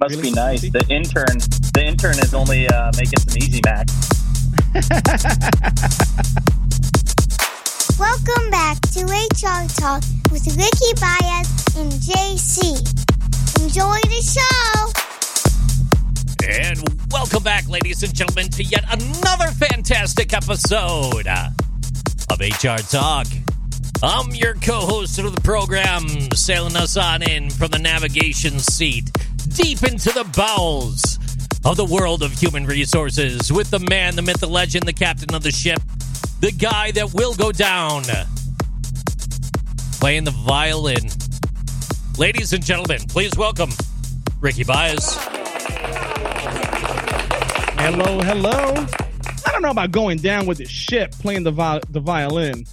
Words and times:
Must 0.00 0.14
Really? 0.14 0.30
be 0.30 0.34
nice. 0.36 0.60
The 0.60 0.86
intern, 0.88 1.38
the 1.74 1.84
intern 1.84 2.18
is 2.20 2.32
only 2.32 2.68
uh, 2.68 2.92
making 2.96 3.18
some 3.18 3.36
easy 3.36 3.60
mac. 3.64 3.88
Welcome 7.98 8.50
back 8.52 8.78
to 8.94 9.02
HR 9.02 9.66
Talk 9.74 10.04
with 10.30 10.46
Ricky 10.54 10.94
Baez 11.00 11.50
and 11.76 11.90
JC. 11.90 12.78
Enjoy 13.60 13.98
the 14.06 14.22
show. 14.22 14.92
And 16.48 16.78
welcome 17.10 17.42
back, 17.42 17.68
ladies 17.68 18.04
and 18.04 18.14
gentlemen, 18.14 18.50
to 18.52 18.62
yet 18.62 18.84
another 18.92 19.48
fantastic 19.48 20.32
episode 20.32 21.26
of 21.26 22.38
HR 22.40 22.76
Talk. 22.88 23.26
I'm 24.00 24.30
your 24.32 24.54
co 24.54 24.78
host 24.78 25.18
of 25.18 25.34
the 25.34 25.40
program, 25.40 26.06
sailing 26.36 26.76
us 26.76 26.96
on 26.96 27.22
in 27.22 27.50
from 27.50 27.72
the 27.72 27.80
navigation 27.80 28.60
seat 28.60 29.10
deep 29.48 29.82
into 29.82 30.10
the 30.10 30.24
bowels 30.36 31.18
of 31.64 31.76
the 31.76 31.84
world 31.84 32.22
of 32.22 32.32
human 32.32 32.64
resources 32.66 33.52
with 33.52 33.70
the 33.70 33.78
man, 33.90 34.14
the 34.16 34.22
myth, 34.22 34.40
the 34.40 34.46
legend, 34.46 34.86
the 34.86 34.92
captain 34.92 35.34
of 35.34 35.42
the 35.42 35.50
ship, 35.50 35.80
the 36.40 36.52
guy 36.52 36.90
that 36.92 37.12
will 37.14 37.34
go 37.34 37.50
down, 37.52 38.02
playing 39.98 40.24
the 40.24 40.30
violin. 40.30 41.08
Ladies 42.18 42.52
and 42.52 42.64
gentlemen, 42.64 43.00
please 43.08 43.36
welcome 43.36 43.70
Ricky 44.40 44.64
Baez. 44.64 45.16
Hello, 47.80 48.20
hello. 48.20 48.86
I 49.46 49.52
don't 49.52 49.62
know 49.62 49.70
about 49.70 49.90
going 49.90 50.18
down 50.18 50.46
with 50.46 50.58
this 50.58 50.68
ship 50.68 51.12
playing 51.12 51.44
the 51.44 51.52
vi- 51.52 51.80
the 51.90 52.00
violin. 52.00 52.66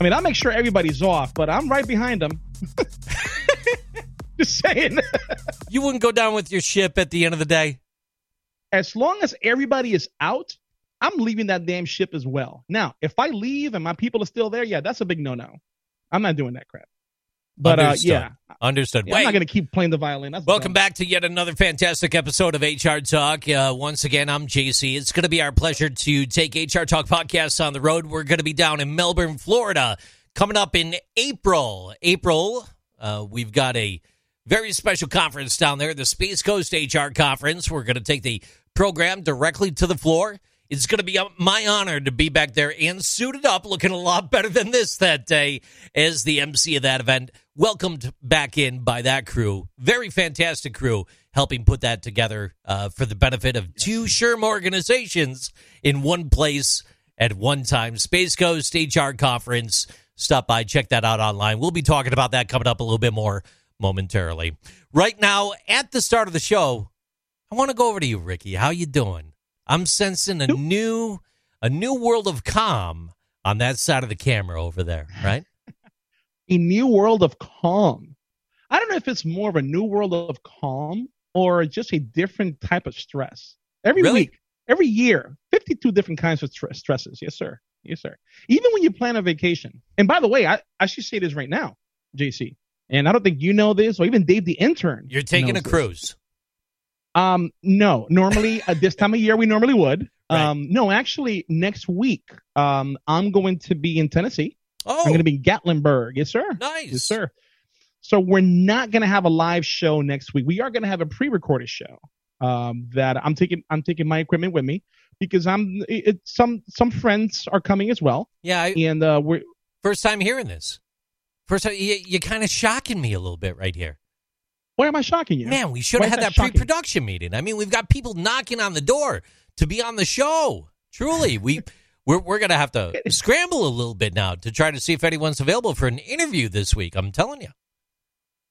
I 0.00 0.04
mean, 0.04 0.12
I'll 0.12 0.22
make 0.22 0.36
sure 0.36 0.52
everybody's 0.52 1.02
off, 1.02 1.34
but 1.34 1.50
I'm 1.50 1.68
right 1.68 1.86
behind 1.86 2.22
them. 2.22 2.40
Just 4.44 4.58
saying. 4.58 4.98
You 5.70 5.82
wouldn't 5.82 6.02
go 6.02 6.12
down 6.12 6.34
with 6.34 6.50
your 6.52 6.60
ship 6.60 6.98
at 6.98 7.10
the 7.10 7.24
end 7.24 7.34
of 7.34 7.38
the 7.38 7.44
day? 7.46 7.80
as 8.72 8.94
long 8.94 9.18
as 9.22 9.34
everybody 9.42 9.92
is 9.94 10.08
out, 10.20 10.56
I'm 11.00 11.16
leaving 11.18 11.46
that 11.46 11.64
damn 11.64 11.84
ship 11.84 12.10
as 12.12 12.26
well. 12.26 12.64
Now, 12.68 12.94
if 13.00 13.18
I 13.18 13.28
leave 13.28 13.74
and 13.74 13.84
my 13.84 13.92
people 13.92 14.22
are 14.22 14.26
still 14.26 14.50
there, 14.50 14.64
yeah, 14.64 14.80
that's 14.80 15.00
a 15.00 15.04
big 15.04 15.20
no 15.20 15.34
no. 15.34 15.56
I'm 16.10 16.22
not 16.22 16.36
doing 16.36 16.54
that 16.54 16.68
crap. 16.68 16.88
But 17.60 17.80
uh, 17.80 17.94
yeah, 17.98 18.30
Understood. 18.60 19.08
yeah 19.08 19.16
I'm 19.16 19.24
not 19.24 19.32
going 19.32 19.46
to 19.46 19.52
keep 19.52 19.72
playing 19.72 19.90
the 19.90 19.96
violin. 19.96 20.32
That's 20.32 20.46
welcome 20.46 20.72
back 20.72 20.94
to 20.94 21.06
yet 21.06 21.24
another 21.24 21.54
fantastic 21.54 22.14
episode 22.14 22.54
of 22.54 22.62
HR 22.62 22.98
Talk. 22.98 23.48
Uh, 23.48 23.74
once 23.76 24.04
again, 24.04 24.28
I'm 24.28 24.46
JC. 24.46 24.96
It's 24.96 25.10
going 25.10 25.24
to 25.24 25.28
be 25.28 25.42
our 25.42 25.50
pleasure 25.50 25.88
to 25.88 26.26
take 26.26 26.54
HR 26.54 26.84
Talk 26.84 27.06
podcasts 27.06 27.64
on 27.64 27.72
the 27.72 27.80
road. 27.80 28.06
We're 28.06 28.22
going 28.22 28.38
to 28.38 28.44
be 28.44 28.52
down 28.52 28.80
in 28.80 28.94
Melbourne, 28.94 29.38
Florida, 29.38 29.98
coming 30.36 30.56
up 30.56 30.76
in 30.76 30.94
April. 31.16 31.94
April, 32.00 32.64
uh, 33.00 33.26
we've 33.28 33.50
got 33.50 33.76
a 33.76 34.00
very 34.48 34.72
special 34.72 35.08
conference 35.08 35.58
down 35.58 35.76
there, 35.76 35.92
the 35.92 36.06
Space 36.06 36.42
Coast 36.42 36.72
HR 36.72 37.10
Conference. 37.14 37.70
We're 37.70 37.82
going 37.82 37.96
to 37.96 38.02
take 38.02 38.22
the 38.22 38.42
program 38.74 39.20
directly 39.20 39.70
to 39.72 39.86
the 39.86 39.94
floor. 39.94 40.38
It's 40.70 40.86
going 40.86 41.00
to 41.00 41.04
be 41.04 41.18
my 41.38 41.66
honor 41.66 42.00
to 42.00 42.10
be 42.10 42.30
back 42.30 42.54
there 42.54 42.72
and 42.80 43.04
suited 43.04 43.44
up, 43.44 43.66
looking 43.66 43.90
a 43.90 43.96
lot 43.96 44.30
better 44.30 44.48
than 44.48 44.70
this 44.70 44.96
that 44.96 45.26
day 45.26 45.60
as 45.94 46.24
the 46.24 46.40
MC 46.40 46.76
of 46.76 46.82
that 46.82 47.02
event. 47.02 47.30
Welcomed 47.56 48.10
back 48.22 48.56
in 48.56 48.84
by 48.84 49.02
that 49.02 49.26
crew. 49.26 49.68
Very 49.78 50.08
fantastic 50.08 50.72
crew 50.72 51.04
helping 51.32 51.66
put 51.66 51.82
that 51.82 52.02
together 52.02 52.54
uh, 52.64 52.88
for 52.88 53.04
the 53.04 53.14
benefit 53.14 53.54
of 53.54 53.74
two 53.74 54.04
SHRM 54.04 54.42
organizations 54.42 55.52
in 55.82 56.00
one 56.00 56.30
place 56.30 56.84
at 57.18 57.34
one 57.34 57.64
time. 57.64 57.98
Space 57.98 58.34
Coast 58.34 58.74
HR 58.74 59.10
Conference. 59.10 59.86
Stop 60.16 60.46
by, 60.46 60.64
check 60.64 60.88
that 60.88 61.04
out 61.04 61.20
online. 61.20 61.58
We'll 61.58 61.70
be 61.70 61.82
talking 61.82 62.14
about 62.14 62.30
that 62.30 62.48
coming 62.48 62.66
up 62.66 62.80
a 62.80 62.82
little 62.82 62.98
bit 62.98 63.12
more 63.12 63.44
momentarily. 63.80 64.56
Right 64.92 65.18
now, 65.20 65.52
at 65.68 65.92
the 65.92 66.00
start 66.00 66.28
of 66.28 66.32
the 66.32 66.40
show, 66.40 66.90
I 67.50 67.54
want 67.54 67.70
to 67.70 67.76
go 67.76 67.90
over 67.90 68.00
to 68.00 68.06
you, 68.06 68.18
Ricky. 68.18 68.54
How 68.54 68.70
you 68.70 68.86
doing? 68.86 69.32
I'm 69.66 69.86
sensing 69.86 70.40
a 70.40 70.46
new 70.46 71.20
a 71.60 71.68
new 71.68 71.94
world 71.94 72.28
of 72.28 72.44
calm 72.44 73.12
on 73.44 73.58
that 73.58 73.78
side 73.78 74.02
of 74.02 74.08
the 74.08 74.14
camera 74.16 74.62
over 74.62 74.82
there, 74.82 75.06
right? 75.24 75.44
a 76.48 76.58
new 76.58 76.86
world 76.86 77.22
of 77.22 77.38
calm. 77.38 78.14
I 78.70 78.78
don't 78.78 78.90
know 78.90 78.96
if 78.96 79.08
it's 79.08 79.24
more 79.24 79.48
of 79.48 79.56
a 79.56 79.62
new 79.62 79.82
world 79.82 80.14
of 80.14 80.42
calm 80.42 81.08
or 81.34 81.64
just 81.64 81.92
a 81.92 81.98
different 81.98 82.60
type 82.60 82.86
of 82.86 82.94
stress. 82.94 83.56
Every 83.84 84.02
Really? 84.02 84.20
week, 84.20 84.38
every 84.68 84.86
year, 84.86 85.36
52 85.52 85.90
different 85.92 86.20
kinds 86.20 86.42
of 86.42 86.50
stre- 86.50 86.76
stresses. 86.76 87.20
Yes, 87.22 87.34
sir. 87.34 87.58
Yes, 87.82 88.00
sir. 88.02 88.16
Even 88.48 88.70
when 88.72 88.82
you 88.82 88.90
plan 88.90 89.16
a 89.16 89.22
vacation. 89.22 89.80
And 89.96 90.06
by 90.06 90.20
the 90.20 90.28
way, 90.28 90.46
I, 90.46 90.60
I 90.78 90.86
should 90.86 91.04
say 91.04 91.18
this 91.18 91.34
right 91.34 91.48
now, 91.48 91.76
JC. 92.16 92.56
And 92.90 93.08
I 93.08 93.12
don't 93.12 93.22
think 93.22 93.40
you 93.40 93.52
know 93.52 93.74
this, 93.74 94.00
or 94.00 94.06
even 94.06 94.24
Dave 94.24 94.44
the 94.44 94.52
intern. 94.54 95.06
You're 95.10 95.22
taking 95.22 95.50
a 95.56 95.60
this. 95.60 95.70
cruise. 95.70 96.16
Um, 97.14 97.50
no. 97.62 98.06
Normally, 98.10 98.62
at 98.66 98.80
this 98.80 98.94
time 98.94 99.14
of 99.14 99.20
year, 99.20 99.36
we 99.36 99.46
normally 99.46 99.74
would. 99.74 100.08
Right. 100.30 100.42
Um, 100.42 100.70
no, 100.70 100.90
actually, 100.90 101.46
next 101.48 101.88
week, 101.88 102.30
um, 102.54 102.98
I'm 103.06 103.30
going 103.32 103.60
to 103.60 103.74
be 103.74 103.98
in 103.98 104.10
Tennessee. 104.10 104.58
Oh, 104.84 104.98
I'm 104.98 105.06
going 105.06 105.16
to 105.20 105.24
be 105.24 105.36
in 105.36 105.42
Gatlinburg. 105.42 106.12
Yes, 106.16 106.28
sir. 106.28 106.44
nice. 106.60 106.92
Yes, 106.92 107.02
sir. 107.04 107.30
So 108.02 108.20
we're 108.20 108.42
not 108.42 108.90
going 108.90 109.00
to 109.00 109.08
have 109.08 109.24
a 109.24 109.30
live 109.30 109.64
show 109.64 110.02
next 110.02 110.34
week. 110.34 110.44
We 110.46 110.60
are 110.60 110.68
going 110.68 110.82
to 110.82 110.88
have 110.90 111.00
a 111.00 111.06
pre-recorded 111.06 111.70
show 111.70 111.98
um, 112.42 112.90
that 112.92 113.16
I'm 113.24 113.34
taking. 113.34 113.64
I'm 113.70 113.80
taking 113.82 114.06
my 114.06 114.18
equipment 114.18 114.52
with 114.52 114.66
me 114.66 114.82
because 115.18 115.46
I'm. 115.46 115.82
It- 115.88 116.20
some 116.24 116.62
some 116.68 116.90
friends 116.90 117.48
are 117.50 117.62
coming 117.62 117.88
as 117.88 118.02
well, 118.02 118.28
Yeah, 118.42 118.60
I, 118.60 118.74
and 118.76 119.02
uh, 119.02 119.22
we're. 119.24 119.40
first 119.82 120.02
time 120.02 120.20
hearing 120.20 120.46
this. 120.46 120.78
First 121.48 121.64
you, 121.64 121.96
you're 122.06 122.20
kind 122.20 122.44
of 122.44 122.50
shocking 122.50 123.00
me 123.00 123.14
a 123.14 123.18
little 123.18 123.38
bit 123.38 123.56
right 123.56 123.74
here. 123.74 123.98
Why 124.76 124.86
am 124.86 124.94
I 124.94 125.00
shocking 125.00 125.40
you? 125.40 125.48
Man, 125.48 125.72
we 125.72 125.80
should 125.80 126.02
have 126.02 126.10
had 126.10 126.20
that, 126.20 126.36
that 126.36 126.50
pre-production 126.50 127.04
meeting. 127.04 127.34
I 127.34 127.40
mean, 127.40 127.56
we've 127.56 127.70
got 127.70 127.88
people 127.88 128.14
knocking 128.14 128.60
on 128.60 128.74
the 128.74 128.80
door 128.80 129.22
to 129.56 129.66
be 129.66 129.82
on 129.82 129.96
the 129.96 130.04
show. 130.04 130.68
Truly, 130.92 131.36
we 131.38 131.62
we're 132.06 132.20
we're 132.20 132.38
gonna 132.38 132.54
have 132.56 132.70
to 132.72 133.02
scramble 133.10 133.66
a 133.66 133.70
little 133.70 133.94
bit 133.94 134.14
now 134.14 134.34
to 134.36 134.52
try 134.52 134.70
to 134.70 134.78
see 134.78 134.92
if 134.92 135.02
anyone's 135.02 135.40
available 135.40 135.74
for 135.74 135.88
an 135.88 135.98
interview 135.98 136.48
this 136.48 136.76
week. 136.76 136.94
I'm 136.94 137.10
telling 137.10 137.40
you. 137.40 137.48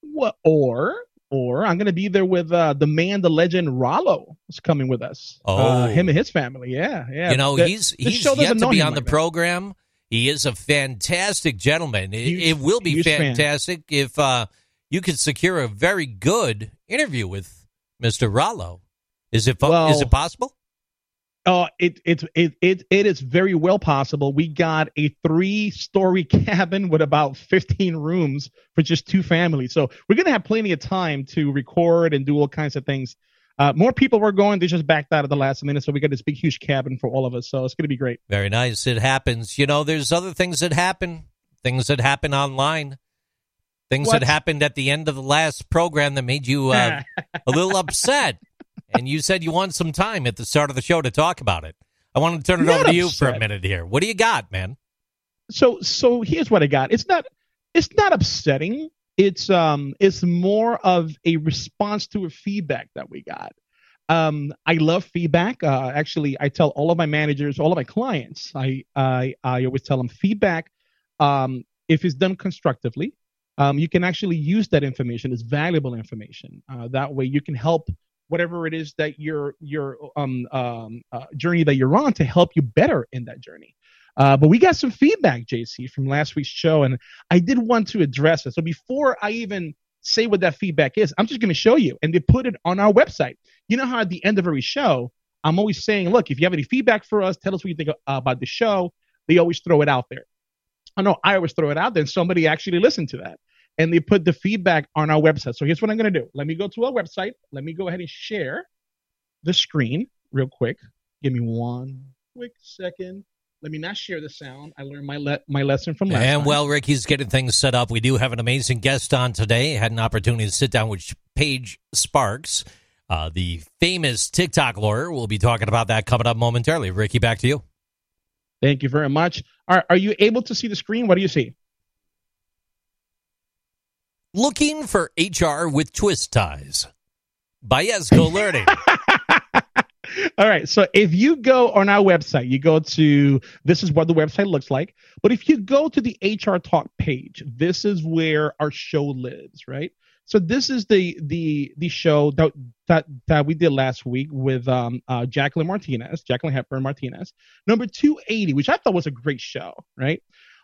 What, 0.02 0.36
or 0.44 0.96
or 1.30 1.64
I'm 1.64 1.78
going 1.78 1.86
to 1.86 1.92
be 1.92 2.08
there 2.08 2.24
with 2.24 2.50
uh, 2.52 2.72
the 2.72 2.86
man, 2.86 3.20
the 3.20 3.30
legend, 3.30 3.78
Rollo 3.78 4.36
is 4.48 4.60
coming 4.60 4.88
with 4.88 5.02
us. 5.02 5.40
Oh. 5.44 5.56
uh, 5.56 5.86
him 5.88 6.08
and 6.08 6.16
his 6.16 6.30
family. 6.30 6.70
Yeah, 6.70 7.06
yeah. 7.12 7.30
you 7.30 7.36
know, 7.36 7.56
The- 7.56 7.66
he's 7.66 7.90
he's 7.98 8.24
yet 8.24 8.58
to 8.58 8.68
be 8.68 8.80
on 8.80 8.94
the 8.94 9.00
that. 9.00 9.06
program. 9.10 9.74
He 10.10 10.28
is 10.28 10.46
a 10.46 10.54
fantastic 10.54 11.56
gentleman. 11.58 12.12
It, 12.14 12.24
Huge- 12.26 12.42
it 12.42 12.58
will 12.58 12.80
be 12.80 12.92
huge 12.92 13.04
fan. 13.04 13.18
fantastic 13.36 13.82
if 13.90 14.18
uh, 14.18 14.46
you 14.90 15.00
could 15.00 15.18
secure 15.18 15.60
a 15.60 15.68
very 15.68 16.06
good 16.06 16.70
interview 16.88 17.28
with 17.28 17.66
Mr. 18.02 18.32
Rollo. 18.32 18.80
Is 19.32 19.46
it 19.48 19.60
Well- 19.60 19.90
is 19.90 20.00
it 20.00 20.10
possible? 20.10 20.54
Uh, 21.46 21.66
it, 21.78 21.98
it, 22.04 22.24
it, 22.34 22.54
it, 22.60 22.82
it 22.90 23.06
is 23.06 23.20
very 23.20 23.54
well 23.54 23.78
possible. 23.78 24.34
We 24.34 24.48
got 24.48 24.88
a 24.98 25.08
three 25.26 25.70
story 25.70 26.24
cabin 26.46 26.90
with 26.90 27.00
about 27.00 27.38
15 27.38 27.96
rooms 27.96 28.50
for 28.74 28.82
just 28.82 29.06
two 29.08 29.22
families. 29.22 29.72
So 29.72 29.88
we're 30.08 30.16
going 30.16 30.26
to 30.26 30.32
have 30.32 30.44
plenty 30.44 30.72
of 30.72 30.80
time 30.80 31.24
to 31.26 31.50
record 31.50 32.12
and 32.12 32.26
do 32.26 32.36
all 32.36 32.48
kinds 32.48 32.76
of 32.76 32.84
things. 32.84 33.16
Uh, 33.58 33.72
more 33.74 33.92
people 33.92 34.20
were 34.20 34.32
going. 34.32 34.60
They 34.60 34.68
just 34.68 34.86
backed 34.86 35.12
out 35.12 35.24
at 35.24 35.30
the 35.30 35.36
last 35.36 35.64
minute. 35.64 35.82
So 35.82 35.90
we 35.90 35.98
got 36.00 36.10
this 36.10 36.22
big, 36.22 36.36
huge 36.36 36.60
cabin 36.60 36.96
for 36.96 37.08
all 37.10 37.26
of 37.26 37.34
us. 37.34 37.50
So 37.50 37.64
it's 37.64 37.74
going 37.74 37.84
to 37.84 37.88
be 37.88 37.96
great. 37.96 38.20
Very 38.28 38.48
nice. 38.48 38.86
It 38.86 38.98
happens. 38.98 39.58
You 39.58 39.66
know, 39.66 39.82
there's 39.82 40.12
other 40.12 40.32
things 40.32 40.60
that 40.60 40.72
happen. 40.72 41.24
Things 41.64 41.88
that 41.88 42.00
happen 42.00 42.32
online. 42.34 42.98
Things 43.90 44.06
What? 44.06 44.20
that 44.20 44.26
happened 44.26 44.62
at 44.62 44.74
the 44.74 44.90
end 44.90 45.08
of 45.08 45.16
the 45.16 45.22
last 45.22 45.70
program 45.70 46.14
that 46.14 46.22
made 46.22 46.46
you 46.46 46.70
uh, 46.70 47.02
a 47.46 47.50
little 47.50 47.76
upset. 47.76 48.38
And 48.90 49.08
you 49.08 49.20
said 49.20 49.42
you 49.42 49.50
want 49.50 49.74
some 49.74 49.92
time 49.92 50.26
at 50.26 50.36
the 50.36 50.44
start 50.44 50.70
of 50.70 50.76
the 50.76 50.82
show 50.82 51.02
to 51.02 51.10
talk 51.10 51.40
about 51.40 51.64
it. 51.64 51.74
I 52.14 52.20
want 52.20 52.44
to 52.44 52.52
turn 52.52 52.60
it 52.60 52.66
Not 52.66 52.80
over 52.80 52.84
to 52.90 52.94
you 52.94 53.10
for 53.10 53.28
a 53.28 53.38
minute 53.38 53.64
here. 53.64 53.84
What 53.84 54.02
do 54.02 54.08
you 54.08 54.14
got, 54.14 54.52
man? 54.52 54.76
so 55.50 55.80
so 55.80 56.20
here's 56.20 56.50
what 56.50 56.62
I 56.62 56.66
got. 56.66 56.92
It's 56.92 57.06
not 57.08 57.26
it's 57.74 57.88
not 57.96 58.12
upsetting. 58.12 58.90
It's 59.18 59.50
um 59.50 59.94
it's 60.00 60.22
more 60.22 60.78
of 60.78 61.10
a 61.24 61.36
response 61.38 62.06
to 62.08 62.24
a 62.24 62.30
feedback 62.30 62.88
that 62.94 63.10
we 63.10 63.22
got. 63.22 63.52
Um, 64.08 64.54
I 64.64 64.74
love 64.74 65.04
feedback. 65.04 65.62
Uh, 65.62 65.92
actually, 65.94 66.36
I 66.40 66.48
tell 66.48 66.68
all 66.70 66.90
of 66.90 66.96
my 66.96 67.04
managers, 67.04 67.58
all 67.58 67.72
of 67.72 67.76
my 67.76 67.84
clients, 67.84 68.52
I 68.54 68.84
I 68.96 69.34
I 69.44 69.66
always 69.66 69.82
tell 69.82 69.98
them 69.98 70.08
feedback. 70.08 70.70
Um, 71.20 71.64
if 71.88 72.04
it's 72.04 72.14
done 72.14 72.36
constructively, 72.36 73.12
um, 73.58 73.78
you 73.78 73.88
can 73.88 74.04
actually 74.04 74.36
use 74.36 74.68
that 74.68 74.84
information. 74.84 75.32
It's 75.32 75.42
valuable 75.42 75.94
information. 75.94 76.62
Uh, 76.72 76.88
that 76.88 77.12
way, 77.12 77.24
you 77.24 77.40
can 77.40 77.56
help 77.56 77.88
whatever 78.28 78.66
it 78.66 78.74
is 78.74 78.94
that 78.98 79.18
your 79.18 79.54
your 79.60 79.96
um, 80.16 80.46
um, 80.52 81.02
uh, 81.12 81.24
journey 81.36 81.64
that 81.64 81.74
you're 81.74 81.96
on 81.96 82.12
to 82.14 82.24
help 82.24 82.50
you 82.54 82.62
better 82.62 83.06
in 83.12 83.24
that 83.24 83.40
journey. 83.40 83.74
Uh, 84.16 84.36
but 84.36 84.48
we 84.48 84.58
got 84.58 84.76
some 84.76 84.90
feedback, 84.90 85.46
JC, 85.46 85.88
from 85.90 86.06
last 86.06 86.34
week's 86.34 86.48
show, 86.48 86.82
and 86.82 86.98
I 87.30 87.38
did 87.38 87.58
want 87.58 87.88
to 87.88 88.02
address 88.02 88.46
it. 88.46 88.54
So 88.54 88.62
before 88.62 89.16
I 89.22 89.30
even 89.30 89.74
say 90.00 90.26
what 90.26 90.40
that 90.40 90.56
feedback 90.56 90.98
is, 90.98 91.14
I'm 91.18 91.26
just 91.26 91.40
going 91.40 91.50
to 91.50 91.54
show 91.54 91.76
you, 91.76 91.96
and 92.02 92.12
they 92.12 92.20
put 92.20 92.46
it 92.46 92.56
on 92.64 92.80
our 92.80 92.92
website. 92.92 93.36
You 93.68 93.76
know 93.76 93.86
how 93.86 94.00
at 94.00 94.08
the 94.08 94.24
end 94.24 94.38
of 94.38 94.46
every 94.46 94.60
show, 94.60 95.12
I'm 95.44 95.58
always 95.58 95.84
saying, 95.84 96.10
look, 96.10 96.30
if 96.30 96.40
you 96.40 96.46
have 96.46 96.52
any 96.52 96.64
feedback 96.64 97.04
for 97.04 97.22
us, 97.22 97.36
tell 97.36 97.54
us 97.54 97.62
what 97.62 97.68
you 97.68 97.76
think 97.76 97.90
uh, 97.90 97.92
about 98.06 98.40
the 98.40 98.46
show. 98.46 98.92
They 99.28 99.38
always 99.38 99.60
throw 99.60 99.82
it 99.82 99.88
out 99.88 100.06
there. 100.10 100.24
I 100.96 101.02
know 101.02 101.16
I 101.22 101.36
always 101.36 101.52
throw 101.52 101.70
it 101.70 101.78
out 101.78 101.94
there, 101.94 102.00
and 102.00 102.10
somebody 102.10 102.48
actually 102.48 102.80
listened 102.80 103.10
to 103.10 103.18
that. 103.18 103.38
And 103.78 103.92
they 103.92 104.00
put 104.00 104.24
the 104.24 104.32
feedback 104.32 104.88
on 104.96 105.08
our 105.10 105.20
website. 105.20 105.54
So 105.54 105.64
here's 105.64 105.80
what 105.80 105.90
I'm 105.90 105.96
going 105.96 106.12
to 106.12 106.20
do. 106.20 106.28
Let 106.34 106.46
me 106.46 106.54
go 106.54 106.68
to 106.68 106.84
our 106.84 106.92
website. 106.92 107.32
Let 107.52 107.64
me 107.64 107.72
go 107.72 107.88
ahead 107.88 108.00
and 108.00 108.08
share 108.08 108.66
the 109.44 109.54
screen 109.54 110.08
real 110.32 110.48
quick. 110.48 110.76
Give 111.22 111.32
me 111.32 111.40
one 111.40 112.04
quick 112.36 112.52
second. 112.60 113.24
Let 113.62 113.72
me 113.72 113.78
not 113.78 113.96
share 113.96 114.20
the 114.20 114.30
sound. 114.30 114.72
I 114.78 114.82
learned 114.82 115.06
my 115.06 115.16
le- 115.16 115.40
my 115.48 115.62
lesson 115.62 115.94
from 115.94 116.10
last 116.10 116.22
And 116.22 116.40
time. 116.40 116.46
while 116.46 116.68
Ricky's 116.68 117.06
getting 117.06 117.28
things 117.28 117.56
set 117.56 117.74
up, 117.74 117.90
we 117.90 117.98
do 117.98 118.16
have 118.16 118.32
an 118.32 118.38
amazing 118.38 118.78
guest 118.78 119.12
on 119.14 119.32
today. 119.32 119.72
Had 119.72 119.90
an 119.90 119.98
opportunity 119.98 120.44
to 120.44 120.52
sit 120.52 120.70
down 120.70 120.88
with 120.88 121.12
Paige 121.34 121.80
Sparks, 121.92 122.64
uh, 123.10 123.30
the 123.34 123.62
famous 123.80 124.30
TikTok 124.30 124.76
lawyer. 124.76 125.10
We'll 125.10 125.26
be 125.26 125.38
talking 125.38 125.66
about 125.66 125.88
that 125.88 126.06
coming 126.06 126.26
up 126.28 126.36
momentarily. 126.36 126.92
Ricky, 126.92 127.18
back 127.18 127.38
to 127.38 127.48
you. 127.48 127.64
Thank 128.62 128.84
you 128.84 128.88
very 128.88 129.08
much. 129.08 129.42
Are, 129.66 129.84
are 129.90 129.96
you 129.96 130.14
able 130.20 130.42
to 130.42 130.54
see 130.54 130.68
the 130.68 130.76
screen? 130.76 131.08
What 131.08 131.16
do 131.16 131.20
you 131.22 131.28
see? 131.28 131.54
Looking 134.34 134.86
for 134.86 135.10
HR 135.18 135.68
with 135.68 135.90
twist 135.94 136.34
ties 136.34 136.86
by 137.62 137.88
Learning. 138.12 138.66
All 140.36 140.46
right. 140.46 140.68
So 140.68 140.86
if 140.92 141.14
you 141.14 141.36
go 141.36 141.70
on 141.70 141.88
our 141.88 142.04
website, 142.04 142.50
you 142.50 142.58
go 142.58 142.78
to 142.78 143.40
this 143.64 143.82
is 143.82 143.90
what 143.90 144.06
the 144.06 144.12
website 144.12 144.46
looks 144.46 144.70
like. 144.70 144.94
But 145.22 145.32
if 145.32 145.48
you 145.48 145.56
go 145.58 145.88
to 145.88 146.00
the 146.02 146.18
HR 146.22 146.58
Talk 146.58 146.90
page, 146.98 147.42
this 147.46 147.86
is 147.86 148.04
where 148.04 148.52
our 148.60 148.70
show 148.70 149.06
lives, 149.06 149.66
right? 149.66 149.92
So 150.26 150.38
this 150.38 150.68
is 150.68 150.84
the 150.84 151.18
the 151.22 151.72
the 151.78 151.88
show 151.88 152.30
that 152.32 152.52
that, 152.86 153.06
that 153.28 153.46
we 153.46 153.54
did 153.54 153.72
last 153.72 154.04
week 154.04 154.28
with 154.30 154.68
um 154.68 155.00
uh, 155.08 155.24
Jacqueline 155.24 155.66
Martinez, 155.68 156.22
Jacqueline 156.22 156.52
Hepburn 156.52 156.82
Martinez, 156.82 157.32
number 157.66 157.86
280, 157.86 158.52
which 158.52 158.68
I 158.68 158.76
thought 158.76 158.92
was 158.92 159.06
a 159.06 159.10
great 159.10 159.40
show, 159.40 159.72
right? 159.96 160.22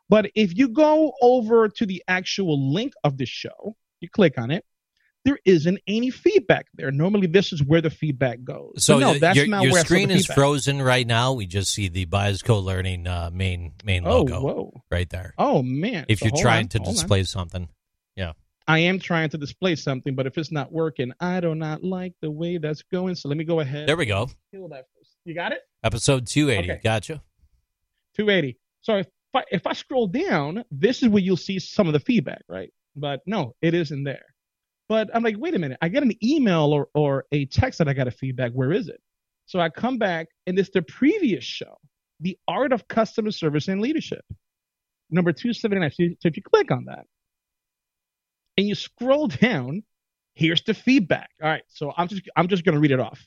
But 0.09 0.31
if 0.35 0.57
you 0.57 0.69
go 0.69 1.13
over 1.23 1.69
to 1.69 1.87
the 1.87 2.03
actual 2.09 2.73
link 2.73 2.93
of 3.05 3.17
the 3.17 3.27
show, 3.27 3.77
you 4.01 4.09
click 4.11 4.37
on 4.39 4.51
it, 4.51 4.65
there 5.25 5.39
isn't 5.47 5.79
any 5.87 6.11
feedback 6.11 6.67
there. 6.75 6.91
Normally, 6.91 7.27
this 7.27 7.51
is 7.55 7.63
where 7.63 7.81
the 7.81 7.89
feedback 7.89 8.45
goes. 8.45 8.75
So 8.85 8.99
no, 8.99 9.15
that's 9.15 9.37
your, 9.39 9.47
not 9.47 9.63
your 9.63 9.73
where 9.73 9.81
I 9.81 9.83
saw 9.85 9.89
the 9.95 10.03
screen 10.03 10.11
is 10.11 10.27
frozen 10.27 10.83
right 10.83 11.07
now. 11.07 11.33
We 11.33 11.47
just 11.47 11.73
see 11.73 11.89
the 11.89 12.05
Biosco 12.05 12.63
Learning 12.63 13.07
uh, 13.07 13.31
main 13.33 13.73
main 13.83 14.07
Oh, 14.07 14.19
logo 14.19 14.41
whoa. 14.43 14.83
right 14.91 15.09
there. 15.09 15.33
Oh 15.39 15.63
man! 15.63 16.05
If 16.09 16.19
So 16.19 16.27
you're 16.27 16.37
trying 16.37 16.65
on, 16.65 16.69
to 16.69 16.79
hold 16.79 16.89
on. 16.89 16.95
display 16.95 17.23
something, 17.25 17.69
Yeah. 18.17 18.33
I 18.69 18.81
am 18.81 18.99
trying 18.99 19.29
to 19.31 19.39
display 19.39 19.77
something, 19.77 20.15
but 20.15 20.27
if 20.27 20.37
it's 20.39 20.51
not 20.53 20.71
working, 20.73 21.13
I 21.21 21.41
do 21.41 21.55
not 21.55 21.83
like 21.85 22.13
the 22.21 22.31
way 22.31 22.57
that's 22.59 22.83
going. 22.83 23.15
So 23.15 23.29
let 23.31 23.37
me 23.39 23.45
go 23.45 23.61
ahead. 23.61 23.89
there 23.89 23.97
we 23.97 24.05
go. 24.07 24.29
Kill 24.51 24.69
that 24.69 24.87
first. 24.99 25.17
You 25.25 25.35
got 25.35 25.53
it? 25.53 25.61
Episode 25.83 26.27
280. 26.27 26.71
Okay. 26.73 26.81
Gotcha. 26.85 27.23
280. 28.17 28.59
So 28.83 28.97
if 28.99 29.07
I, 29.37 29.45
if 29.51 29.67
I 29.67 29.73
scroll 29.73 30.07
down, 30.07 30.65
this 30.71 31.03
is 31.03 31.09
where 31.09 31.23
you'll 31.23 31.37
see 31.37 31.59
some 31.59 31.87
of 31.87 31.93
the 31.93 32.01
feedback, 32.01 32.43
right? 32.49 32.73
But 32.97 33.21
no, 33.27 33.55
it 33.63 33.75
isn't 33.75 34.05
there. 34.05 34.25
But 34.89 35.11
I'm 35.15 35.23
like, 35.23 35.37
wait 35.39 35.55
a 35.55 35.59
minute. 35.59 35.79
I 35.81 35.89
get 35.89 36.03
an 36.03 36.13
email 36.23 36.73
or, 36.73 36.89
or 36.95 37.25
a 37.33 37.47
text 37.47 37.79
that 37.79 37.89
I 37.89 37.95
got 37.95 38.09
a 38.09 38.13
feedback. 38.13 38.53
Where 38.53 38.73
is 38.73 38.89
it? 38.89 39.01
So 39.47 39.61
I 39.61 39.69
come 39.69 39.99
back 39.99 40.29
and 40.47 40.59
it's 40.59 40.71
the 40.71 40.83
previous 40.83 41.45
show, 41.45 41.79
The 42.21 42.39
Art 42.49 42.73
of 42.73 42.87
Customer 42.89 43.31
Service 43.31 43.69
and 43.69 43.81
Leadership, 43.81 44.25
number 45.11 45.33
279. 45.33 46.17
So 46.21 46.29
if 46.29 46.37
you 46.37 46.43
click 46.43 46.71
on 46.71 46.85
that 46.87 47.07
and 48.57 48.67
you 48.67 48.75
scroll 48.75 49.29
down, 49.29 49.83
here's 50.35 50.63
the 50.63 50.75
feedback. 50.75 51.31
All 51.43 51.49
right. 51.49 51.65
So 51.69 51.93
I'm 51.97 52.09
just 52.09 52.23
I'm 52.37 52.49
just 52.49 52.65
gonna 52.65 52.81
read 52.81 52.93
it 52.93 53.01
off. 53.01 53.21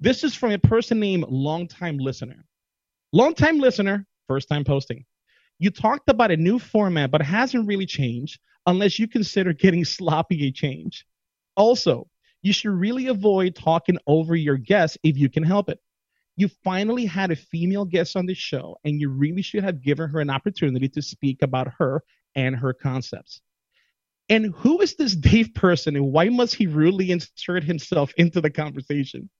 This 0.00 0.24
is 0.24 0.34
from 0.34 0.52
a 0.52 0.58
person 0.58 1.00
named 1.00 1.24
Longtime 1.28 1.98
Listener. 1.98 2.44
Longtime 3.12 3.58
listener, 3.58 4.06
first 4.28 4.48
time 4.48 4.64
posting. 4.64 5.04
You 5.58 5.70
talked 5.70 6.08
about 6.08 6.30
a 6.30 6.36
new 6.36 6.58
format, 6.58 7.10
but 7.10 7.20
it 7.20 7.24
hasn't 7.24 7.66
really 7.66 7.86
changed 7.86 8.38
unless 8.66 8.98
you 8.98 9.08
consider 9.08 9.52
getting 9.52 9.84
sloppy 9.96 10.46
a 10.46 10.50
change. 10.50 11.06
Also, 11.56 12.08
you 12.42 12.52
should 12.52 12.70
really 12.70 13.06
avoid 13.06 13.54
talking 13.54 13.98
over 14.06 14.36
your 14.36 14.56
guests 14.56 14.98
if 15.02 15.16
you 15.16 15.28
can 15.28 15.42
help 15.42 15.68
it. 15.68 15.80
You 16.36 16.48
finally 16.62 17.06
had 17.06 17.30
a 17.30 17.36
female 17.36 17.86
guest 17.86 18.14
on 18.14 18.26
the 18.26 18.34
show, 18.34 18.76
and 18.84 19.00
you 19.00 19.08
really 19.08 19.40
should 19.40 19.64
have 19.64 19.82
given 19.82 20.10
her 20.10 20.20
an 20.20 20.28
opportunity 20.28 20.88
to 20.90 21.00
speak 21.00 21.40
about 21.40 21.68
her 21.78 22.02
and 22.34 22.54
her 22.54 22.74
concepts. 22.74 23.40
And 24.28 24.52
who 24.54 24.80
is 24.80 24.96
this 24.96 25.16
Dave 25.16 25.54
person, 25.54 25.96
and 25.96 26.12
why 26.12 26.28
must 26.28 26.54
he 26.54 26.66
rudely 26.66 27.10
insert 27.10 27.64
himself 27.64 28.12
into 28.18 28.40
the 28.40 28.50
conversation? 28.50 29.30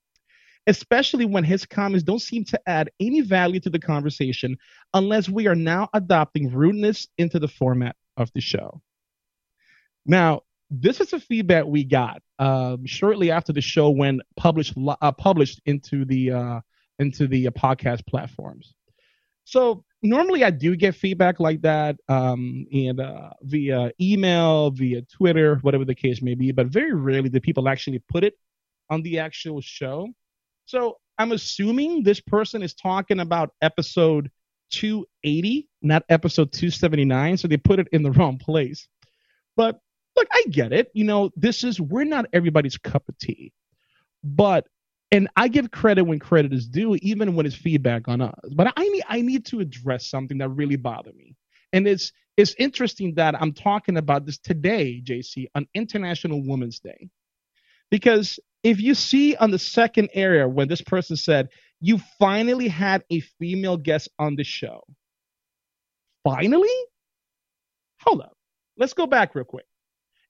Especially 0.66 1.24
when 1.24 1.44
his 1.44 1.64
comments 1.64 2.02
don't 2.02 2.20
seem 2.20 2.44
to 2.44 2.60
add 2.66 2.90
any 3.00 3.20
value 3.20 3.60
to 3.60 3.70
the 3.70 3.78
conversation 3.78 4.56
unless 4.94 5.28
we 5.28 5.46
are 5.46 5.54
now 5.54 5.88
adopting 5.94 6.50
rudeness 6.52 7.06
into 7.18 7.38
the 7.38 7.48
format 7.48 7.96
of 8.16 8.30
the 8.34 8.40
show. 8.40 8.80
Now, 10.04 10.42
this 10.70 11.00
is 11.00 11.12
a 11.12 11.20
feedback 11.20 11.64
we 11.64 11.84
got 11.84 12.22
um, 12.38 12.84
shortly 12.86 13.30
after 13.30 13.52
the 13.52 13.60
show 13.60 13.90
went 13.90 14.22
published 14.36 14.74
uh, 14.76 15.12
published 15.12 15.60
into 15.64 16.04
the 16.04 16.32
uh, 16.32 16.60
into 16.98 17.26
the 17.26 17.48
uh, 17.48 17.50
podcast 17.50 18.06
platforms. 18.06 18.74
So 19.44 19.84
normally 20.02 20.42
I 20.42 20.50
do 20.50 20.74
get 20.74 20.96
feedback 20.96 21.38
like 21.38 21.62
that 21.62 21.96
um, 22.08 22.66
and 22.72 23.00
uh, 23.00 23.30
via 23.42 23.92
email, 24.00 24.72
via 24.72 25.02
Twitter, 25.02 25.56
whatever 25.62 25.84
the 25.84 25.94
case 25.94 26.20
may 26.20 26.34
be, 26.34 26.50
but 26.50 26.66
very 26.66 26.92
rarely 26.92 27.28
do 27.28 27.40
people 27.40 27.68
actually 27.68 28.02
put 28.10 28.24
it 28.24 28.34
on 28.90 29.02
the 29.02 29.20
actual 29.20 29.60
show. 29.60 30.08
So 30.66 30.98
I'm 31.18 31.32
assuming 31.32 32.02
this 32.02 32.20
person 32.20 32.62
is 32.62 32.74
talking 32.74 33.20
about 33.20 33.50
episode 33.62 34.30
280, 34.72 35.68
not 35.80 36.04
episode 36.08 36.52
279. 36.52 37.36
So 37.38 37.48
they 37.48 37.56
put 37.56 37.78
it 37.78 37.88
in 37.92 38.02
the 38.02 38.10
wrong 38.12 38.36
place. 38.36 38.88
But 39.56 39.80
look, 40.16 40.26
I 40.32 40.44
get 40.50 40.72
it. 40.72 40.90
You 40.92 41.04
know, 41.04 41.30
this 41.36 41.64
is, 41.64 41.80
we're 41.80 42.04
not 42.04 42.26
everybody's 42.32 42.76
cup 42.76 43.08
of 43.08 43.16
tea. 43.18 43.52
But, 44.24 44.66
and 45.12 45.28
I 45.36 45.46
give 45.46 45.70
credit 45.70 46.02
when 46.02 46.18
credit 46.18 46.52
is 46.52 46.66
due, 46.66 46.96
even 46.96 47.36
when 47.36 47.46
it's 47.46 47.54
feedback 47.54 48.08
on 48.08 48.20
us. 48.20 48.34
But 48.52 48.72
I 48.76 48.88
need, 48.88 49.04
I 49.08 49.20
need 49.22 49.46
to 49.46 49.60
address 49.60 50.10
something 50.10 50.38
that 50.38 50.48
really 50.48 50.76
bothered 50.76 51.14
me. 51.14 51.36
And 51.72 51.86
it's, 51.86 52.12
it's 52.36 52.56
interesting 52.58 53.14
that 53.14 53.40
I'm 53.40 53.52
talking 53.52 53.96
about 53.98 54.26
this 54.26 54.38
today, 54.38 55.00
JC, 55.04 55.46
on 55.54 55.68
International 55.74 56.42
Women's 56.44 56.80
Day. 56.80 57.08
Because 57.88 58.40
if 58.66 58.80
you 58.80 58.94
see 58.94 59.36
on 59.36 59.52
the 59.52 59.60
second 59.60 60.08
area 60.12 60.48
when 60.48 60.66
this 60.66 60.82
person 60.82 61.16
said, 61.16 61.50
you 61.80 62.00
finally 62.18 62.66
had 62.66 63.04
a 63.10 63.20
female 63.38 63.76
guest 63.76 64.08
on 64.18 64.34
the 64.34 64.42
show. 64.42 64.82
Finally? 66.24 66.76
Hold 68.00 68.22
up. 68.22 68.36
Let's 68.76 68.92
go 68.92 69.06
back 69.06 69.36
real 69.36 69.44
quick. 69.44 69.66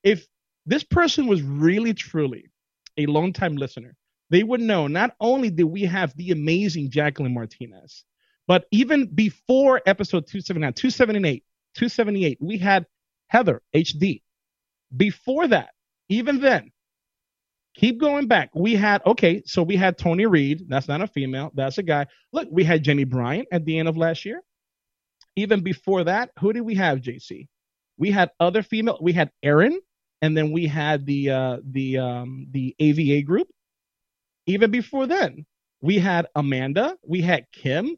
If 0.03 0.27
this 0.67 0.85
person 0.85 1.29
was 1.29 1.41
really, 1.41 1.95
truly 1.95 2.51
a 2.99 3.07
long-time 3.07 3.57
listener, 3.57 3.97
they 4.29 4.43
would 4.43 4.61
know 4.61 4.87
not 4.87 5.17
only 5.19 5.49
did 5.49 5.65
we 5.65 5.85
have 5.85 6.15
the 6.15 6.33
amazing 6.33 6.91
Jacqueline 6.91 7.33
Martinez, 7.33 8.05
but 8.47 8.67
even 8.71 9.07
before 9.07 9.81
episode 9.87 10.27
279, 10.27 10.75
278, 10.75 11.43
278, 11.75 12.39
we 12.43 12.59
had 12.59 12.85
Heather 13.29 13.63
HD. 13.75 14.21
Before 14.95 15.49
that, 15.49 15.71
even 16.11 16.39
then, 16.39 16.71
keep 17.77 18.01
going 18.01 18.27
back. 18.27 18.51
We 18.55 18.75
had 18.75 19.03
okay, 19.07 19.43
so 19.47 19.63
we 19.63 19.77
had 19.77 19.99
Tony 19.99 20.27
Reed. 20.27 20.65
That's 20.69 20.89
not 20.89 21.03
a 21.03 21.07
female. 21.07 21.53
That's 21.55 21.79
a 21.79 21.83
guy. 21.83 22.07
Look, 22.33 22.49
we 22.51 22.65
had 22.65 22.83
Jenny 22.83 23.05
Bryant 23.05 23.49
at 23.53 23.65
the 23.65 23.79
end 23.79 23.89
of 23.89 23.97
last 23.97 24.25
year. 24.25 24.43
Even 25.37 25.61
before 25.61 26.05
that, 26.05 26.31
who 26.41 26.53
did 26.53 26.63
we 26.63 26.75
have? 26.77 26.99
JC. 27.01 27.47
We 27.99 28.11
had 28.11 28.31
other 28.41 28.63
female. 28.63 28.99
We 29.01 29.13
had 29.13 29.31
Erin, 29.43 29.81
and 30.23 30.37
then 30.37 30.53
we 30.53 30.67
had 30.67 31.07
the 31.07 31.31
uh, 31.31 31.57
the 31.65 31.99
um, 31.99 32.47
the 32.51 32.75
AVA 32.81 33.23
group. 33.23 33.49
Even 34.47 34.71
before 34.71 35.07
then, 35.07 35.45
we 35.81 35.99
had 35.99 36.27
Amanda. 36.35 36.97
We 37.07 37.21
had 37.21 37.47
Kim. 37.53 37.97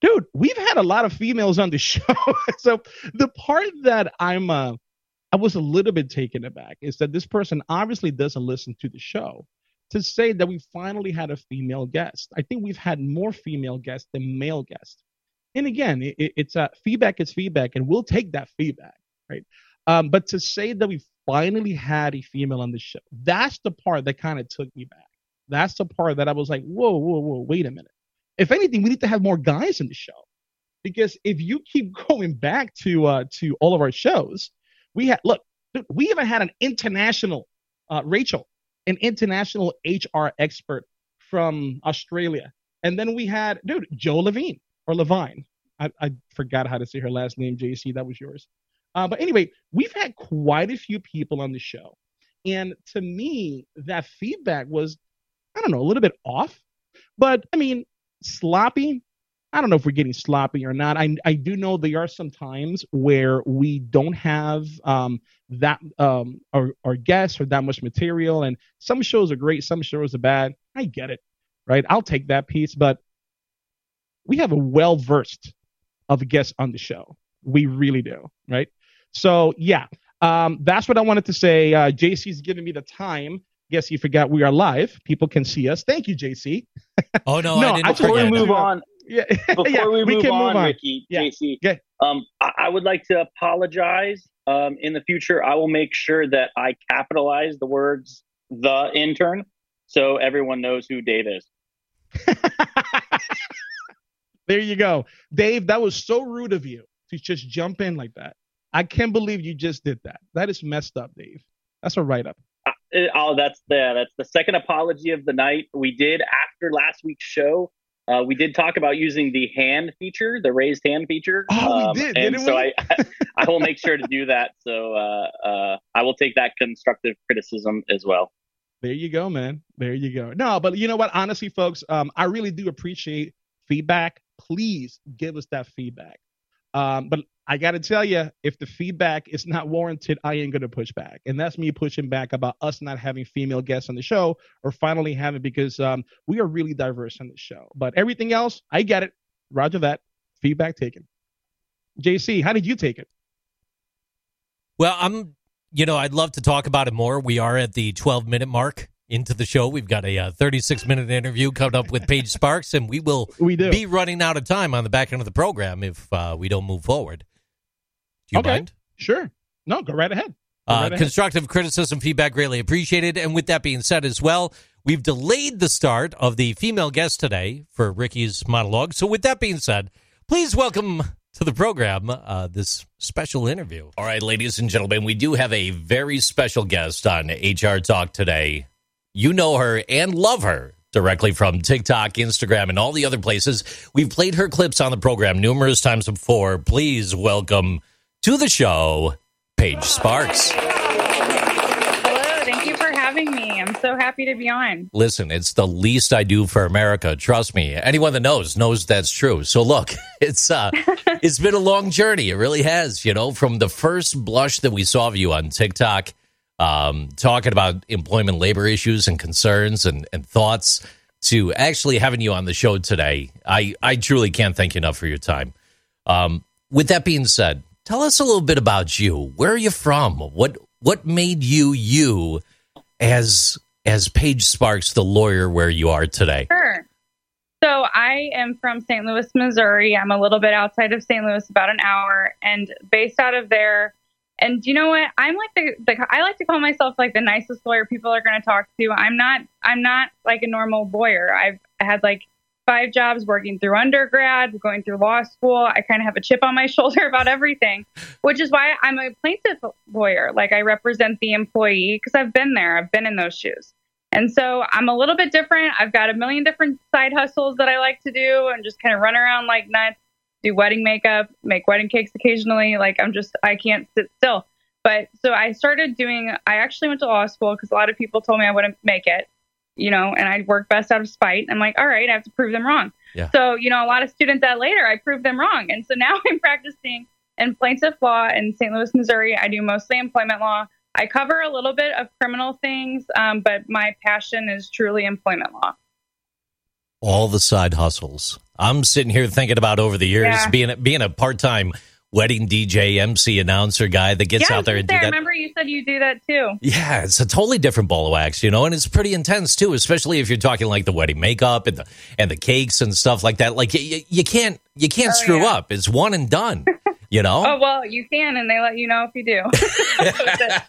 Dude, 0.00 0.24
we've 0.34 0.56
had 0.56 0.78
a 0.78 0.82
lot 0.82 1.04
of 1.04 1.12
females 1.12 1.58
on 1.60 1.70
the 1.70 1.78
show. 1.90 2.02
so 2.58 2.82
the 3.14 3.28
part 3.28 3.70
that 3.84 4.12
I'm 4.18 4.50
uh, 4.50 4.72
I 5.32 5.36
was 5.36 5.54
a 5.54 5.60
little 5.60 5.92
bit 5.92 6.10
taken 6.10 6.44
aback 6.44 6.76
is 6.82 6.98
that 6.98 7.12
this 7.12 7.26
person 7.26 7.62
obviously 7.68 8.10
doesn't 8.10 8.44
listen 8.44 8.76
to 8.80 8.88
the 8.88 8.98
show. 8.98 9.46
To 9.90 10.02
say 10.02 10.32
that 10.32 10.46
we 10.46 10.58
finally 10.72 11.10
had 11.10 11.30
a 11.30 11.36
female 11.36 11.84
guest, 11.84 12.32
I 12.36 12.42
think 12.42 12.62
we've 12.62 12.78
had 12.78 12.98
more 12.98 13.32
female 13.32 13.76
guests 13.76 14.08
than 14.12 14.38
male 14.38 14.62
guests. 14.62 15.02
And 15.54 15.66
again, 15.66 16.02
it, 16.02 16.14
it's 16.18 16.56
feedback 16.82 17.20
is 17.20 17.32
feedback, 17.32 17.72
and 17.74 17.86
we'll 17.86 18.02
take 18.02 18.32
that 18.32 18.48
feedback, 18.56 18.98
right? 19.28 19.44
Um, 19.86 20.08
but 20.08 20.26
to 20.28 20.40
say 20.40 20.72
that 20.72 20.88
we 20.88 21.02
finally 21.26 21.74
had 21.74 22.14
a 22.14 22.22
female 22.22 22.62
on 22.62 22.72
the 22.72 22.78
show, 22.78 23.00
that's 23.22 23.58
the 23.64 23.70
part 23.70 24.06
that 24.06 24.16
kind 24.16 24.40
of 24.40 24.48
took 24.48 24.74
me 24.74 24.86
back. 24.86 25.00
That's 25.48 25.74
the 25.74 25.84
part 25.84 26.16
that 26.16 26.28
I 26.28 26.32
was 26.32 26.48
like, 26.48 26.62
whoa, 26.64 26.96
whoa, 26.96 27.18
whoa, 27.18 27.40
wait 27.40 27.66
a 27.66 27.70
minute. 27.70 27.92
If 28.38 28.50
anything, 28.50 28.82
we 28.82 28.88
need 28.88 29.00
to 29.00 29.08
have 29.08 29.22
more 29.22 29.36
guys 29.36 29.80
in 29.80 29.88
the 29.88 29.94
show 29.94 30.12
because 30.82 31.18
if 31.24 31.40
you 31.40 31.60
keep 31.60 31.92
going 32.08 32.34
back 32.34 32.72
to 32.76 33.06
uh, 33.06 33.24
to 33.40 33.56
all 33.60 33.74
of 33.74 33.80
our 33.80 33.92
shows, 33.92 34.50
we 34.94 35.06
had 35.06 35.20
look, 35.24 35.42
dude, 35.74 35.86
we 35.90 36.08
even 36.08 36.26
had 36.26 36.42
an 36.42 36.50
international 36.60 37.48
uh, 37.90 38.02
Rachel, 38.04 38.48
an 38.86 38.96
international 39.00 39.74
HR 39.86 40.28
expert 40.38 40.84
from 41.18 41.80
Australia, 41.84 42.52
and 42.82 42.98
then 42.98 43.14
we 43.14 43.26
had 43.26 43.60
dude 43.66 43.86
Joe 43.94 44.18
Levine 44.18 44.60
or 44.86 44.94
Levine. 44.94 45.44
I, 45.80 45.90
I 46.00 46.12
forgot 46.34 46.66
how 46.66 46.78
to 46.78 46.86
say 46.86 47.00
her 47.00 47.10
last 47.10 47.38
name. 47.38 47.56
JC, 47.56 47.94
that 47.94 48.06
was 48.06 48.20
yours. 48.20 48.46
Uh, 48.94 49.08
but 49.08 49.20
anyway, 49.20 49.50
we've 49.72 49.92
had 49.92 50.14
quite 50.16 50.70
a 50.70 50.76
few 50.76 51.00
people 51.00 51.40
on 51.40 51.52
the 51.52 51.58
show, 51.58 51.96
and 52.44 52.74
to 52.92 53.00
me, 53.00 53.66
that 53.76 54.06
feedback 54.06 54.66
was, 54.68 54.98
I 55.56 55.60
don't 55.60 55.70
know, 55.70 55.80
a 55.80 55.88
little 55.88 56.02
bit 56.02 56.18
off. 56.24 56.60
But 57.18 57.44
I 57.52 57.56
mean, 57.56 57.84
sloppy. 58.22 59.02
I 59.52 59.60
don't 59.60 59.68
know 59.68 59.76
if 59.76 59.84
we're 59.84 59.92
getting 59.92 60.12
sloppy 60.14 60.64
or 60.64 60.72
not. 60.72 60.96
I 60.96 61.14
I 61.24 61.34
do 61.34 61.56
know 61.56 61.76
there 61.76 61.98
are 61.98 62.08
some 62.08 62.30
times 62.30 62.84
where 62.90 63.42
we 63.44 63.80
don't 63.80 64.14
have 64.14 64.66
um, 64.84 65.20
that 65.50 65.80
um, 65.98 66.40
our, 66.52 66.70
our 66.84 66.96
guests 66.96 67.40
or 67.40 67.44
that 67.46 67.62
much 67.62 67.82
material, 67.82 68.44
and 68.44 68.56
some 68.78 69.02
shows 69.02 69.30
are 69.30 69.36
great, 69.36 69.64
some 69.64 69.82
shows 69.82 70.14
are 70.14 70.18
bad. 70.18 70.54
I 70.74 70.86
get 70.86 71.10
it, 71.10 71.20
right? 71.66 71.84
I'll 71.90 72.02
take 72.02 72.28
that 72.28 72.46
piece, 72.46 72.74
but 72.74 72.98
we 74.26 74.38
have 74.38 74.52
a 74.52 74.56
well 74.56 74.96
versed 74.96 75.52
of 76.08 76.26
guests 76.28 76.54
on 76.58 76.72
the 76.72 76.78
show. 76.78 77.16
We 77.44 77.66
really 77.66 78.02
do, 78.02 78.30
right? 78.48 78.68
So 79.12 79.52
yeah, 79.58 79.86
um, 80.22 80.58
that's 80.62 80.88
what 80.88 80.96
I 80.96 81.02
wanted 81.02 81.26
to 81.26 81.32
say. 81.32 81.74
Uh, 81.74 81.90
JC's 81.90 82.40
giving 82.40 82.64
me 82.64 82.72
the 82.72 82.82
time. 82.82 83.42
Guess 83.70 83.90
you 83.90 83.98
forgot 83.98 84.30
we 84.30 84.42
are 84.42 84.52
live. 84.52 84.98
People 85.04 85.28
can 85.28 85.44
see 85.44 85.68
us. 85.68 85.82
Thank 85.82 86.06
you, 86.06 86.16
JC. 86.16 86.66
Oh 87.26 87.40
no, 87.40 87.60
No, 87.60 87.68
I 87.68 87.76
didn't 87.76 87.86
I 87.86 87.92
Before 87.92 88.14
we 88.14 88.30
move 88.30 88.50
on, 88.50 88.82
Yeah, 89.06 89.24
before 89.48 89.68
yeah, 89.68 89.86
we 89.86 90.04
move 90.04 90.22
can 90.22 90.30
on, 90.32 90.46
move 90.48 90.56
on. 90.56 90.64
Ricky, 90.66 91.06
Yeah. 91.08 91.22
JC, 91.22 91.58
Yeah. 91.62 91.76
um, 92.00 92.24
I, 92.40 92.52
I 92.58 92.68
would 92.68 92.84
like 92.84 93.04
to 93.04 93.20
apologize. 93.20 94.26
Um, 94.46 94.76
in 94.80 94.92
the 94.92 95.00
future, 95.02 95.42
I 95.44 95.54
will 95.54 95.68
make 95.68 95.94
sure 95.94 96.28
that 96.28 96.50
I 96.56 96.74
capitalize 96.90 97.58
the 97.60 97.66
words 97.66 98.24
"the 98.50 98.90
intern," 98.92 99.44
so 99.86 100.16
everyone 100.16 100.60
knows 100.60 100.86
who 100.88 101.00
Dave 101.00 101.26
is. 101.28 101.46
there 104.48 104.58
you 104.58 104.76
go, 104.76 105.06
Dave. 105.32 105.68
That 105.68 105.80
was 105.80 105.94
so 105.94 106.22
rude 106.22 106.52
of 106.52 106.66
you 106.66 106.82
to 107.10 107.18
just 107.18 107.48
jump 107.48 107.80
in 107.80 107.96
like 107.96 108.14
that. 108.14 108.34
I 108.72 108.82
can't 108.82 109.12
believe 109.12 109.40
you 109.42 109.54
just 109.54 109.84
did 109.84 110.00
that. 110.04 110.20
That 110.34 110.50
is 110.50 110.62
messed 110.62 110.96
up, 110.96 111.10
Dave. 111.16 111.42
That's 111.82 111.96
a 111.96 112.02
write 112.02 112.26
up. 112.26 112.36
Uh, 112.66 112.72
oh, 113.14 113.36
that's 113.36 113.62
the 113.68 113.92
that's 113.94 114.12
the 114.18 114.24
second 114.24 114.54
apology 114.56 115.10
of 115.10 115.24
the 115.24 115.32
night. 115.32 115.66
We 115.72 115.94
did 115.96 116.20
after 116.20 116.72
last 116.72 117.02
week's 117.04 117.24
show. 117.24 117.70
Uh, 118.12 118.22
we 118.22 118.34
did 118.34 118.54
talk 118.54 118.76
about 118.76 118.96
using 118.96 119.32
the 119.32 119.50
hand 119.56 119.92
feature, 119.98 120.38
the 120.42 120.52
raised 120.52 120.82
hand 120.84 121.06
feature. 121.08 121.46
Oh, 121.50 121.92
we 121.94 122.00
did, 122.00 122.18
and 122.18 122.40
so 122.40 122.56
we? 122.56 122.74
I, 122.76 123.04
I 123.36 123.44
will 123.46 123.60
make 123.60 123.78
sure 123.78 123.96
to 123.96 124.06
do 124.10 124.26
that. 124.26 124.50
So 124.58 124.94
uh, 124.94 125.28
uh, 125.46 125.76
I 125.94 126.02
will 126.02 126.14
take 126.14 126.34
that 126.34 126.52
constructive 126.58 127.16
criticism 127.26 127.82
as 127.88 128.04
well. 128.04 128.32
There 128.82 128.92
you 128.92 129.08
go, 129.08 129.30
man. 129.30 129.62
There 129.78 129.94
you 129.94 130.12
go. 130.12 130.32
No, 130.34 130.60
but 130.60 130.76
you 130.76 130.88
know 130.88 130.96
what? 130.96 131.10
Honestly, 131.14 131.48
folks, 131.48 131.84
um, 131.88 132.10
I 132.16 132.24
really 132.24 132.50
do 132.50 132.68
appreciate 132.68 133.32
feedback. 133.68 134.20
Please 134.40 135.00
give 135.16 135.36
us 135.36 135.46
that 135.52 135.66
feedback. 135.68 136.18
Um, 136.74 137.08
but 137.08 137.20
I 137.46 137.56
got 137.56 137.72
to 137.72 137.80
tell 137.80 138.04
you, 138.04 138.30
if 138.44 138.58
the 138.58 138.66
feedback 138.66 139.28
is 139.28 139.46
not 139.46 139.68
warranted, 139.68 140.18
I 140.22 140.34
ain't 140.34 140.52
going 140.52 140.62
to 140.62 140.68
push 140.68 140.92
back. 140.92 141.20
And 141.26 141.38
that's 141.38 141.58
me 141.58 141.72
pushing 141.72 142.08
back 142.08 142.32
about 142.32 142.56
us 142.60 142.80
not 142.80 142.98
having 142.98 143.24
female 143.24 143.60
guests 143.62 143.88
on 143.88 143.96
the 143.96 144.02
show 144.02 144.38
or 144.62 144.70
finally 144.70 145.12
having 145.12 145.42
because 145.42 145.80
um, 145.80 146.04
we 146.26 146.38
are 146.40 146.46
really 146.46 146.72
diverse 146.72 147.18
on 147.20 147.28
the 147.28 147.36
show. 147.36 147.68
But 147.74 147.94
everything 147.96 148.32
else, 148.32 148.62
I 148.70 148.82
get 148.82 149.02
it. 149.02 149.12
Roger 149.50 149.80
that. 149.80 150.00
Feedback 150.40 150.76
taken. 150.76 151.06
JC, 152.00 152.42
how 152.42 152.52
did 152.52 152.64
you 152.64 152.76
take 152.76 152.98
it? 152.98 153.08
Well, 154.78 154.96
I'm, 154.98 155.34
you 155.72 155.84
know, 155.86 155.96
I'd 155.96 156.14
love 156.14 156.32
to 156.32 156.40
talk 156.40 156.66
about 156.66 156.88
it 156.88 156.94
more. 156.94 157.20
We 157.20 157.38
are 157.38 157.56
at 157.56 157.74
the 157.74 157.92
12 157.92 158.26
minute 158.26 158.48
mark 158.48 158.88
into 159.08 159.34
the 159.34 159.44
show. 159.44 159.68
We've 159.68 159.86
got 159.86 160.04
a 160.04 160.16
uh, 160.18 160.30
36 160.30 160.86
minute 160.86 161.10
interview 161.10 161.50
coming 161.50 161.74
up 161.74 161.90
with 161.90 162.06
Paige 162.06 162.28
Sparks, 162.28 162.72
and 162.72 162.88
we 162.88 163.00
will 163.00 163.28
We 163.38 163.56
do. 163.56 163.70
be 163.70 163.84
running 163.86 164.22
out 164.22 164.36
of 164.36 164.44
time 164.44 164.74
on 164.74 164.84
the 164.84 164.90
back 164.90 165.12
end 165.12 165.20
of 165.20 165.26
the 165.26 165.32
program 165.32 165.82
if 165.82 166.10
uh, 166.12 166.36
we 166.38 166.48
don't 166.48 166.64
move 166.64 166.84
forward. 166.84 167.24
Do 168.32 168.36
you 168.36 168.40
Okay. 168.40 168.50
mind? 168.50 168.72
Sure. 168.96 169.30
No, 169.66 169.82
go 169.82 169.92
right 169.92 170.10
ahead. 170.10 170.34
Go 170.68 170.74
Uh, 170.74 170.80
right 170.82 170.92
ahead. 170.92 170.98
constructive 170.98 171.48
criticism, 171.48 172.00
feedback 172.00 172.32
greatly 172.32 172.58
appreciated. 172.58 173.16
And 173.18 173.34
with 173.34 173.46
that 173.46 173.62
being 173.62 173.82
said, 173.82 174.04
as 174.04 174.20
well, 174.22 174.52
we've 174.84 175.02
delayed 175.02 175.60
the 175.60 175.68
start 175.68 176.14
of 176.14 176.36
the 176.36 176.54
female 176.54 176.90
guest 176.90 177.20
today 177.20 177.64
for 177.70 177.92
Ricky's 177.92 178.46
monologue. 178.48 178.94
So, 178.94 179.06
with 179.06 179.22
that 179.22 179.38
being 179.40 179.58
said, 179.58 179.90
please 180.28 180.56
welcome 180.56 181.02
to 181.34 181.44
the 181.44 181.52
program 181.52 182.10
uh, 182.10 182.46
this 182.46 182.86
special 182.98 183.46
interview. 183.46 183.90
All 183.98 184.04
right, 184.04 184.22
ladies 184.22 184.58
and 184.58 184.70
gentlemen, 184.70 185.04
we 185.04 185.14
do 185.14 185.34
have 185.34 185.52
a 185.52 185.70
very 185.70 186.20
special 186.20 186.64
guest 186.64 187.06
on 187.06 187.28
HR 187.30 187.78
Talk 187.80 188.12
today. 188.12 188.66
You 189.14 189.32
know 189.32 189.56
her 189.58 189.82
and 189.88 190.14
love 190.14 190.42
her 190.42 190.74
directly 190.92 191.32
from 191.32 191.60
TikTok, 191.62 192.14
Instagram, 192.14 192.68
and 192.68 192.78
all 192.78 192.92
the 192.92 193.04
other 193.06 193.18
places. 193.18 193.64
We've 193.94 194.10
played 194.10 194.34
her 194.36 194.48
clips 194.48 194.80
on 194.80 194.90
the 194.90 194.96
program 194.98 195.38
numerous 195.40 195.80
times 195.80 196.06
before. 196.06 196.58
Please 196.58 197.14
welcome 197.14 197.80
to 198.22 198.36
the 198.36 198.48
show, 198.48 199.14
Paige 199.56 199.82
Sparks. 199.82 200.52
Hello, 200.54 202.44
thank 202.44 202.66
you 202.66 202.76
for 202.76 202.86
having 202.92 203.32
me. 203.32 203.60
I'm 203.60 203.74
so 203.76 203.96
happy 203.96 204.26
to 204.26 204.36
be 204.36 204.48
on. 204.48 204.88
Listen, 204.92 205.32
it's 205.32 205.54
the 205.54 205.66
least 205.66 206.12
I 206.12 206.22
do 206.22 206.46
for 206.46 206.64
America. 206.64 207.16
Trust 207.16 207.52
me. 207.54 207.74
Anyone 207.74 208.12
that 208.12 208.20
knows 208.20 208.56
knows 208.56 208.86
that's 208.86 209.10
true. 209.10 209.42
So 209.42 209.62
look, 209.62 209.90
it's 210.20 210.50
uh 210.52 210.70
it's 211.20 211.40
been 211.40 211.54
a 211.54 211.58
long 211.58 211.90
journey. 211.90 212.30
It 212.30 212.36
really 212.36 212.62
has, 212.62 213.04
you 213.04 213.12
know, 213.12 213.32
from 213.32 213.58
the 213.58 213.68
first 213.68 214.24
blush 214.24 214.60
that 214.60 214.70
we 214.70 214.84
saw 214.84 215.08
of 215.08 215.16
you 215.16 215.32
on 215.32 215.48
TikTok, 215.48 216.14
um, 216.60 217.08
talking 217.16 217.50
about 217.50 217.84
employment 217.88 218.38
labor 218.38 218.68
issues 218.68 219.08
and 219.08 219.18
concerns 219.18 219.84
and, 219.84 220.06
and 220.12 220.24
thoughts 220.24 220.86
to 221.22 221.52
actually 221.54 221.98
having 221.98 222.20
you 222.20 222.32
on 222.34 222.44
the 222.44 222.54
show 222.54 222.78
today. 222.78 223.30
I, 223.44 223.74
I 223.82 223.96
truly 223.96 224.30
can't 224.30 224.54
thank 224.56 224.76
you 224.76 224.78
enough 224.78 224.96
for 224.96 225.08
your 225.08 225.18
time. 225.18 225.54
Um, 226.06 226.44
with 226.70 226.88
that 226.88 227.04
being 227.04 227.26
said, 227.26 227.62
tell 227.84 228.02
us 228.02 228.20
a 228.20 228.24
little 228.24 228.40
bit 228.40 228.58
about 228.58 228.98
you. 228.98 229.32
Where 229.36 229.52
are 229.52 229.56
you 229.56 229.70
from? 229.70 230.18
What 230.18 230.56
what 230.80 231.06
made 231.06 231.42
you 231.42 231.72
you 231.72 232.40
as 233.00 233.58
as 233.84 234.08
Paige 234.08 234.44
Sparks, 234.44 234.92
the 234.92 235.04
lawyer, 235.04 235.48
where 235.48 235.70
you 235.70 235.90
are 235.90 236.06
today? 236.06 236.46
Sure. 236.50 236.86
So 237.62 237.84
I 237.94 238.30
am 238.34 238.58
from 238.60 238.80
St. 238.80 239.04
Louis, 239.04 239.28
Missouri. 239.34 239.96
I'm 239.96 240.10
a 240.10 240.20
little 240.20 240.40
bit 240.40 240.52
outside 240.52 240.92
of 240.92 241.02
St. 241.02 241.24
Louis, 241.24 241.48
about 241.48 241.70
an 241.70 241.78
hour, 241.80 242.34
and 242.42 242.72
based 242.90 243.20
out 243.20 243.34
of 243.34 243.48
there. 243.50 243.94
And 244.40 244.66
you 244.66 244.74
know 244.74 244.88
what? 244.88 245.10
I'm 245.16 245.36
like 245.36 245.50
the, 245.54 245.74
the 245.86 246.06
I 246.10 246.22
like 246.22 246.38
to 246.38 246.44
call 246.44 246.58
myself 246.58 246.96
like 246.98 247.12
the 247.12 247.20
nicest 247.20 247.64
lawyer 247.64 247.86
people 247.86 248.10
are 248.10 248.20
going 248.20 248.40
to 248.40 248.44
talk 248.44 248.66
to. 248.80 248.90
I'm 248.90 249.16
not 249.16 249.42
I'm 249.62 249.82
not 249.82 250.10
like 250.24 250.42
a 250.42 250.48
normal 250.48 250.90
lawyer. 250.92 251.32
I've 251.32 251.60
had 251.78 252.02
like 252.02 252.22
five 252.66 252.92
jobs 252.92 253.26
working 253.26 253.58
through 253.58 253.76
undergrad, 253.76 254.58
going 254.60 254.82
through 254.82 254.98
law 254.98 255.22
school. 255.22 255.56
I 255.56 255.80
kind 255.82 256.00
of 256.00 256.06
have 256.06 256.16
a 256.16 256.20
chip 256.20 256.40
on 256.42 256.54
my 256.54 256.66
shoulder 256.74 257.06
about 257.06 257.28
everything, 257.28 257.84
which 258.22 258.40
is 258.40 258.50
why 258.50 258.74
I'm 258.82 258.98
a 258.98 259.10
plaintiff 259.22 259.58
lawyer. 259.92 260.32
Like 260.34 260.52
I 260.52 260.60
represent 260.60 261.18
the 261.20 261.32
employee 261.32 262.00
because 262.02 262.14
I've 262.18 262.32
been 262.32 262.54
there. 262.54 262.78
I've 262.78 262.90
been 262.90 263.06
in 263.06 263.16
those 263.16 263.34
shoes. 263.34 263.74
And 264.12 264.30
so 264.30 264.64
I'm 264.70 264.88
a 264.88 264.96
little 264.96 265.16
bit 265.16 265.32
different. 265.32 265.72
I've 265.78 265.92
got 265.92 266.10
a 266.10 266.14
million 266.14 266.44
different 266.44 266.78
side 266.94 267.12
hustles 267.14 267.56
that 267.56 267.68
I 267.68 267.78
like 267.78 268.00
to 268.02 268.12
do 268.12 268.48
and 268.52 268.62
just 268.62 268.80
kind 268.80 268.94
of 268.94 269.00
run 269.00 269.16
around 269.16 269.46
like 269.46 269.70
nuts, 269.70 269.96
do 270.42 270.54
wedding 270.54 270.84
makeup, 270.84 271.30
make 271.42 271.66
wedding 271.66 271.88
cakes 271.88 272.10
occasionally. 272.14 272.76
Like 272.76 272.96
I'm 273.00 273.14
just, 273.14 273.34
I 273.42 273.56
can't 273.56 273.88
sit 273.96 274.10
still. 274.18 274.46
But 274.84 275.08
so 275.24 275.32
I 275.32 275.52
started 275.52 275.96
doing, 275.96 276.34
I 276.46 276.56
actually 276.56 276.88
went 276.88 277.00
to 277.00 277.06
law 277.06 277.26
school 277.26 277.54
because 277.54 277.70
a 277.70 277.74
lot 277.74 277.88
of 277.88 277.96
people 277.96 278.20
told 278.20 278.40
me 278.40 278.46
I 278.46 278.50
wouldn't 278.50 278.76
make 278.82 279.06
it, 279.06 279.28
you 279.76 279.90
know, 279.90 280.14
and 280.16 280.28
I'd 280.28 280.46
work 280.46 280.68
best 280.68 280.90
out 280.90 281.00
of 281.00 281.08
spite. 281.08 281.46
I'm 281.50 281.58
like, 281.58 281.78
all 281.78 281.86
right, 281.86 282.08
I 282.08 282.12
have 282.12 282.24
to 282.24 282.30
prove 282.30 282.52
them 282.52 282.66
wrong. 282.66 282.92
Yeah. 283.14 283.30
So, 283.30 283.54
you 283.54 283.70
know, 283.70 283.84
a 283.84 283.86
lot 283.86 284.02
of 284.02 284.10
students 284.10 284.40
that 284.42 284.58
later, 284.58 284.86
I 284.86 284.96
proved 284.96 285.24
them 285.24 285.38
wrong. 285.38 285.70
And 285.70 285.84
so 285.86 285.94
now 285.94 286.14
I'm 286.30 286.40
practicing 286.40 287.06
in 287.38 287.54
plaintiff 287.54 287.94
law 288.00 288.28
in 288.28 288.54
St. 288.56 288.72
Louis, 288.72 288.90
Missouri. 288.94 289.36
I 289.36 289.48
do 289.48 289.62
mostly 289.62 289.98
employment 289.98 290.40
law. 290.40 290.66
I 290.94 291.06
cover 291.06 291.40
a 291.40 291.48
little 291.50 291.74
bit 291.74 291.92
of 291.94 292.08
criminal 292.20 292.58
things, 292.60 293.04
um, 293.16 293.40
but 293.40 293.62
my 293.68 293.96
passion 294.04 294.48
is 294.50 294.68
truly 294.70 295.04
employment 295.06 295.52
law. 295.54 295.74
All 297.00 297.28
the 297.28 297.40
side 297.40 297.74
hustles. 297.74 298.38
I'm 298.58 298.84
sitting 298.84 299.10
here 299.10 299.26
thinking 299.26 299.58
about 299.58 299.80
over 299.80 299.98
the 299.98 300.06
years 300.06 300.26
Yeah. 300.34 300.50
being 300.50 300.82
being 300.82 301.02
a 301.02 301.08
part 301.08 301.38
time 301.38 301.72
wedding 302.12 302.46
DJ, 302.48 302.98
MC, 302.98 303.38
announcer 303.40 303.88
guy 303.88 304.14
that 304.14 304.26
gets 304.28 304.50
yeah, 304.50 304.58
out 304.58 304.64
there 304.66 304.76
and 304.76 304.86
do 304.86 304.94
I 304.94 304.98
that. 305.00 305.04
remember 305.06 305.32
you 305.32 305.50
said 305.56 305.68
you 305.68 305.84
do 305.84 305.98
that 306.00 306.20
too. 306.28 306.50
Yeah, 306.60 307.04
it's 307.04 307.20
a 307.20 307.26
totally 307.26 307.58
different 307.58 307.88
ball 307.88 308.06
of 308.06 308.12
wax, 308.12 308.42
you 308.42 308.50
know, 308.50 308.66
and 308.66 308.74
it's 308.74 308.86
pretty 308.86 309.14
intense 309.14 309.56
too, 309.56 309.72
especially 309.72 310.20
if 310.20 310.28
you're 310.28 310.36
talking 310.38 310.66
like 310.66 310.84
the 310.84 310.92
wedding 310.92 311.18
makeup 311.20 311.66
and 311.66 311.78
the 311.78 311.86
and 312.18 312.30
the 312.30 312.36
cakes 312.36 312.80
and 312.82 312.94
stuff 312.96 313.24
like 313.24 313.38
that. 313.38 313.56
Like 313.56 313.72
you, 313.74 314.02
you 314.08 314.24
can't 314.24 314.60
you 314.76 314.88
can't 314.88 315.10
Oh, 315.10 315.22
screw 315.22 315.38
yeah. 315.42 315.52
up. 315.52 315.72
It's 315.72 315.88
one 315.88 316.12
and 316.14 316.28
done, 316.28 316.66
you 317.10 317.22
know. 317.22 317.44
Oh 317.46 317.58
well, 317.58 317.86
you 317.86 318.06
can, 318.12 318.36
and 318.36 318.48
they 318.50 318.60
let 318.60 318.76
you 318.76 318.86
know 318.88 319.08
if 319.08 319.10
you 319.14 319.24
do. 319.24 319.42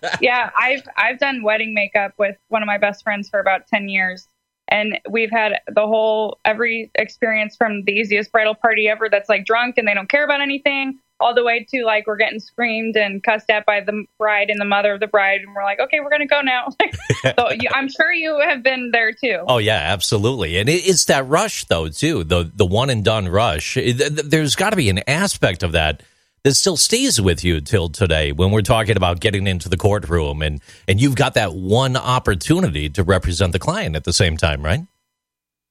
Yeah, 0.21 0.50
I've 0.57 0.83
I've 0.95 1.19
done 1.19 1.43
wedding 1.43 1.73
makeup 1.73 2.13
with 2.17 2.38
one 2.50 2.62
of 2.63 2.67
my 2.67 2.77
best 2.77 3.03
friends 3.03 3.29
for 3.29 3.39
about 3.39 3.67
ten 3.67 3.89
years, 3.89 4.27
and 4.67 5.00
we've 5.09 5.31
had 5.31 5.59
the 5.67 5.85
whole 5.85 6.39
every 6.45 6.89
experience 6.95 7.55
from 7.55 7.83
the 7.83 7.91
easiest 7.93 8.31
bridal 8.31 8.55
party 8.55 8.88
ever 8.88 9.09
that's 9.09 9.27
like 9.29 9.45
drunk 9.45 9.77
and 9.77 9.88
they 9.88 9.93
don't 9.93 10.09
care 10.09 10.23
about 10.23 10.41
anything, 10.41 11.00
all 11.20 11.34
the 11.34 11.43
way 11.43 11.65
to 11.70 11.84
like 11.86 12.08
we're 12.08 12.17
getting 12.17 12.39
screamed 12.39 12.96
and 12.96 13.24
cussed 13.24 13.50
at 13.50 13.65
by 13.65 13.82
the 13.82 14.05
bride 14.17 14.50
and 14.50 14.60
the 14.60 14.65
mother 14.65 14.93
of 14.93 15.00
the 15.00 15.08
bride, 15.08 15.41
and 15.41 15.55
we're 15.55 15.63
like, 15.63 15.79
okay, 15.79 16.00
we're 16.00 16.10
gonna 16.10 16.27
go 16.27 16.41
now. 16.41 16.67
so 17.38 17.51
you, 17.51 17.70
I'm 17.74 17.89
sure 17.89 18.12
you 18.12 18.39
have 18.39 18.63
been 18.63 18.91
there 18.91 19.12
too. 19.12 19.43
Oh 19.48 19.58
yeah, 19.58 19.77
absolutely, 19.77 20.58
and 20.58 20.67
it, 20.70 20.88
it's 20.88 21.05
that 21.05 21.27
rush 21.27 21.65
though 21.65 21.89
too 21.89 22.24
the 22.24 22.51
the 22.53 22.65
one 22.65 22.89
and 22.89 23.03
done 23.03 23.27
rush. 23.27 23.77
It- 23.77 23.98
th- 23.98 24.15
th- 24.15 24.27
there's 24.27 24.55
got 24.55 24.72
to 24.72 24.75
be 24.75 24.89
an 24.89 25.00
aspect 25.08 25.63
of 25.63 25.72
that 25.74 26.03
that 26.43 26.55
still 26.55 26.75
stays 26.75 27.22
with 27.22 27.43
you 27.43 27.62
till 27.62 27.88
today 27.88 28.34
when 28.34 28.51
we're 28.51 28.62
talking 28.62 28.98
about 28.98 29.22
getting 29.22 29.48
into 29.48 29.70
the 29.70 29.77
courtroom 29.77 30.41
and 30.41 30.62
and 30.88 31.00
you've 31.01 31.15
got 31.15 31.36
that 31.36 31.53
one 31.53 31.96
opportunity 31.96 32.89
to 32.89 33.03
represent 33.03 33.53
the 33.53 33.60
client 33.60 33.96
at 33.96 34.03
the 34.03 34.13
same 34.13 34.36
time, 34.36 34.62
right? 34.62 34.82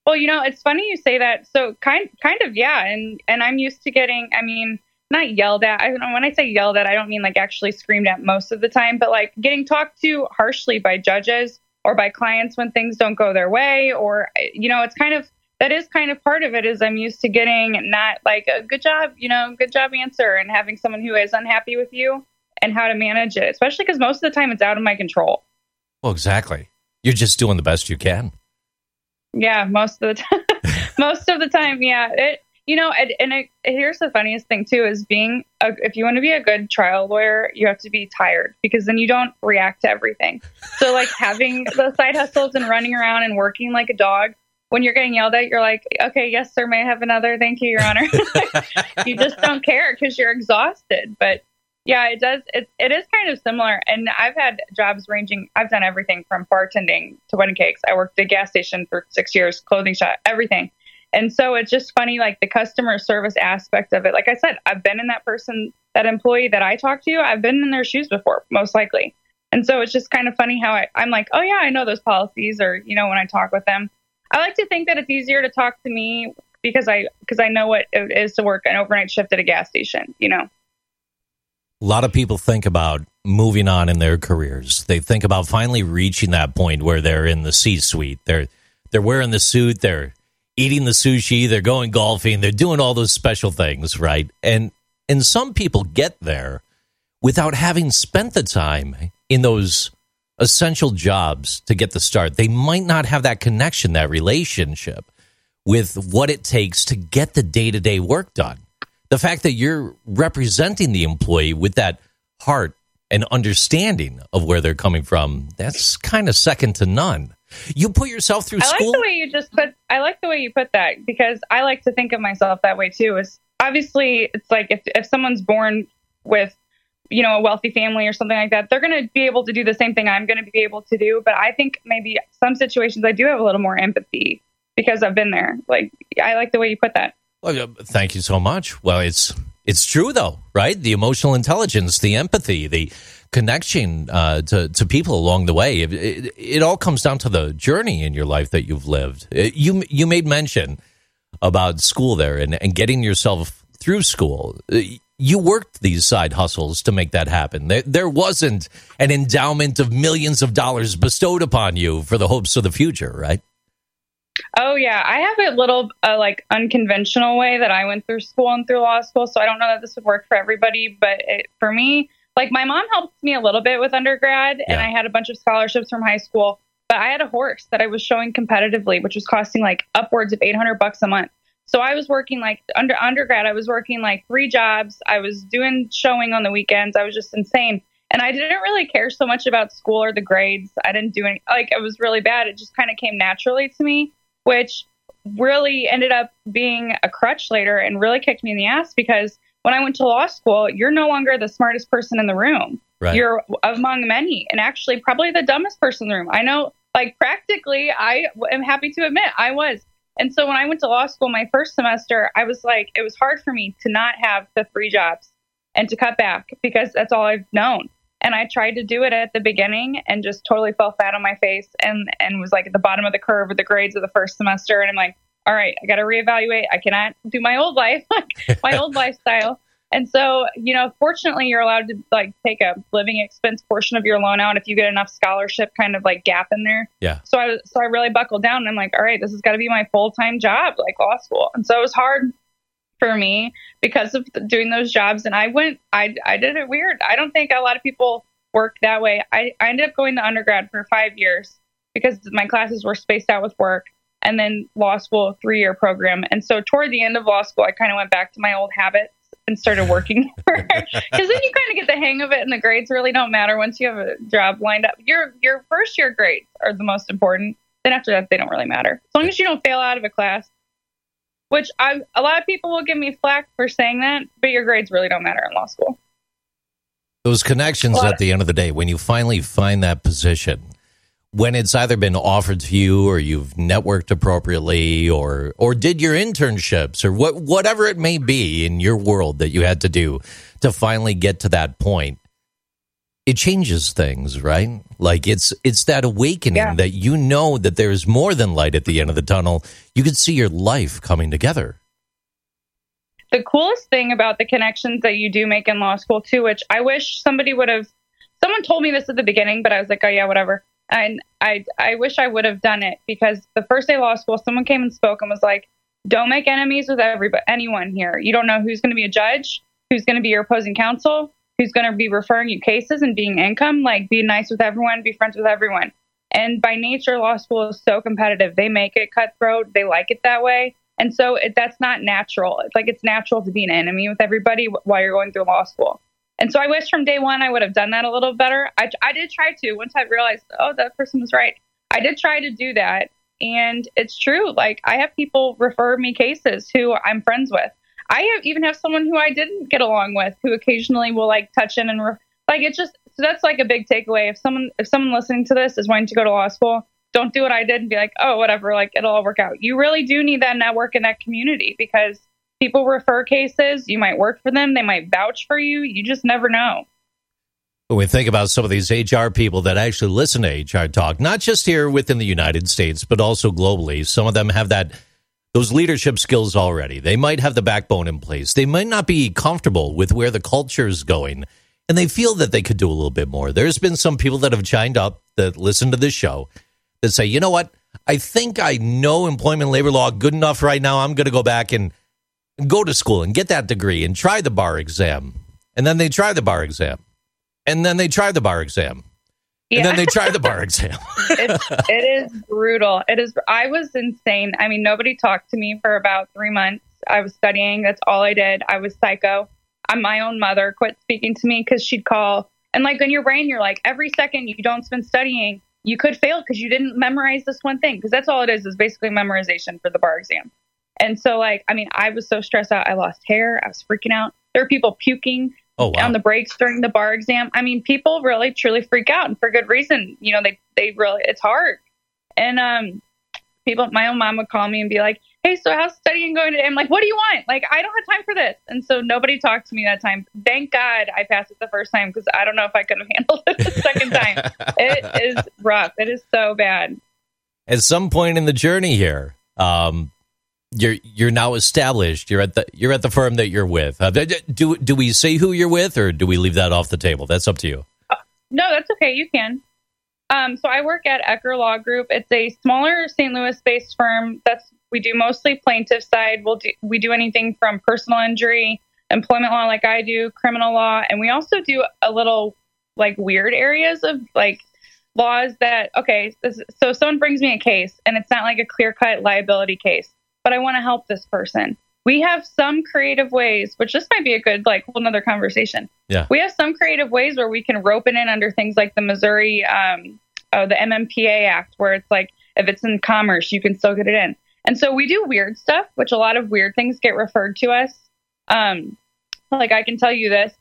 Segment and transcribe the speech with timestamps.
[0.07, 1.47] Well, you know, it's funny you say that.
[1.47, 4.79] So kind kind of yeah, and and I'm used to getting I mean,
[5.13, 5.81] not yelled at.
[5.81, 8.23] I don't know when I say yelled at, I don't mean like actually screamed at
[8.23, 12.57] most of the time, but like getting talked to harshly by judges or by clients
[12.57, 16.11] when things don't go their way or you know, it's kind of that is kind
[16.11, 19.29] of part of it is I'm used to getting not like a good job, you
[19.29, 22.27] know, good job answer and having someone who is unhappy with you
[22.61, 24.97] and how to manage it, especially because most of the time it's out of my
[24.97, 25.45] control.
[26.03, 26.69] Well, exactly.
[27.05, 28.33] You're just doing the best you can.
[29.35, 30.41] Yeah, most of the time.
[30.99, 32.09] most of the time, yeah.
[32.13, 35.97] It, you know, and, and it, here's the funniest thing too: is being a, if
[35.97, 38.99] you want to be a good trial lawyer, you have to be tired because then
[38.99, 40.41] you don't react to everything.
[40.79, 44.33] So, like having the side hustles and running around and working like a dog
[44.73, 47.37] when you're getting yelled at, you're like, okay, yes, sir, may I have another?
[47.37, 48.09] Thank you, Your Honor.
[49.07, 51.15] you just don't care because you're exhausted.
[51.21, 51.45] But
[51.85, 52.41] yeah, it does.
[52.55, 53.83] It, it is kind of similar.
[53.87, 57.83] And I've had jobs ranging, I've done everything from bartending to wedding cakes.
[57.87, 60.71] I worked at a gas station for six years, clothing shop, everything.
[61.13, 64.15] And so it's just funny, like the customer service aspect of it.
[64.15, 67.43] Like I said, I've been in that person, that employee that I talked to, I've
[67.43, 69.15] been in their shoes before, most likely.
[69.53, 71.85] And so it's just kind of funny how I, I'm like, oh, yeah, I know
[71.85, 73.91] those policies, or, you know, when I talk with them.
[74.31, 77.49] I like to think that it's easier to talk to me because I because I
[77.49, 80.15] know what it is to work an overnight shift at a gas station.
[80.19, 80.49] You know,
[81.81, 84.85] a lot of people think about moving on in their careers.
[84.85, 88.21] They think about finally reaching that point where they're in the C-suite.
[88.25, 88.49] They're
[88.91, 89.81] they're wearing the suit.
[89.81, 90.15] They're
[90.57, 91.49] eating the sushi.
[91.49, 92.41] They're going golfing.
[92.41, 94.31] They're doing all those special things, right?
[94.43, 94.73] And
[95.09, 96.63] and some people get there
[97.21, 98.97] without having spent the time
[99.29, 99.91] in those
[100.39, 102.37] essential jobs to get the start.
[102.37, 105.11] They might not have that connection, that relationship
[105.65, 108.59] with what it takes to get the day to day work done.
[109.11, 112.01] The fact that you're representing the employee with that
[112.41, 112.77] heart
[113.11, 117.35] and understanding of where they're coming from, that's kind of second to none.
[117.75, 118.93] You put yourself through I school.
[118.93, 119.75] like the way you just put.
[119.91, 122.77] I like the way you put that because I like to think of myself that
[122.77, 123.17] way too.
[123.19, 125.87] Is obviously it's like if if someone's born
[126.25, 126.55] with
[127.13, 129.53] you know, a wealthy family or something like that, they're going to be able to
[129.53, 131.23] do the same thing I'm going to be able to do.
[131.25, 134.43] But I think maybe some situations I do have a little more empathy
[134.77, 135.59] because I've been there.
[135.69, 137.15] Like, I like the way you put that.
[137.43, 138.83] Well, thank you so much.
[138.83, 139.35] Well, it's
[139.65, 140.81] it's true though, right?
[140.81, 142.93] The emotional intelligence, the empathy, the
[143.33, 145.81] connection uh, to to people along the way.
[145.81, 149.27] It, it, it, all comes down to the journey in your life that you've lived.
[149.31, 150.79] It, you you made mention
[151.41, 154.61] about school there and, and getting yourself through school
[155.23, 157.69] you worked these side hustles to make that happen.
[157.69, 158.69] There, there wasn't
[158.99, 163.15] an endowment of millions of dollars bestowed upon you for the hopes of the future,
[163.17, 163.41] right?
[164.59, 168.53] Oh yeah, I have a little uh, like unconventional way that I went through school
[168.53, 169.29] and through law school.
[169.29, 172.51] So I don't know that this would work for everybody, but it, for me, like
[172.51, 174.65] my mom helped me a little bit with undergrad, yeah.
[174.69, 176.61] and I had a bunch of scholarships from high school.
[176.89, 180.33] But I had a horse that I was showing competitively, which was costing like upwards
[180.33, 181.31] of eight hundred bucks a month.
[181.67, 184.99] So I was working like under undergrad, I was working like three jobs.
[185.07, 186.97] I was doing showing on the weekends.
[186.97, 187.81] I was just insane.
[188.11, 190.71] And I didn't really care so much about school or the grades.
[190.85, 192.47] I didn't do any like it was really bad.
[192.47, 194.13] It just kind of came naturally to me,
[194.45, 194.85] which
[195.39, 199.39] really ended up being a crutch later and really kicked me in the ass because
[199.63, 202.81] when I went to law school, you're no longer the smartest person in the room.
[203.01, 203.15] Right.
[203.15, 206.29] You're among many and actually probably the dumbest person in the room.
[206.31, 209.81] I know like practically I am happy to admit I was
[210.19, 213.03] and so when I went to law school my first semester, I was like, it
[213.03, 215.33] was hard for me to not have the three jobs
[215.75, 217.89] and to cut back because that's all I've known.
[218.21, 221.23] And I tried to do it at the beginning and just totally fell flat on
[221.23, 223.97] my face and, and was like at the bottom of the curve with the grades
[223.97, 224.81] of the first semester.
[224.81, 226.65] And I'm like, all right, I got to reevaluate.
[226.71, 228.05] I cannot do my old life,
[228.63, 229.61] my old lifestyle.
[229.93, 234.05] And so, you know, fortunately, you're allowed to like take a living expense portion of
[234.05, 236.89] your loan out if you get enough scholarship kind of like gap in there.
[237.01, 237.21] Yeah.
[237.25, 239.53] So I so I really buckled down and I'm like, all right, this has got
[239.53, 241.51] to be my full time job, like law school.
[241.55, 242.33] And so it was hard
[242.99, 243.53] for me
[243.83, 245.27] because of doing those jobs.
[245.27, 246.99] And I went, I I did it weird.
[247.07, 248.25] I don't think a lot of people
[248.55, 249.23] work that way.
[249.31, 251.59] I I ended up going to undergrad for five years
[251.93, 253.85] because my classes were spaced out with work
[254.23, 256.25] and then law school three year program.
[256.31, 258.55] And so toward the end of law school, I kind of went back to my
[258.55, 259.13] old habits
[259.49, 260.69] and started working because
[261.13, 263.59] then you kind of get the hang of it and the grades really don't matter
[263.59, 264.95] once you have a job lined up.
[264.99, 267.57] Your your first year grades are the most important.
[267.85, 269.01] Then after that they don't really matter.
[269.05, 270.49] As long as you don't fail out of a class
[271.49, 274.65] which I, a lot of people will give me flack for saying that but your
[274.65, 275.99] grades really don't matter in law school.
[277.25, 280.63] Those connections at the end of the day when you finally find that position
[281.33, 286.15] when it's either been offered to you or you've networked appropriately or or did your
[286.15, 290.21] internships or what whatever it may be in your world that you had to do
[290.61, 292.19] to finally get to that point
[293.25, 296.75] it changes things right like it's it's that awakening Yeah.
[296.75, 299.65] that you know that there's more than light at the end of the tunnel
[299.95, 301.79] you could see your life coming together
[303.31, 306.63] the coolest thing about the connections that you do make in law school too, which
[306.69, 307.87] I wish somebody would have
[308.45, 310.63] someone told me this at the beginning, but I was like, oh yeah, whatever.
[310.93, 314.15] And I I wish I would have done it because the first day of law
[314.15, 315.69] school, someone came and spoke and was like,
[316.07, 318.19] don't make enemies with everybody anyone here.
[318.19, 320.75] You don't know who's going to be a judge, who's going to be your opposing
[320.75, 323.83] counsel, who's going to be referring you cases and being income.
[323.83, 325.93] Like be nice with everyone, be friends with everyone.
[326.31, 328.57] And by nature, law school is so competitive.
[328.57, 329.73] They make it cutthroat.
[329.75, 330.75] They like it that way.
[330.99, 332.61] And so it, that's not natural.
[332.65, 335.65] It's like it's natural to be an enemy with everybody while you're going through law
[335.65, 336.01] school.
[336.39, 338.71] And so I wish from day one I would have done that a little better.
[338.79, 339.75] I, I did try to.
[339.75, 341.55] Once I realized, oh, that person was right,
[341.91, 343.11] I did try to do that.
[343.41, 344.53] And it's true.
[344.53, 347.71] Like I have people refer me cases who I'm friends with.
[348.11, 351.53] I have even have someone who I didn't get along with who occasionally will like
[351.53, 352.17] touch in and re-
[352.49, 354.31] like it's just so that's like a big takeaway.
[354.31, 357.33] If someone if someone listening to this is wanting to go to law school, don't
[357.33, 359.57] do what I did and be like, oh, whatever, like it'll all work out.
[359.61, 362.21] You really do need that network and that community because
[362.63, 363.89] people refer cases.
[363.89, 364.75] You might work for them.
[364.75, 365.81] They might vouch for you.
[365.81, 366.85] You just never know.
[367.89, 371.19] when we think about some of these HR people that actually listen to HR talk,
[371.19, 374.93] not just here within the United States, but also globally, some of them have that
[375.55, 377.01] those leadership skills already.
[377.01, 378.55] They might have the backbone in place.
[378.55, 381.45] They might not be comfortable with where the culture is going,
[381.89, 383.53] and they feel that they could do a little bit more.
[383.53, 386.49] There's been some people that have chimed up that listen to this show
[387.03, 387.75] that say, you know what?
[388.07, 391.01] I think I know employment labor law good enough right now.
[391.01, 391.93] I'm going to go back and
[392.69, 395.35] go to school and get that degree and try the bar exam.
[395.77, 397.05] And then they try the bar exam.
[397.67, 399.05] And then they try the bar exam.
[399.71, 400.99] And then they try the bar exam.
[401.31, 403.03] it's, it is brutal.
[403.09, 403.35] It is.
[403.49, 404.53] I was insane.
[404.59, 406.85] I mean, nobody talked to me for about three months.
[407.09, 407.83] I was studying.
[407.83, 408.63] That's all I did.
[408.69, 409.49] I was psycho.
[409.89, 412.51] I'm my own mother quit speaking to me because she'd call.
[412.75, 416.17] And like in your brain, you're like, every second you don't spend studying, you could
[416.17, 417.97] fail because you didn't memorize this one thing.
[417.97, 420.51] Because that's all it is, is basically memorization for the bar exam.
[421.01, 422.87] And so, like, I mean, I was so stressed out.
[422.89, 423.61] I lost hair.
[423.65, 424.35] I was freaking out.
[424.55, 426.05] There were people puking Oh, wow.
[426.05, 427.51] on the breaks during the bar exam.
[427.55, 430.17] I mean, people really truly freak out and for good reason.
[430.21, 431.79] You know, they they really it's hard.
[432.37, 433.03] And um
[433.65, 436.53] people my own mom would call me and be like, Hey, so how's studying going
[436.53, 436.65] today?
[436.67, 437.49] I'm like, What do you want?
[437.49, 438.55] Like, I don't have time for this.
[438.69, 440.27] And so nobody talked to me that time.
[440.45, 442.99] Thank God I passed it the first time because I don't know if I could
[442.99, 444.53] have handled it the second time.
[444.79, 445.93] it is rough.
[445.97, 447.01] It is so bad.
[447.67, 450.13] At some point in the journey here, um,
[450.73, 452.31] you're you're now established.
[452.31, 454.01] You're at the you're at the firm that you're with.
[454.01, 456.97] Uh, do do we say who you're with, or do we leave that off the
[456.97, 457.27] table?
[457.27, 457.85] That's up to you.
[458.51, 459.13] No, that's okay.
[459.13, 459.63] You can.
[460.29, 462.07] Um, so I work at Ecker Law Group.
[462.11, 463.33] It's a smaller St.
[463.35, 464.41] Louis-based firm.
[464.45, 466.43] That's we do mostly plaintiff side.
[466.45, 468.81] We'll do we do anything from personal injury,
[469.11, 472.55] employment law, like I do, criminal law, and we also do a little
[472.97, 474.61] like weird areas of like
[475.15, 476.35] laws that okay.
[476.43, 480.09] This, so someone brings me a case, and it's not like a clear-cut liability case,
[480.45, 481.77] but I want to help this person.
[482.05, 485.89] We have some creative ways, which this might be a good like whole another conversation
[486.09, 486.27] Yeah.
[486.31, 489.03] we have some creative ways where we can rope it in under things like the
[489.03, 490.19] Missouri, um,
[490.53, 494.07] uh, the MMPA Act, where it's like if it's in commerce, you can still get
[494.09, 494.37] it in.
[494.67, 497.71] And so we do weird stuff, which a lot of weird things get referred to
[497.71, 497.93] us.
[498.49, 498.97] Um,
[499.51, 500.53] like I can tell you this,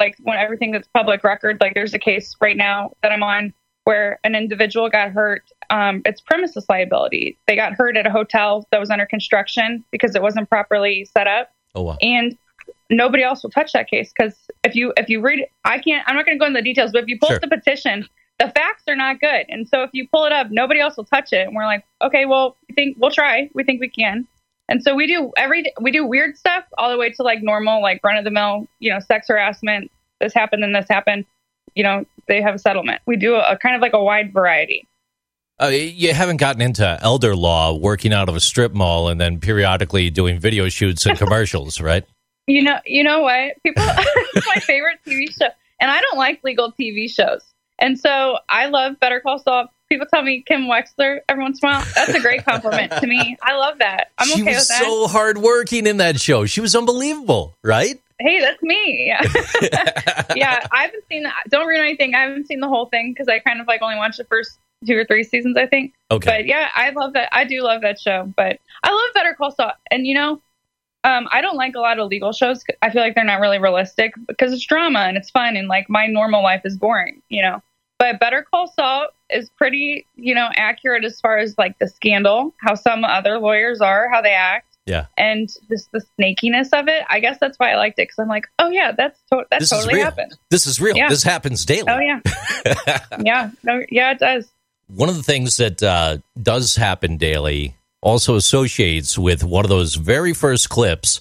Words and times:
like 0.00 0.16
when 0.22 0.38
everything 0.38 0.72
that's 0.72 0.88
public 0.88 1.22
record, 1.24 1.58
like 1.60 1.74
there's 1.74 1.94
a 1.94 1.98
case 1.98 2.34
right 2.40 2.56
now 2.56 2.92
that 3.02 3.12
I'm 3.12 3.22
on 3.22 3.52
where 3.84 4.18
an 4.24 4.34
individual 4.34 4.88
got 4.88 5.10
hurt. 5.12 5.42
Um, 5.70 6.02
it's 6.04 6.20
premises 6.20 6.66
liability. 6.68 7.38
They 7.46 7.56
got 7.56 7.72
hurt 7.74 7.96
at 7.96 8.06
a 8.06 8.10
hotel 8.10 8.66
that 8.70 8.80
was 8.80 8.90
under 8.90 9.06
construction 9.06 9.84
because 9.90 10.14
it 10.14 10.22
wasn't 10.22 10.48
properly 10.48 11.04
set 11.04 11.26
up. 11.26 11.50
Oh 11.74 11.82
wow. 11.82 11.96
and 12.00 12.36
nobody 12.88 13.22
else 13.22 13.42
will 13.42 13.50
touch 13.50 13.72
that 13.72 13.88
case 13.88 14.12
because 14.16 14.34
if 14.62 14.74
you 14.76 14.92
if 14.96 15.08
you 15.08 15.20
read 15.20 15.44
i 15.64 15.78
can't 15.78 16.02
i'm 16.06 16.14
not 16.14 16.24
going 16.24 16.36
to 16.38 16.40
go 16.40 16.46
into 16.46 16.58
the 16.58 16.62
details 16.64 16.92
but 16.92 17.02
if 17.02 17.08
you 17.08 17.18
pull 17.18 17.28
Sure. 17.28 17.36
up 17.36 17.42
the 17.42 17.48
petition 17.48 18.06
the 18.40 18.50
facts 18.54 18.82
are 18.88 18.96
not 18.96 19.20
good. 19.20 19.46
And 19.48 19.68
so 19.68 19.82
if 19.84 19.90
you 19.92 20.08
pull 20.08 20.24
it 20.24 20.32
up 20.32 20.48
nobody 20.50 20.80
else 20.80 20.96
will 20.96 21.04
touch 21.04 21.32
it. 21.32 21.46
And 21.46 21.54
we're 21.54 21.66
like 21.66 21.84
okay 22.02 22.26
well 22.26 22.56
we 22.68 22.74
think 22.74 22.96
we'll 23.00 23.10
try. 23.10 23.48
We 23.54 23.64
think 23.64 23.80
we 23.80 23.88
can. 23.88 24.26
And 24.68 24.82
so 24.82 24.94
we 24.94 25.06
do 25.06 25.32
every 25.36 25.72
we 25.80 25.90
do 25.92 26.04
weird 26.06 26.36
stuff 26.36 26.64
all 26.78 26.90
the 26.90 26.96
way 26.98 27.10
to 27.10 27.22
like 27.22 27.42
normal 27.42 27.80
like 27.82 28.00
run 28.02 28.16
of 28.16 28.24
the 28.24 28.30
mill 28.30 28.66
you 28.80 28.90
know 28.92 28.98
sex 29.00 29.26
harassment. 29.28 29.90
This 30.20 30.34
happened 30.34 30.64
and 30.64 30.74
this 30.74 30.86
happened. 30.88 31.26
You 31.74 31.84
know 31.84 32.04
they 32.28 32.40
have 32.42 32.54
a 32.54 32.58
settlement. 32.58 33.02
We 33.06 33.16
do 33.16 33.34
a, 33.34 33.52
a 33.52 33.58
kind 33.58 33.76
of 33.76 33.82
like 33.82 33.92
a 33.94 34.02
wide 34.02 34.32
variety 34.32 34.88
Uh, 35.60 35.66
you 35.66 36.12
haven't 36.12 36.38
gotten 36.38 36.60
into 36.60 36.98
elder 37.00 37.36
law, 37.36 37.72
working 37.74 38.12
out 38.12 38.28
of 38.28 38.34
a 38.34 38.40
strip 38.40 38.72
mall, 38.72 39.08
and 39.08 39.20
then 39.20 39.38
periodically 39.38 40.10
doing 40.10 40.38
video 40.38 40.68
shoots 40.68 41.06
and 41.06 41.16
commercials, 41.18 41.80
right? 41.80 42.04
You 42.46 42.62
know, 42.62 42.78
you 42.84 43.04
know 43.04 43.20
what? 43.20 43.62
People, 43.62 43.84
it's 43.86 44.46
my 44.46 44.60
favorite 44.60 44.98
TV 45.06 45.30
show, 45.30 45.48
and 45.80 45.90
I 45.90 46.00
don't 46.00 46.18
like 46.18 46.42
legal 46.42 46.72
TV 46.72 47.08
shows. 47.08 47.42
And 47.78 47.98
so 47.98 48.38
I 48.48 48.66
love 48.66 48.98
Better 49.00 49.20
Call 49.20 49.38
Saul. 49.38 49.68
People 49.88 50.06
tell 50.12 50.22
me 50.22 50.42
Kim 50.46 50.62
Wexler 50.62 51.20
every 51.28 51.42
once 51.42 51.60
in 51.62 51.68
a 51.68 51.72
while. 51.72 51.84
That's 51.94 52.14
a 52.14 52.20
great 52.20 52.44
compliment 52.44 52.92
to 52.92 53.06
me. 53.06 53.36
I 53.42 53.56
love 53.56 53.78
that. 53.78 54.10
I'm 54.18 54.28
she 54.28 54.42
okay 54.42 54.54
was 54.54 54.60
with 54.60 54.68
that. 54.68 54.82
so 54.82 55.06
hardworking 55.08 55.86
in 55.86 55.98
that 55.98 56.20
show. 56.20 56.46
She 56.46 56.60
was 56.60 56.74
unbelievable, 56.74 57.54
right? 57.62 58.00
hey, 58.20 58.40
that's 58.40 58.62
me. 58.62 59.06
Yeah. 59.06 59.22
yeah, 60.36 60.66
I 60.70 60.82
haven't 60.84 61.04
seen. 61.10 61.24
that. 61.24 61.34
Don't 61.48 61.66
ruin 61.66 61.80
anything. 61.80 62.14
I 62.14 62.22
haven't 62.22 62.46
seen 62.46 62.60
the 62.60 62.68
whole 62.68 62.86
thing 62.86 63.12
because 63.12 63.28
I 63.28 63.38
kind 63.38 63.60
of 63.60 63.66
like 63.66 63.82
only 63.82 63.96
watched 63.96 64.18
the 64.18 64.24
first 64.24 64.58
two 64.86 64.96
or 64.96 65.04
three 65.04 65.24
seasons, 65.24 65.56
I 65.56 65.66
think. 65.66 65.94
Okay. 66.10 66.30
But 66.30 66.46
yeah, 66.46 66.68
I 66.74 66.90
love 66.90 67.14
that. 67.14 67.28
I 67.32 67.44
do 67.44 67.62
love 67.62 67.82
that 67.82 68.00
show. 68.00 68.32
But 68.36 68.58
I 68.82 68.90
love 68.92 69.14
Better 69.14 69.34
Call 69.34 69.50
Saul. 69.50 69.72
And 69.90 70.06
you 70.06 70.14
know, 70.14 70.40
um, 71.04 71.28
I 71.30 71.40
don't 71.42 71.56
like 71.56 71.74
a 71.74 71.80
lot 71.80 71.98
of 71.98 72.08
legal 72.08 72.32
shows. 72.32 72.64
I 72.80 72.90
feel 72.90 73.02
like 73.02 73.14
they're 73.14 73.24
not 73.24 73.40
really 73.40 73.58
realistic 73.58 74.14
because 74.26 74.52
it's 74.52 74.64
drama 74.64 75.00
and 75.00 75.16
it's 75.16 75.30
fun 75.30 75.56
and 75.56 75.68
like 75.68 75.88
my 75.90 76.06
normal 76.06 76.42
life 76.42 76.62
is 76.64 76.76
boring, 76.76 77.22
you 77.28 77.42
know. 77.42 77.62
But 77.98 78.18
Better 78.18 78.44
Call 78.50 78.68
Saul 78.68 79.08
is 79.30 79.50
pretty, 79.50 80.06
you 80.16 80.34
know, 80.34 80.48
accurate 80.56 81.04
as 81.04 81.20
far 81.20 81.38
as 81.38 81.56
like 81.56 81.78
the 81.78 81.88
scandal, 81.88 82.54
how 82.58 82.74
some 82.74 83.04
other 83.04 83.38
lawyers 83.38 83.80
are, 83.80 84.08
how 84.10 84.20
they 84.20 84.32
act. 84.32 84.66
Yeah. 84.86 85.06
And 85.16 85.48
just 85.70 85.90
the 85.92 86.04
snakiness 86.18 86.78
of 86.78 86.88
it. 86.88 87.04
I 87.08 87.20
guess 87.20 87.38
that's 87.40 87.58
why 87.58 87.72
I 87.72 87.76
liked 87.76 87.98
it 87.98 88.02
because 88.02 88.18
I'm 88.18 88.28
like, 88.28 88.46
oh 88.58 88.68
yeah, 88.68 88.92
that's 88.92 89.18
to- 89.32 89.46
that 89.50 89.60
This 89.60 89.70
totally 89.70 90.00
happened. 90.00 90.36
This 90.50 90.66
is 90.66 90.80
real. 90.80 90.96
Yeah. 90.96 91.08
This 91.08 91.22
happens 91.22 91.64
daily. 91.64 91.88
Oh 91.88 91.98
yeah, 91.98 92.20
yeah, 93.20 93.50
no, 93.62 93.82
yeah, 93.90 94.12
it 94.12 94.18
does. 94.18 94.48
One 94.94 95.08
of 95.08 95.16
the 95.16 95.22
things 95.22 95.56
that 95.56 95.82
uh, 95.82 96.18
does 96.40 96.76
happen 96.76 97.16
daily 97.16 97.76
also 98.00 98.36
associates 98.36 99.18
with 99.18 99.42
one 99.42 99.64
of 99.64 99.68
those 99.68 99.96
very 99.96 100.32
first 100.32 100.68
clips 100.68 101.20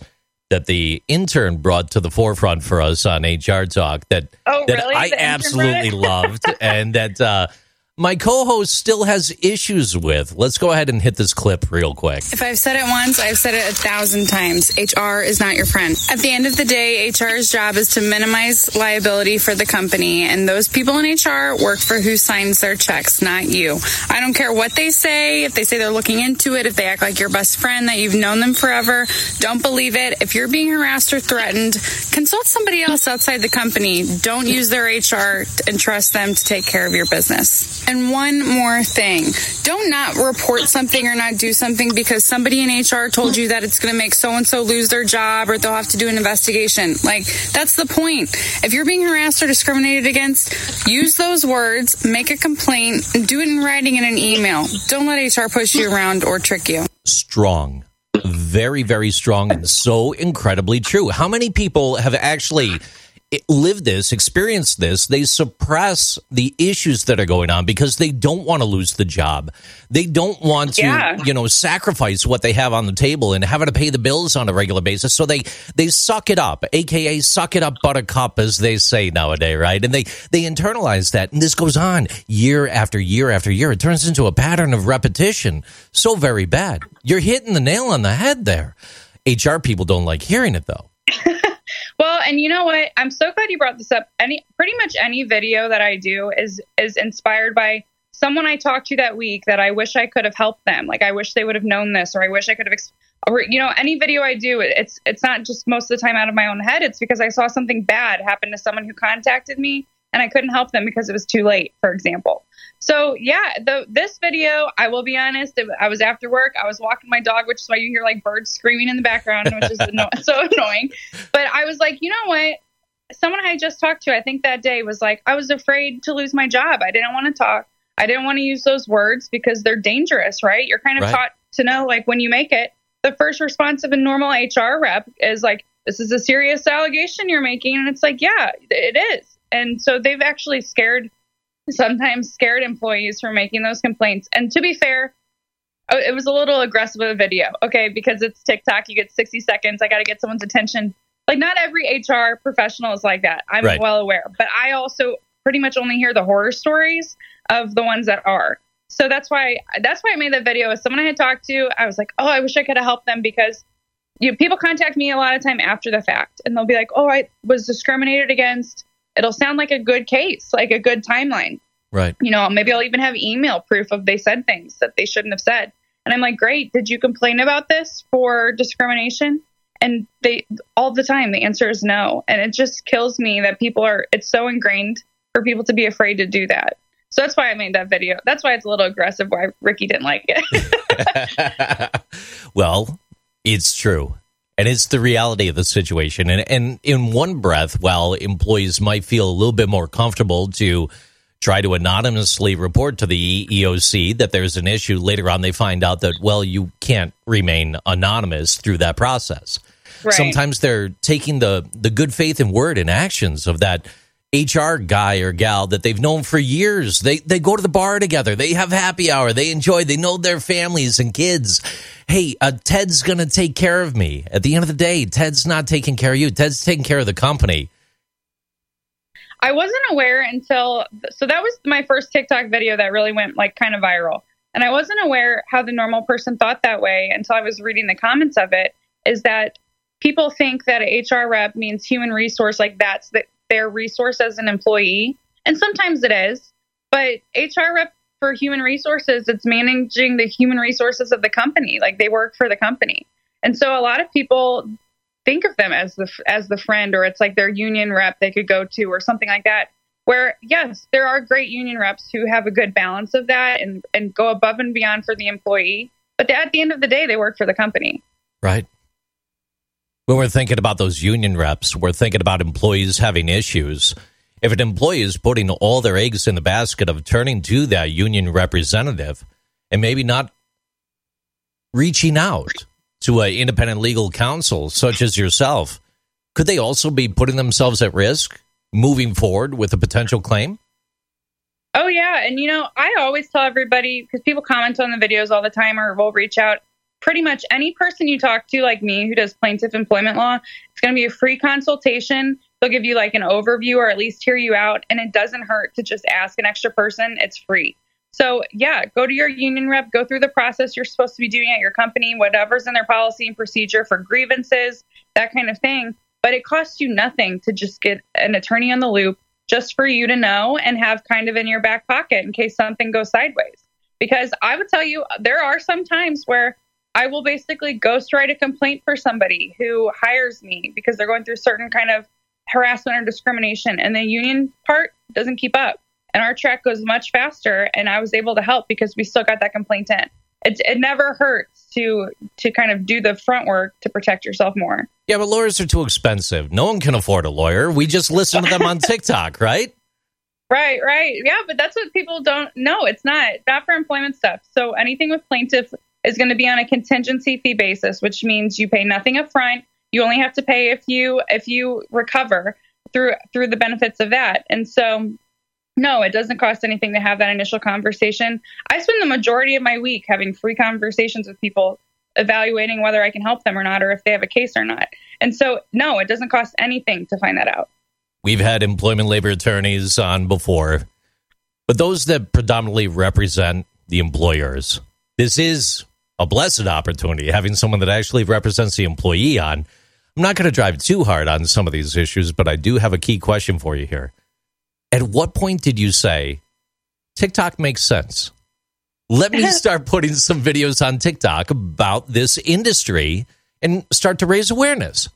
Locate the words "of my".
106.30-106.48, 369.56-369.80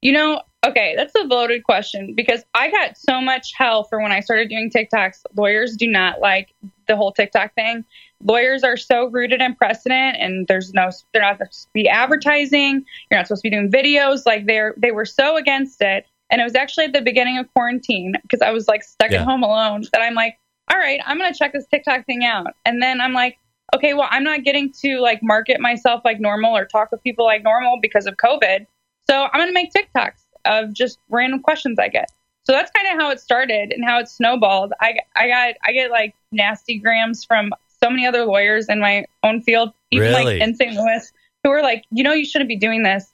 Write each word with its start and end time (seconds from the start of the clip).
You 0.00 0.12
know, 0.12 0.42
okay, 0.66 0.94
that's 0.96 1.14
a 1.14 1.24
loaded 1.24 1.62
question 1.62 2.14
because 2.16 2.42
I 2.54 2.70
got 2.70 2.96
so 2.96 3.20
much 3.20 3.52
hell 3.56 3.84
for 3.84 4.00
when 4.00 4.10
I 4.10 4.20
started 4.20 4.48
doing 4.48 4.70
TikToks. 4.70 5.22
Lawyers 5.36 5.76
do 5.76 5.86
not 5.86 6.20
like 6.20 6.52
the 6.88 6.96
whole 6.96 7.12
TikTok 7.12 7.54
thing. 7.54 7.84
Lawyers 8.24 8.62
are 8.62 8.76
so 8.76 9.06
rooted 9.06 9.40
in 9.40 9.54
precedent, 9.54 10.16
and 10.18 10.46
there's 10.46 10.72
no, 10.72 10.90
they're 11.12 11.22
not 11.22 11.38
supposed 11.38 11.62
to 11.62 11.68
be 11.74 11.88
advertising. 11.88 12.84
You're 13.10 13.18
not 13.18 13.26
supposed 13.26 13.42
to 13.42 13.50
be 13.50 13.56
doing 13.56 13.70
videos. 13.70 14.22
Like 14.26 14.46
they're, 14.46 14.74
they 14.76 14.92
were 14.92 15.04
so 15.04 15.36
against 15.36 15.80
it. 15.80 16.06
And 16.30 16.40
it 16.40 16.44
was 16.44 16.54
actually 16.54 16.86
at 16.86 16.94
the 16.94 17.02
beginning 17.02 17.38
of 17.38 17.52
quarantine 17.52 18.14
because 18.22 18.40
I 18.40 18.52
was 18.52 18.66
like 18.66 18.82
stuck 18.82 19.10
yeah. 19.10 19.20
at 19.20 19.26
home 19.26 19.42
alone 19.42 19.84
that 19.92 20.00
I'm 20.00 20.14
like, 20.14 20.38
all 20.72 20.78
right, 20.78 21.00
I'm 21.04 21.18
going 21.18 21.30
to 21.30 21.38
check 21.38 21.52
this 21.52 21.66
TikTok 21.66 22.06
thing 22.06 22.24
out. 22.24 22.54
And 22.64 22.80
then 22.80 23.00
I'm 23.00 23.12
like, 23.12 23.38
okay, 23.74 23.92
well, 23.92 24.08
I'm 24.10 24.24
not 24.24 24.44
getting 24.44 24.72
to 24.80 25.00
like 25.00 25.20
market 25.22 25.60
myself 25.60 26.02
like 26.04 26.20
normal 26.20 26.56
or 26.56 26.64
talk 26.64 26.90
with 26.90 27.02
people 27.02 27.26
like 27.26 27.42
normal 27.42 27.78
because 27.82 28.06
of 28.06 28.16
COVID. 28.16 28.66
So 29.10 29.24
I'm 29.24 29.40
going 29.40 29.48
to 29.48 29.52
make 29.52 29.72
TikToks 29.72 30.24
of 30.46 30.72
just 30.72 30.98
random 31.10 31.40
questions 31.40 31.78
I 31.78 31.88
get. 31.88 32.10
So 32.44 32.52
that's 32.52 32.70
kind 32.72 32.88
of 32.88 33.00
how 33.00 33.10
it 33.10 33.20
started 33.20 33.72
and 33.72 33.84
how 33.84 33.98
it 34.00 34.08
snowballed. 34.08 34.72
I, 34.80 34.96
I 35.14 35.28
got 35.28 35.54
I 35.64 35.72
get 35.72 35.90
like 35.90 36.14
nasty 36.32 36.78
grams 36.78 37.24
from 37.24 37.52
so 37.82 37.90
many 37.90 38.06
other 38.06 38.24
lawyers 38.24 38.68
in 38.68 38.80
my 38.80 39.04
own 39.22 39.42
field, 39.42 39.72
even 39.90 40.08
really? 40.08 40.24
like 40.24 40.40
in 40.40 40.54
St. 40.54 40.74
Louis, 40.74 41.12
who 41.42 41.50
are 41.50 41.62
like, 41.62 41.84
you 41.90 42.04
know, 42.04 42.12
you 42.12 42.24
shouldn't 42.24 42.48
be 42.48 42.56
doing 42.56 42.82
this. 42.82 43.12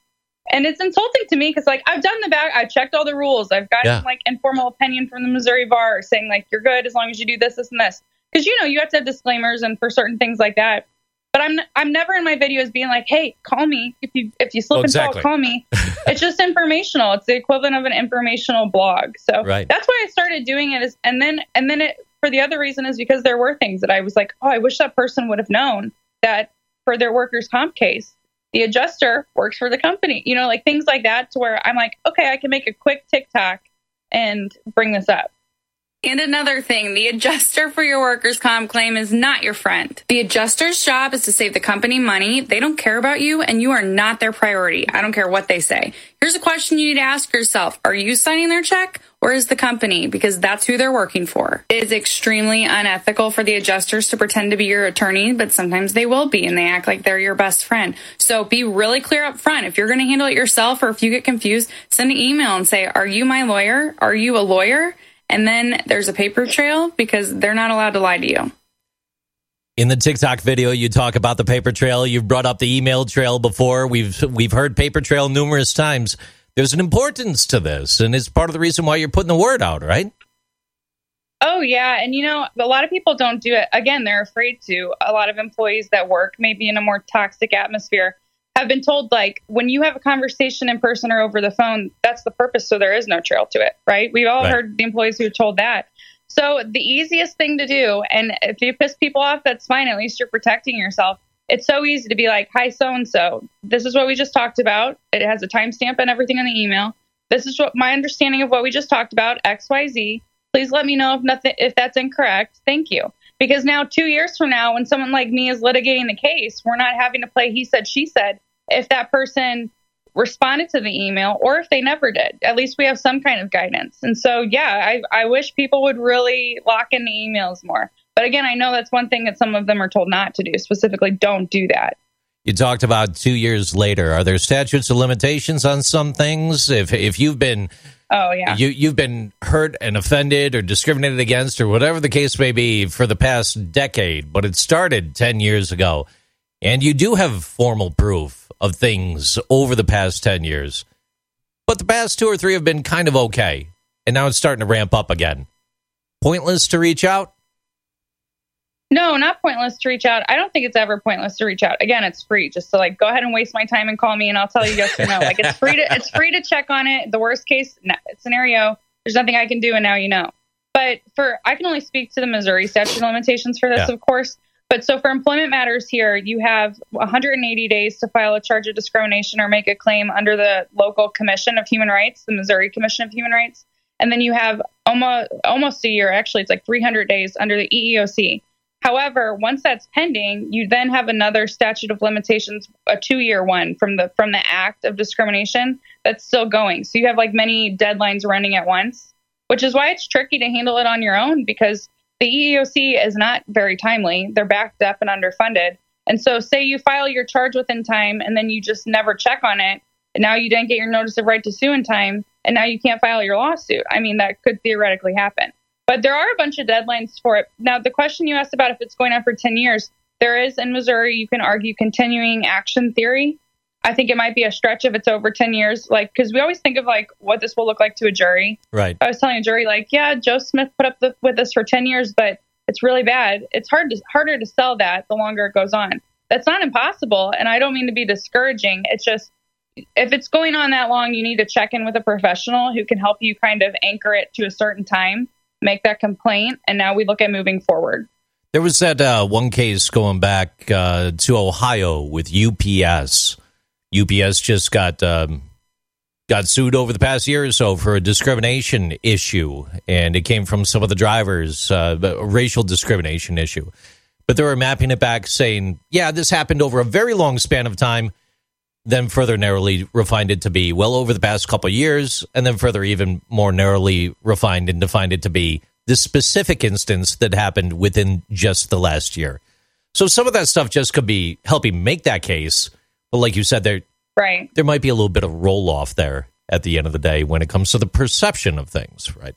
And 0.51 0.65
it's 0.65 0.81
insulting 0.81 1.25
to 1.29 1.37
me 1.37 1.51
because, 1.51 1.67
like, 1.67 1.83
I've 1.87 2.03
done 2.03 2.21
the 2.23 2.29
back, 2.29 2.53
I've 2.55 2.71
checked 2.71 2.95
all 2.95 3.05
the 3.05 3.15
rules. 3.15 3.53
I've 3.53 3.69
gotten 3.69 3.91
yeah. 3.91 4.03
like 4.05 4.21
informal 4.25 4.69
opinion 4.69 5.09
from 5.09 5.23
the 5.23 5.29
Missouri 5.29 5.67
bar 5.67 6.01
saying 6.01 6.29
like 6.29 6.47
you're 6.51 6.63
good 6.63 6.87
as 6.87 6.95
long 6.95 7.11
as 7.11 7.21
you 7.21 7.27
do 7.27 7.37
this, 7.37 7.57
this, 7.57 7.71
and 7.71 7.81
this. 7.81 8.03
Because 8.33 8.47
you 8.47 8.57
know 8.61 8.67
you 8.67 8.79
have 8.81 8.89
to 8.91 8.97
have 8.99 9.07
disclaimers 9.07 9.63
and 9.63 9.79
for 9.79 9.91
certain 9.91 10.19
things 10.19 10.39
like 10.39 10.57
that. 10.57 10.87
But 11.33 11.43
I'm 11.43 11.59
I'm 11.77 11.93
never 11.93 12.15
in 12.15 12.25
my 12.25 12.37
videos 12.37 12.73
being 12.73 12.89
like, 12.89 13.05
hey, 13.07 13.37
call 13.43 13.67
me 13.67 13.95
if 14.01 14.11
you 14.15 14.33
if 14.41 14.55
you 14.55 14.63
slip 14.63 14.79
oh, 14.79 14.83
exactly. 14.83 15.19
and 15.19 15.23
fall, 15.23 15.33
call 15.33 15.39
me. 15.39 15.67
it's 16.07 16.21
just 16.21 16.41
informational. 16.41 17.13
It's 17.13 17.27
the 17.27 17.37
equivalent 17.37 17.77
of 17.77 17.85
an 17.85 17.93
informational 17.93 18.71
blog. 18.71 19.13
So 19.19 19.45
right. 19.45 19.69
that's 19.69 19.87
why 19.87 20.05
I 20.07 20.11
started 20.11 20.47
doing 20.47 20.73
it. 20.73 20.83
Is 20.83 20.97
and 21.05 21.21
then 21.21 21.41
and 21.55 21.69
then 21.69 21.83
it 21.83 21.97
for 22.21 22.31
the 22.31 22.41
other 22.41 22.59
reason 22.59 22.87
is 22.87 22.97
because 22.97 23.23
there 23.23 23.39
were 23.39 23.57
things 23.57 23.81
that 23.81 23.91
I 23.91 24.01
was 24.01 24.17
like, 24.17 24.35
oh, 24.43 24.49
I 24.49 24.59
wish 24.59 24.79
that 24.79 24.97
person 24.97 25.29
would 25.29 25.39
have 25.39 25.51
known 25.51 25.93
that 26.23 26.53
for 26.85 26.97
their 26.97 27.13
workers' 27.13 27.49
comp 27.49 27.75
case 27.75 28.15
the 28.53 28.63
adjuster 28.63 29.27
works 29.35 29.59
for 29.59 29.69
the 29.69 29.79
company, 29.79 30.23
you 30.25 30.35
know, 30.35 30.47
like 30.47 30.65
things 30.65 30.87
like 30.87 31.03
that 31.03 31.31
to 31.33 31.39
where 31.39 31.65
I'm 31.67 31.77
like, 31.77 31.99
okay, 32.07 32.31
I 32.31 32.37
can 32.37 32.51
make 32.51 32.67
a 32.67 32.73
quick 32.73 33.07
TikTok 33.09 33.61
and 34.11 34.51
bring 34.75 34.93
this 34.93 35.09
up. 35.09 35.31
And 36.05 36.21
another 36.21 36.63
thing, 36.63 36.95
the 36.95 37.09
adjuster 37.09 37.71
for 37.71 37.83
your 37.83 37.99
workers' 37.99 38.39
comp 38.39 38.71
claim 38.71 38.97
is 38.97 39.13
not 39.13 39.43
your 39.43 39.53
friend. 39.53 40.01
The 40.07 40.21
adjuster's 40.21 40.85
job 40.85 41.13
is 41.13 41.25
to 41.25 41.33
save 41.33 41.55
the 41.55 41.61
company 41.61 41.99
money. 41.99 42.41
They 42.41 42.61
don't 42.61 42.77
care 42.77 42.99
about 42.99 43.21
you 43.21 43.43
and 43.43 43.61
you 43.61 43.73
are 43.73 43.83
not 43.83 44.21
their 44.21 44.31
priority. 44.31 44.89
I 44.89 45.01
don't 45.01 45.13
care 45.13 45.29
what 45.29 45.49
they 45.49 45.59
say. 45.59 45.93
Here's 46.21 46.37
a 46.37 46.41
question 46.41 46.79
you 46.79 46.91
need 46.91 47.01
to 47.01 47.01
ask 47.01 47.33
yourself. 47.33 47.81
Are 47.85 47.95
you 47.95 48.15
signing 48.15 48.49
their 48.49 48.63
check 48.63 49.01
or 49.21 49.33
is 49.33 49.49
the 49.49 49.57
company? 49.57 50.07
Because 50.07 50.39
that's 50.39 50.65
who 50.65 50.77
they're 50.77 50.93
working 50.93 51.27
for. 51.27 51.65
It 51.69 51.83
is 51.83 51.91
extremely 51.91 52.65
unethical 52.65 53.33
for 53.33 53.43
the 53.43 53.55
adjusters 53.55 54.07
to 54.09 54.17
pretend 54.17 54.53
to 54.53 54.57
be 54.57 54.67
your 54.67 54.87
attorney, 54.87 55.33
but 55.33 55.51
sometimes 55.51 55.95
they 55.95 56.07
will 56.07 56.29
be 56.29 56.47
and 56.47 56.57
they 56.57 56.69
act 56.69 56.87
like 56.87 57.03
they're 57.03 57.19
your 57.19 57.35
best 57.35 57.65
friend. 57.65 57.97
So 58.19 58.45
be 58.45 58.63
really 58.63 59.01
clear 59.01 59.25
up 59.25 59.41
front. 59.41 59.67
If 59.67 59.77
you're 59.77 59.89
going 59.89 59.99
to 59.99 60.07
handle 60.07 60.29
it 60.29 60.35
yourself 60.35 60.81
or 60.81 60.91
if 60.91 61.03
you 61.03 61.11
get 61.11 61.25
confused, 61.25 61.69
send 61.91 62.13
an 62.13 62.17
email 62.17 62.55
and 62.55 62.69
say, 62.69 62.87
are 62.87 63.07
you 63.07 63.25
my 63.25 63.43
lawyer? 63.43 63.97
Are 63.99 64.15
you 64.15 64.39
a 64.39 64.47
lawyer? 64.47 64.95
And 65.29 65.47
then 65.47 65.83
there's 65.87 66.09
a 66.09 66.13
paper 66.13 66.47
trail 66.47 66.91
because 66.91 67.35
they're 67.35 67.55
not 67.55 67.71
allowed 67.71 67.91
to 67.91 68.01
lie 68.01 68.19
to 68.19 68.27
you. 68.27 68.53
In 69.77 69.89
the 69.89 69.97
TikTok 69.97 70.41
video, 70.41 70.71
you 70.71 70.89
talk 70.89 71.15
about 71.15 71.37
the 71.37 71.45
paper 71.45 71.71
trail. 71.71 72.07
You've 72.07 72.27
brought 72.27 72.47
up 72.47 72.59
the 72.59 72.77
email 72.77 73.05
trail 73.05 73.39
before. 73.39 73.87
We've 73.87 74.21
we've 74.23 74.51
heard 74.51 74.77
paper 74.77 75.01
trail 75.01 75.29
numerous 75.29 75.73
times. 75.73 76.17
There's 76.57 76.75
an 76.75 76.81
importance 76.81 77.47
to 77.49 77.61
this, 77.61 78.01
and 78.01 78.15
it's 78.15 78.29
part 78.29 78.51
of 78.51 78.55
the 78.55 78.59
reason 78.59 78.85
why 78.85 78.97
you're 78.97 79.09
putting 79.09 79.29
the 79.29 79.37
word 79.37 79.63
out, 79.63 79.85
right? 79.85 80.13
Oh 81.41 81.61
yeah, 81.61 82.03
and 82.03 82.13
you 82.13 82.27
know 82.27 82.49
a 82.59 82.67
lot 82.67 82.83
of 82.83 82.91
people 82.91 83.15
don't 83.15 83.41
do 83.41 83.55
it. 83.55 83.69
Again, 83.73 84.03
they're 84.03 84.23
afraid 84.23 84.61
to. 84.63 84.93
A 85.01 85.13
lot 85.13 85.29
of 85.29 85.39
employees 85.39 85.89
that 85.93 86.09
work 86.09 86.35
maybe 86.41 86.69
in 86.69 86.77
a 86.77 86.81
more 86.81 87.05
toxic 87.13 87.55
atmosphere 87.55 88.17
have 88.59 88.69
been 88.69 88.81
told 88.81 89.11
like 89.13 89.43
when 89.47 89.69
you 89.69 89.83
have 89.83 89.97
a 89.97 90.01
conversation 90.01 90.69
in 90.69 90.81
person 90.81 91.13
or 91.13 91.21
over 91.21 91.41
the 91.41 91.51
phone, 91.51 91.91
that's 92.03 92.23
the 92.25 92.31
purpose. 92.31 92.69
So 92.69 92.79
there 92.79 92.95
is 92.95 93.07
no 93.07 93.21
trail 93.21 93.47
to 93.53 93.61
it, 93.61 93.75
right? 93.87 94.11
We've 94.13 94.27
all 94.27 94.43
right. 94.43 94.53
heard 94.53 94.79
the 94.79 94.85
employees 94.85 95.19
who 95.19 95.27
are 95.27 95.31
told 95.31 95.59
that. 95.59 95.89
So 96.29 96.63
the 96.67 96.81
easiest 96.81 97.37
thing 97.37 97.57
to 97.59 97.67
do, 97.67 98.03
and 98.11 98.33
if 98.43 98.61
you 98.61 98.75
piss 98.75 98.95
people 98.95 99.23
off, 99.23 99.43
that's 99.45 99.67
fine. 99.67 99.89
At 99.89 99.97
least 99.97 100.21
you're 100.21 100.29
protecting 100.29 100.77
yourself. 100.77 101.19
It's 101.49 101.67
so 101.67 101.85
easy 101.85 102.09
to 102.09 102.15
be 102.15 102.29
like, 102.29 102.51
"Hi, 102.53 102.69
so 102.69 102.93
and 102.93 103.09
so. 103.09 103.49
This 103.63 103.87
is 103.87 103.95
what 103.95 104.07
we 104.07 104.15
just 104.15 104.35
talked 104.35 104.59
about. 104.59 104.99
It 105.13 105.23
has 105.23 105.43
a 105.43 105.49
timestamp 105.49 105.97
and 105.99 106.11
everything 106.11 106.39
on 106.39 106.45
the 106.45 106.61
email. 106.61 106.95
This 107.31 107.47
is 107.47 107.59
what 107.59 107.73
my 107.75 107.93
understanding 107.93 108.43
of 108.43 108.51
what 108.51 108.63
we 108.63 108.71
just 108.71 108.91
talked 108.91 109.13
about. 109.13 109.39
X, 109.45 109.71
Y, 109.71 109.89
Z. 109.89 110.23
Please 110.53 110.71
let 110.71 110.85
me 110.85 110.97
know 110.97 111.15
if 111.15 111.23
nothing 111.23 111.55
if 111.57 111.75
that's 111.75 111.97
incorrect. 111.97 112.61
Thank 112.67 112.91
you." 112.91 113.13
Because 113.39 113.65
now, 113.65 113.85
two 113.85 114.07
years 114.07 114.37
from 114.37 114.51
now, 114.51 114.75
when 114.75 114.85
someone 114.85 115.13
like 115.13 115.29
me 115.29 115.49
is 115.49 115.63
litigating 115.63 116.09
the 116.09 116.17
case, 116.17 116.61
we're 116.65 116.77
not 116.77 116.97
having 116.99 117.21
to 117.21 117.29
play 117.29 117.53
he 117.53 117.65
said, 117.65 117.87
she 117.87 118.05
said 118.05 118.41
if 118.71 118.89
that 118.89 119.11
person 119.11 119.71
responded 120.15 120.69
to 120.71 120.81
the 120.81 121.07
email 121.07 121.39
or 121.41 121.59
if 121.59 121.71
they 121.71 121.81
never 121.81 122.11
did. 122.11 122.39
At 122.43 122.57
least 122.57 122.77
we 122.77 122.85
have 122.87 122.99
some 122.99 123.21
kind 123.21 123.41
of 123.41 123.51
guidance. 123.51 123.99
And 124.03 124.19
so, 124.19 124.41
yeah, 124.41 124.83
I, 124.85 125.03
I 125.13 125.27
wish 125.27 125.55
people 125.55 125.83
would 125.83 125.97
really 125.97 126.59
lock 126.67 126.89
in 126.91 127.05
the 127.05 127.11
emails 127.11 127.63
more. 127.63 127.91
But 128.17 128.25
again, 128.25 128.45
I 128.45 128.55
know 128.55 128.73
that's 128.73 128.91
one 128.91 129.09
thing 129.09 129.25
that 129.25 129.39
some 129.39 129.55
of 129.55 129.67
them 129.67 129.81
are 129.81 129.89
told 129.89 130.09
not 130.09 130.35
to 130.35 130.43
do. 130.43 130.59
Specifically, 130.59 131.13
don't 131.13 131.49
do 131.49 131.69
that. 131.69 131.97
You 132.45 132.53
talked 132.53 132.83
about 132.83 133.15
two 133.15 133.33
years 133.33 133.77
later. 133.77 134.13
Are 134.13 134.25
there 134.25 134.39
statutes 134.39 134.91
of 134.91 134.97
limitations 134.97 135.65
on 135.65 135.83
some 135.83 136.15
things? 136.15 136.71
If 136.71 136.93
if 136.93 137.21
you've 137.21 137.39
been 137.39 137.69
Oh 138.11 138.33
yeah. 138.33 138.57
you 138.57 138.69
you've 138.69 138.97
been 138.97 139.33
hurt 139.43 139.77
and 139.81 139.97
offended 139.97 140.55
or 140.55 140.63
discriminated 140.63 141.21
against 141.21 141.61
or 141.61 141.69
whatever 141.69 142.01
the 142.01 142.09
case 142.09 142.39
may 142.39 142.53
be 142.53 142.87
for 142.87 143.07
the 143.07 143.17
past 143.17 143.71
decade, 143.71 144.33
but 144.33 144.47
it 144.47 144.57
started 144.57 145.15
10 145.15 145.41
years 145.41 145.73
ago 145.73 146.07
and 146.63 146.83
you 146.83 146.95
do 146.95 147.17
have 147.17 147.45
formal 147.45 147.91
proof 147.91 148.48
of 148.61 148.77
things 148.77 149.39
over 149.51 149.75
the 149.75 149.85
past 149.85 150.23
10 150.23 150.45
years. 150.45 150.85
But 151.67 151.79
the 151.79 151.85
past 151.85 152.19
two 152.19 152.27
or 152.27 152.37
three 152.37 152.55
have 152.55 152.65
been 152.65 152.83
kind 152.83 153.09
of 153.09 153.17
okay 153.17 153.69
and 154.09 154.15
now 154.15 154.27
it's 154.27 154.39
starting 154.39 154.61
to 154.61 154.67
ramp 154.67 154.95
up 154.95 155.11
again. 155.11 155.47
Pointless 156.23 156.69
to 156.69 156.79
reach 156.79 157.05
out? 157.05 157.35
No, 158.91 159.19
not 159.19 159.43
pointless 159.43 159.77
to 159.79 159.91
reach 159.91 160.07
out. 160.07 160.23
I 160.31 160.37
don't 160.37 160.51
think 160.51 160.65
it's 160.65 160.77
ever 160.77 160.99
pointless 160.99 161.37
to 161.37 161.45
reach 161.45 161.63
out. 161.63 161.77
Again, 161.83 162.05
it's 162.05 162.23
free. 162.23 162.49
Just 162.49 162.71
to 162.71 162.79
like 162.79 162.97
go 162.97 163.07
ahead 163.07 163.23
and 163.23 163.35
waste 163.35 163.53
my 163.53 163.67
time 163.67 163.91
and 163.91 163.99
call 163.99 164.17
me, 164.17 164.31
and 164.31 164.39
I'll 164.39 164.49
tell 164.49 164.67
you 164.67 164.73
yes 164.75 164.99
or 164.99 165.05
no. 165.05 165.19
Like 165.23 165.39
it's 165.39 165.59
free 165.59 165.77
to 165.77 165.95
it's 165.95 166.09
free 166.09 166.31
to 166.31 166.41
check 166.43 166.71
on 166.71 166.87
it. 166.87 167.13
The 167.13 167.19
worst 167.19 167.45
case 167.47 167.79
scenario, 168.17 168.79
there's 169.05 169.15
nothing 169.15 169.37
I 169.37 169.47
can 169.47 169.61
do, 169.61 169.75
and 169.75 169.83
now 169.83 169.97
you 169.97 170.09
know. 170.09 170.31
But 170.73 171.01
for 171.15 171.39
I 171.45 171.55
can 171.57 171.67
only 171.67 171.81
speak 171.81 172.15
to 172.15 172.23
the 172.23 172.27
Missouri 172.27 172.67
statute 172.67 172.97
of 172.97 173.03
limitations 173.03 173.59
for 173.59 173.69
this, 173.69 173.87
Yeah. 173.89 173.93
of 173.95 174.01
course. 174.01 174.39
But 174.69 174.85
so 174.85 174.99
for 174.99 175.11
employment 175.11 175.51
matters 175.51 175.89
here, 175.89 176.15
you 176.15 176.41
have 176.41 176.79
180 176.91 177.69
days 177.69 177.99
to 177.99 178.09
file 178.09 178.35
a 178.35 178.41
charge 178.41 178.67
of 178.67 178.75
discrimination 178.75 179.41
or 179.41 179.49
make 179.49 179.67
a 179.67 179.75
claim 179.75 180.11
under 180.11 180.37
the 180.37 180.67
local 180.75 181.09
Commission 181.09 181.57
of 181.57 181.67
Human 181.67 181.89
Rights, 181.89 182.25
the 182.25 182.35
Missouri 182.35 182.69
Commission 182.71 183.07
of 183.07 183.11
Human 183.13 183.33
Rights, 183.33 183.65
and 183.99 184.13
then 184.13 184.21
you 184.21 184.35
have 184.35 184.61
almost 184.85 185.31
almost 185.45 185.85
a 185.85 185.89
year. 185.89 186.13
Actually, 186.13 186.43
it's 186.43 186.51
like 186.51 186.67
300 186.67 187.09
days 187.09 187.37
under 187.41 187.57
the 187.57 187.69
EEOC. 187.69 188.43
However, 188.81 189.35
once 189.35 189.63
that's 189.63 189.89
pending, 189.93 190.53
you 190.53 190.69
then 190.69 190.89
have 190.91 191.09
another 191.09 191.49
statute 191.49 191.91
of 191.91 192.01
limitations, 192.01 192.69
a 192.87 192.97
two-year 192.97 193.43
one 193.43 193.75
from 193.75 193.97
the 193.97 194.13
from 194.17 194.33
the 194.33 194.47
act 194.47 194.85
of 194.85 194.97
discrimination 194.97 195.81
that's 196.05 196.25
still 196.25 196.47
going. 196.47 196.85
So 196.85 196.99
you 196.99 197.07
have 197.07 197.17
like 197.17 197.33
many 197.33 197.75
deadlines 197.75 198.27
running 198.27 198.55
at 198.55 198.67
once, 198.67 199.15
which 199.49 199.63
is 199.63 199.75
why 199.75 199.91
it's 199.91 200.07
tricky 200.07 200.39
to 200.39 200.47
handle 200.47 200.77
it 200.77 200.87
on 200.87 201.01
your 201.01 201.17
own 201.17 201.45
because 201.45 201.89
the 202.21 202.27
EEOC 202.27 203.07
is 203.07 203.15
not 203.15 203.43
very 203.49 203.77
timely. 203.77 204.31
They're 204.33 204.45
backed 204.45 204.83
up 204.83 204.99
and 205.01 205.11
underfunded. 205.11 205.79
And 206.07 206.21
so 206.21 206.41
say 206.41 206.63
you 206.63 206.79
file 206.79 207.09
your 207.09 207.25
charge 207.25 207.55
within 207.55 207.85
time 207.85 208.21
and 208.21 208.37
then 208.37 208.51
you 208.51 208.61
just 208.61 208.87
never 208.87 209.15
check 209.15 209.41
on 209.45 209.61
it. 209.61 209.83
And 210.15 210.23
now 210.23 210.35
you 210.35 210.49
didn't 210.49 210.69
get 210.69 210.79
your 210.79 210.91
notice 210.91 211.19
of 211.19 211.27
right 211.27 211.45
to 211.45 211.53
sue 211.53 211.73
in 211.73 211.83
time 211.83 212.25
and 212.45 212.55
now 212.55 212.65
you 212.65 212.81
can't 212.81 213.01
file 213.01 213.23
your 213.23 213.37
lawsuit. 213.37 213.85
I 213.91 214.01
mean, 214.01 214.17
that 214.17 214.43
could 214.43 214.63
theoretically 214.63 215.15
happen. 215.15 215.53
But 215.87 216.03
there 216.03 216.15
are 216.15 216.31
a 216.31 216.37
bunch 216.37 216.59
of 216.59 216.67
deadlines 216.67 217.21
for 217.23 217.37
it. 217.37 217.47
Now, 217.59 217.79
the 217.79 217.91
question 217.91 218.27
you 218.27 218.37
asked 218.37 218.55
about 218.55 218.71
if 218.71 218.79
it's 218.81 218.95
going 218.95 219.13
on 219.13 219.23
for 219.23 219.33
10 219.33 219.57
years, 219.57 219.91
there 220.21 220.43
is 220.43 220.59
in 220.59 220.73
Missouri, 220.73 221.15
you 221.15 221.29
can 221.29 221.41
argue 221.41 221.75
continuing 221.75 222.47
action 222.47 222.93
theory. 222.93 223.39
I 223.85 223.95
think 223.95 224.11
it 224.11 224.17
might 224.17 224.35
be 224.35 224.45
a 224.45 224.53
stretch 224.53 224.85
if 224.85 224.95
it's 224.95 225.09
over 225.09 225.31
10 225.31 225.55
years, 225.55 225.89
like, 225.91 226.13
because 226.15 226.33
we 226.33 226.41
always 226.41 226.61
think 226.61 226.77
of 226.77 226.85
like 226.85 227.09
what 227.19 227.41
this 227.41 227.55
will 227.57 227.67
look 227.67 227.81
like 227.81 227.97
to 227.97 228.07
a 228.07 228.13
jury. 228.13 228.59
Right. 228.73 228.97
I 229.01 229.07
was 229.07 229.19
telling 229.19 229.37
a 229.37 229.43
jury, 229.43 229.67
like, 229.67 229.89
yeah, 229.91 230.15
Joe 230.15 230.39
Smith 230.39 230.69
put 230.77 230.87
up 230.87 230.99
the, 231.01 231.15
with 231.23 231.37
this 231.37 231.53
for 231.53 231.65
10 231.65 231.87
years, 231.87 232.13
but 232.13 232.39
it's 232.67 232.83
really 232.83 233.03
bad. 233.03 233.47
It's 233.51 233.69
hard 233.69 233.91
to, 233.91 234.01
harder 234.13 234.39
to 234.39 234.47
sell 234.47 234.77
that 234.79 235.07
the 235.09 235.15
longer 235.15 235.47
it 235.47 235.55
goes 235.55 235.73
on. 235.73 236.03
That's 236.29 236.47
not 236.47 236.63
impossible. 236.63 237.33
And 237.39 237.49
I 237.49 237.59
don't 237.59 237.73
mean 237.73 237.87
to 237.87 237.93
be 237.93 238.05
discouraging. 238.05 238.83
It's 238.87 239.05
just, 239.05 239.31
if 239.97 240.13
it's 240.13 240.29
going 240.29 240.55
on 240.55 240.71
that 240.71 240.91
long, 240.91 241.15
you 241.15 241.23
need 241.23 241.37
to 241.37 241.47
check 241.47 241.71
in 241.73 241.87
with 241.87 241.97
a 241.97 242.03
professional 242.03 242.73
who 242.75 242.85
can 242.85 242.99
help 242.99 243.19
you 243.21 243.35
kind 243.37 243.63
of 243.63 243.75
anchor 243.83 244.13
it 244.13 244.35
to 244.35 244.45
a 244.45 244.51
certain 244.51 244.85
time, 244.85 245.29
make 245.63 245.83
that 245.85 246.01
complaint. 246.01 246.61
And 246.67 246.77
now 246.77 246.95
we 246.95 247.05
look 247.07 247.21
at 247.21 247.31
moving 247.31 247.61
forward. 247.61 248.09
There 248.53 248.63
was 248.63 248.79
that 248.81 249.01
uh, 249.01 249.27
one 249.27 249.51
case 249.51 249.89
going 249.91 250.21
back 250.21 250.71
uh, 250.71 251.13
to 251.17 251.37
Ohio 251.37 252.03
with 252.03 252.35
UPS. 252.35 253.37
UPS 253.95 254.41
just 254.41 254.71
got 254.71 255.03
um, 255.03 255.43
got 256.29 256.47
sued 256.47 256.75
over 256.75 256.93
the 256.93 256.99
past 256.99 257.27
year 257.27 257.45
or 257.45 257.53
so 257.53 257.77
for 257.77 257.97
a 257.97 258.01
discrimination 258.01 258.95
issue, 259.03 259.65
and 259.87 260.15
it 260.15 260.23
came 260.23 260.45
from 260.45 260.65
some 260.65 260.83
of 260.83 260.89
the 260.89 260.95
drivers, 260.95 261.71
uh, 261.71 261.97
racial 262.23 262.63
discrimination 262.63 263.39
issue. 263.39 263.71
But 264.27 264.37
they 264.37 264.43
were 264.43 264.57
mapping 264.57 264.91
it 264.91 264.99
back, 264.99 265.27
saying, 265.27 265.81
"Yeah, 265.91 266.11
this 266.11 266.31
happened 266.31 266.61
over 266.61 266.81
a 266.81 266.85
very 266.85 267.15
long 267.15 267.39
span 267.39 267.67
of 267.67 267.77
time." 267.77 268.13
Then 268.85 269.09
further 269.09 269.37
narrowly 269.37 269.87
refined 269.93 270.31
it 270.31 270.43
to 270.43 270.51
be 270.51 270.73
well 270.73 270.95
over 270.95 271.13
the 271.13 271.21
past 271.21 271.49
couple 271.49 271.69
years, 271.69 272.25
and 272.35 272.47
then 272.47 272.57
further 272.57 272.85
even 272.85 273.21
more 273.29 273.53
narrowly 273.53 274.15
refined 274.23 274.69
and 274.69 274.81
defined 274.81 275.13
it 275.13 275.23
to 275.23 275.31
be 275.31 275.63
the 275.87 275.97
specific 275.97 276.63
instance 276.65 277.17
that 277.17 277.35
happened 277.35 277.73
within 277.73 278.23
just 278.31 278.69
the 278.69 278.79
last 278.79 279.17
year. 279.17 279.41
So 279.95 280.07
some 280.07 280.27
of 280.27 280.35
that 280.35 280.47
stuff 280.47 280.69
just 280.69 280.93
could 280.93 281.07
be 281.07 281.39
helping 281.45 281.83
make 281.83 282.05
that 282.05 282.23
case, 282.23 282.71
but 283.13 283.19
like 283.19 283.37
you 283.37 283.45
said, 283.45 283.65
there 283.65 283.83
Right. 284.17 284.51
there 284.55 284.65
might 284.65 284.83
be 284.83 284.89
a 284.89 284.95
little 284.95 285.09
bit 285.09 285.23
of 285.23 285.33
roll 285.33 285.71
off 285.71 285.95
there 285.95 286.29
at 286.49 286.65
the 286.65 286.77
end 286.77 286.87
of 286.87 286.93
the 286.93 286.99
day 286.99 287.23
when 287.23 287.41
it 287.41 287.49
comes 287.49 287.71
to 287.71 287.79
the 287.79 287.87
perception 287.87 288.59
of 288.59 288.69
things, 288.69 289.17
right? 289.17 289.37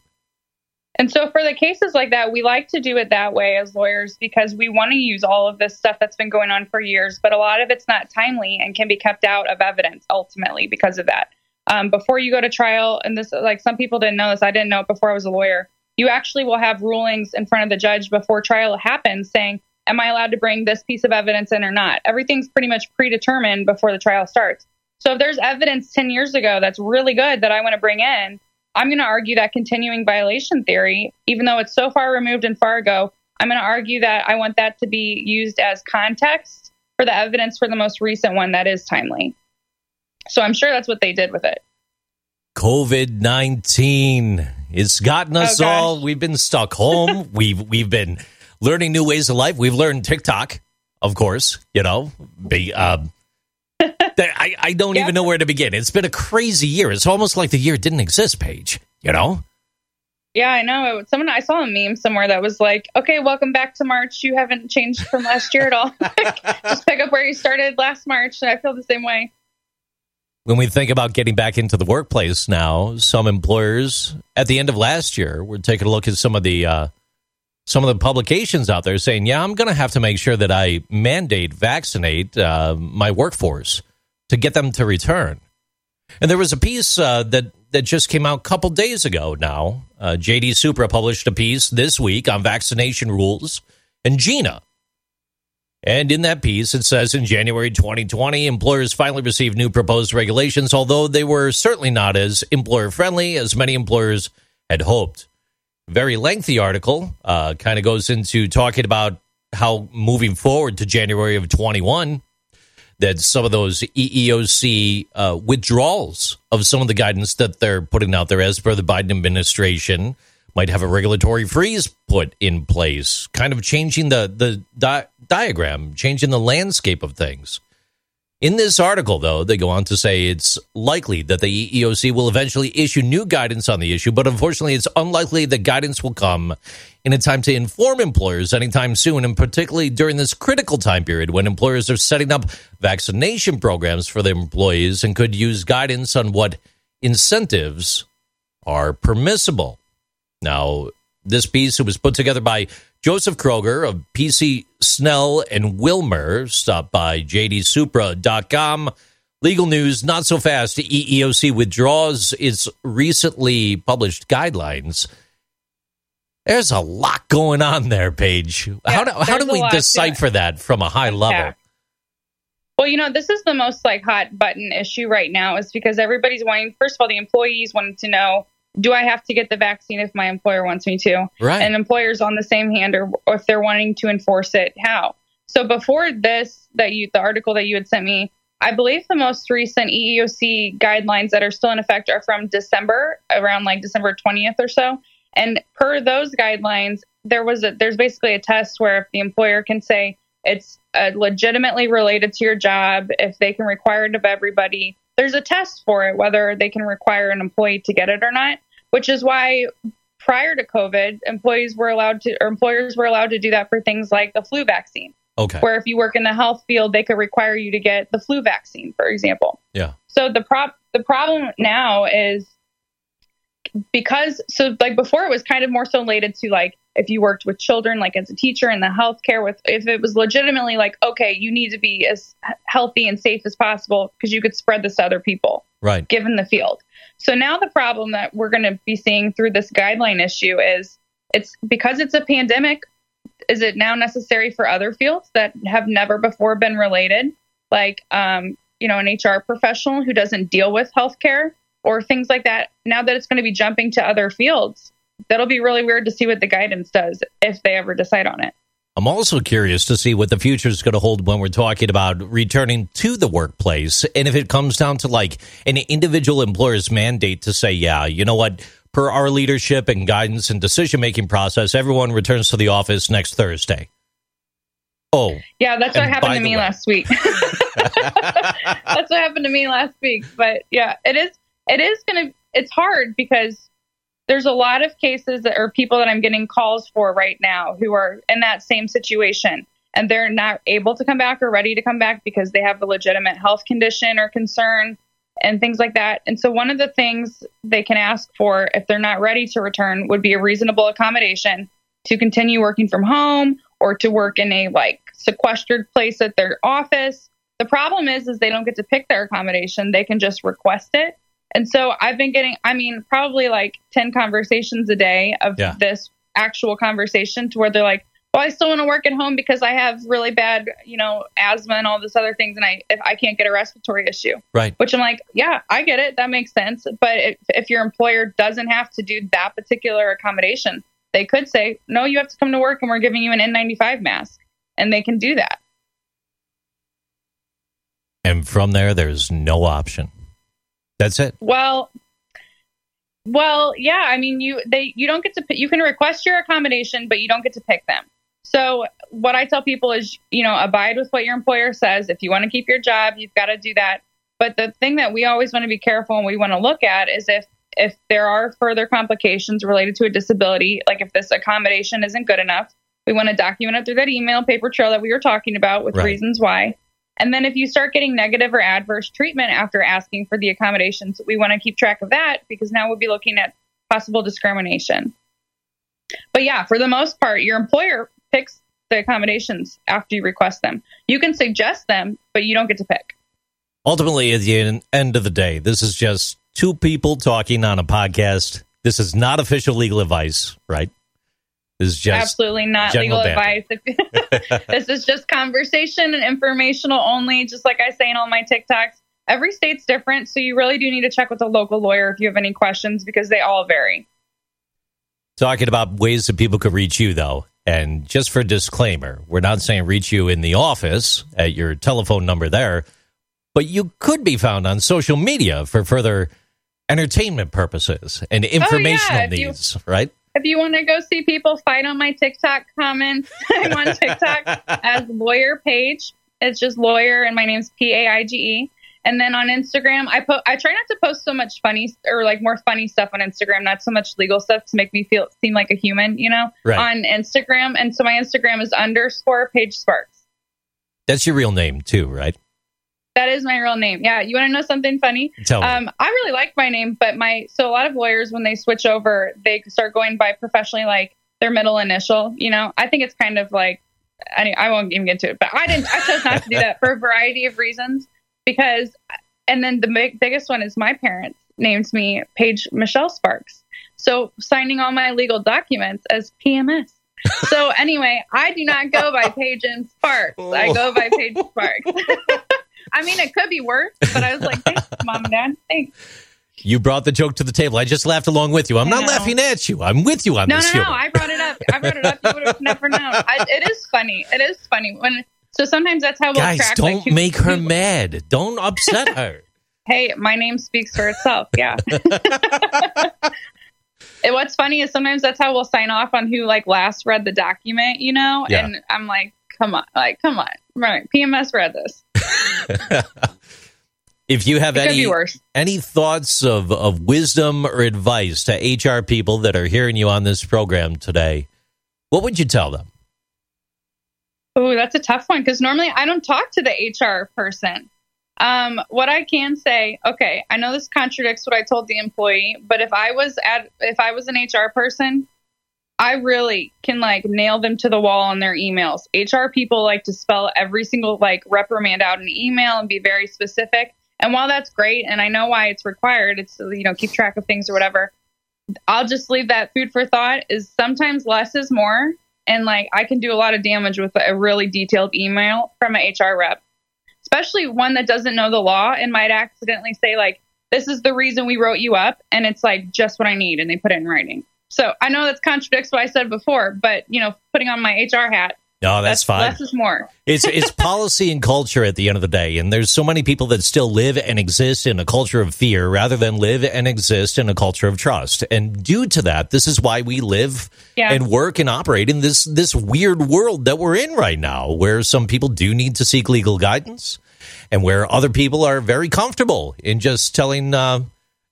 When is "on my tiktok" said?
421.85-422.63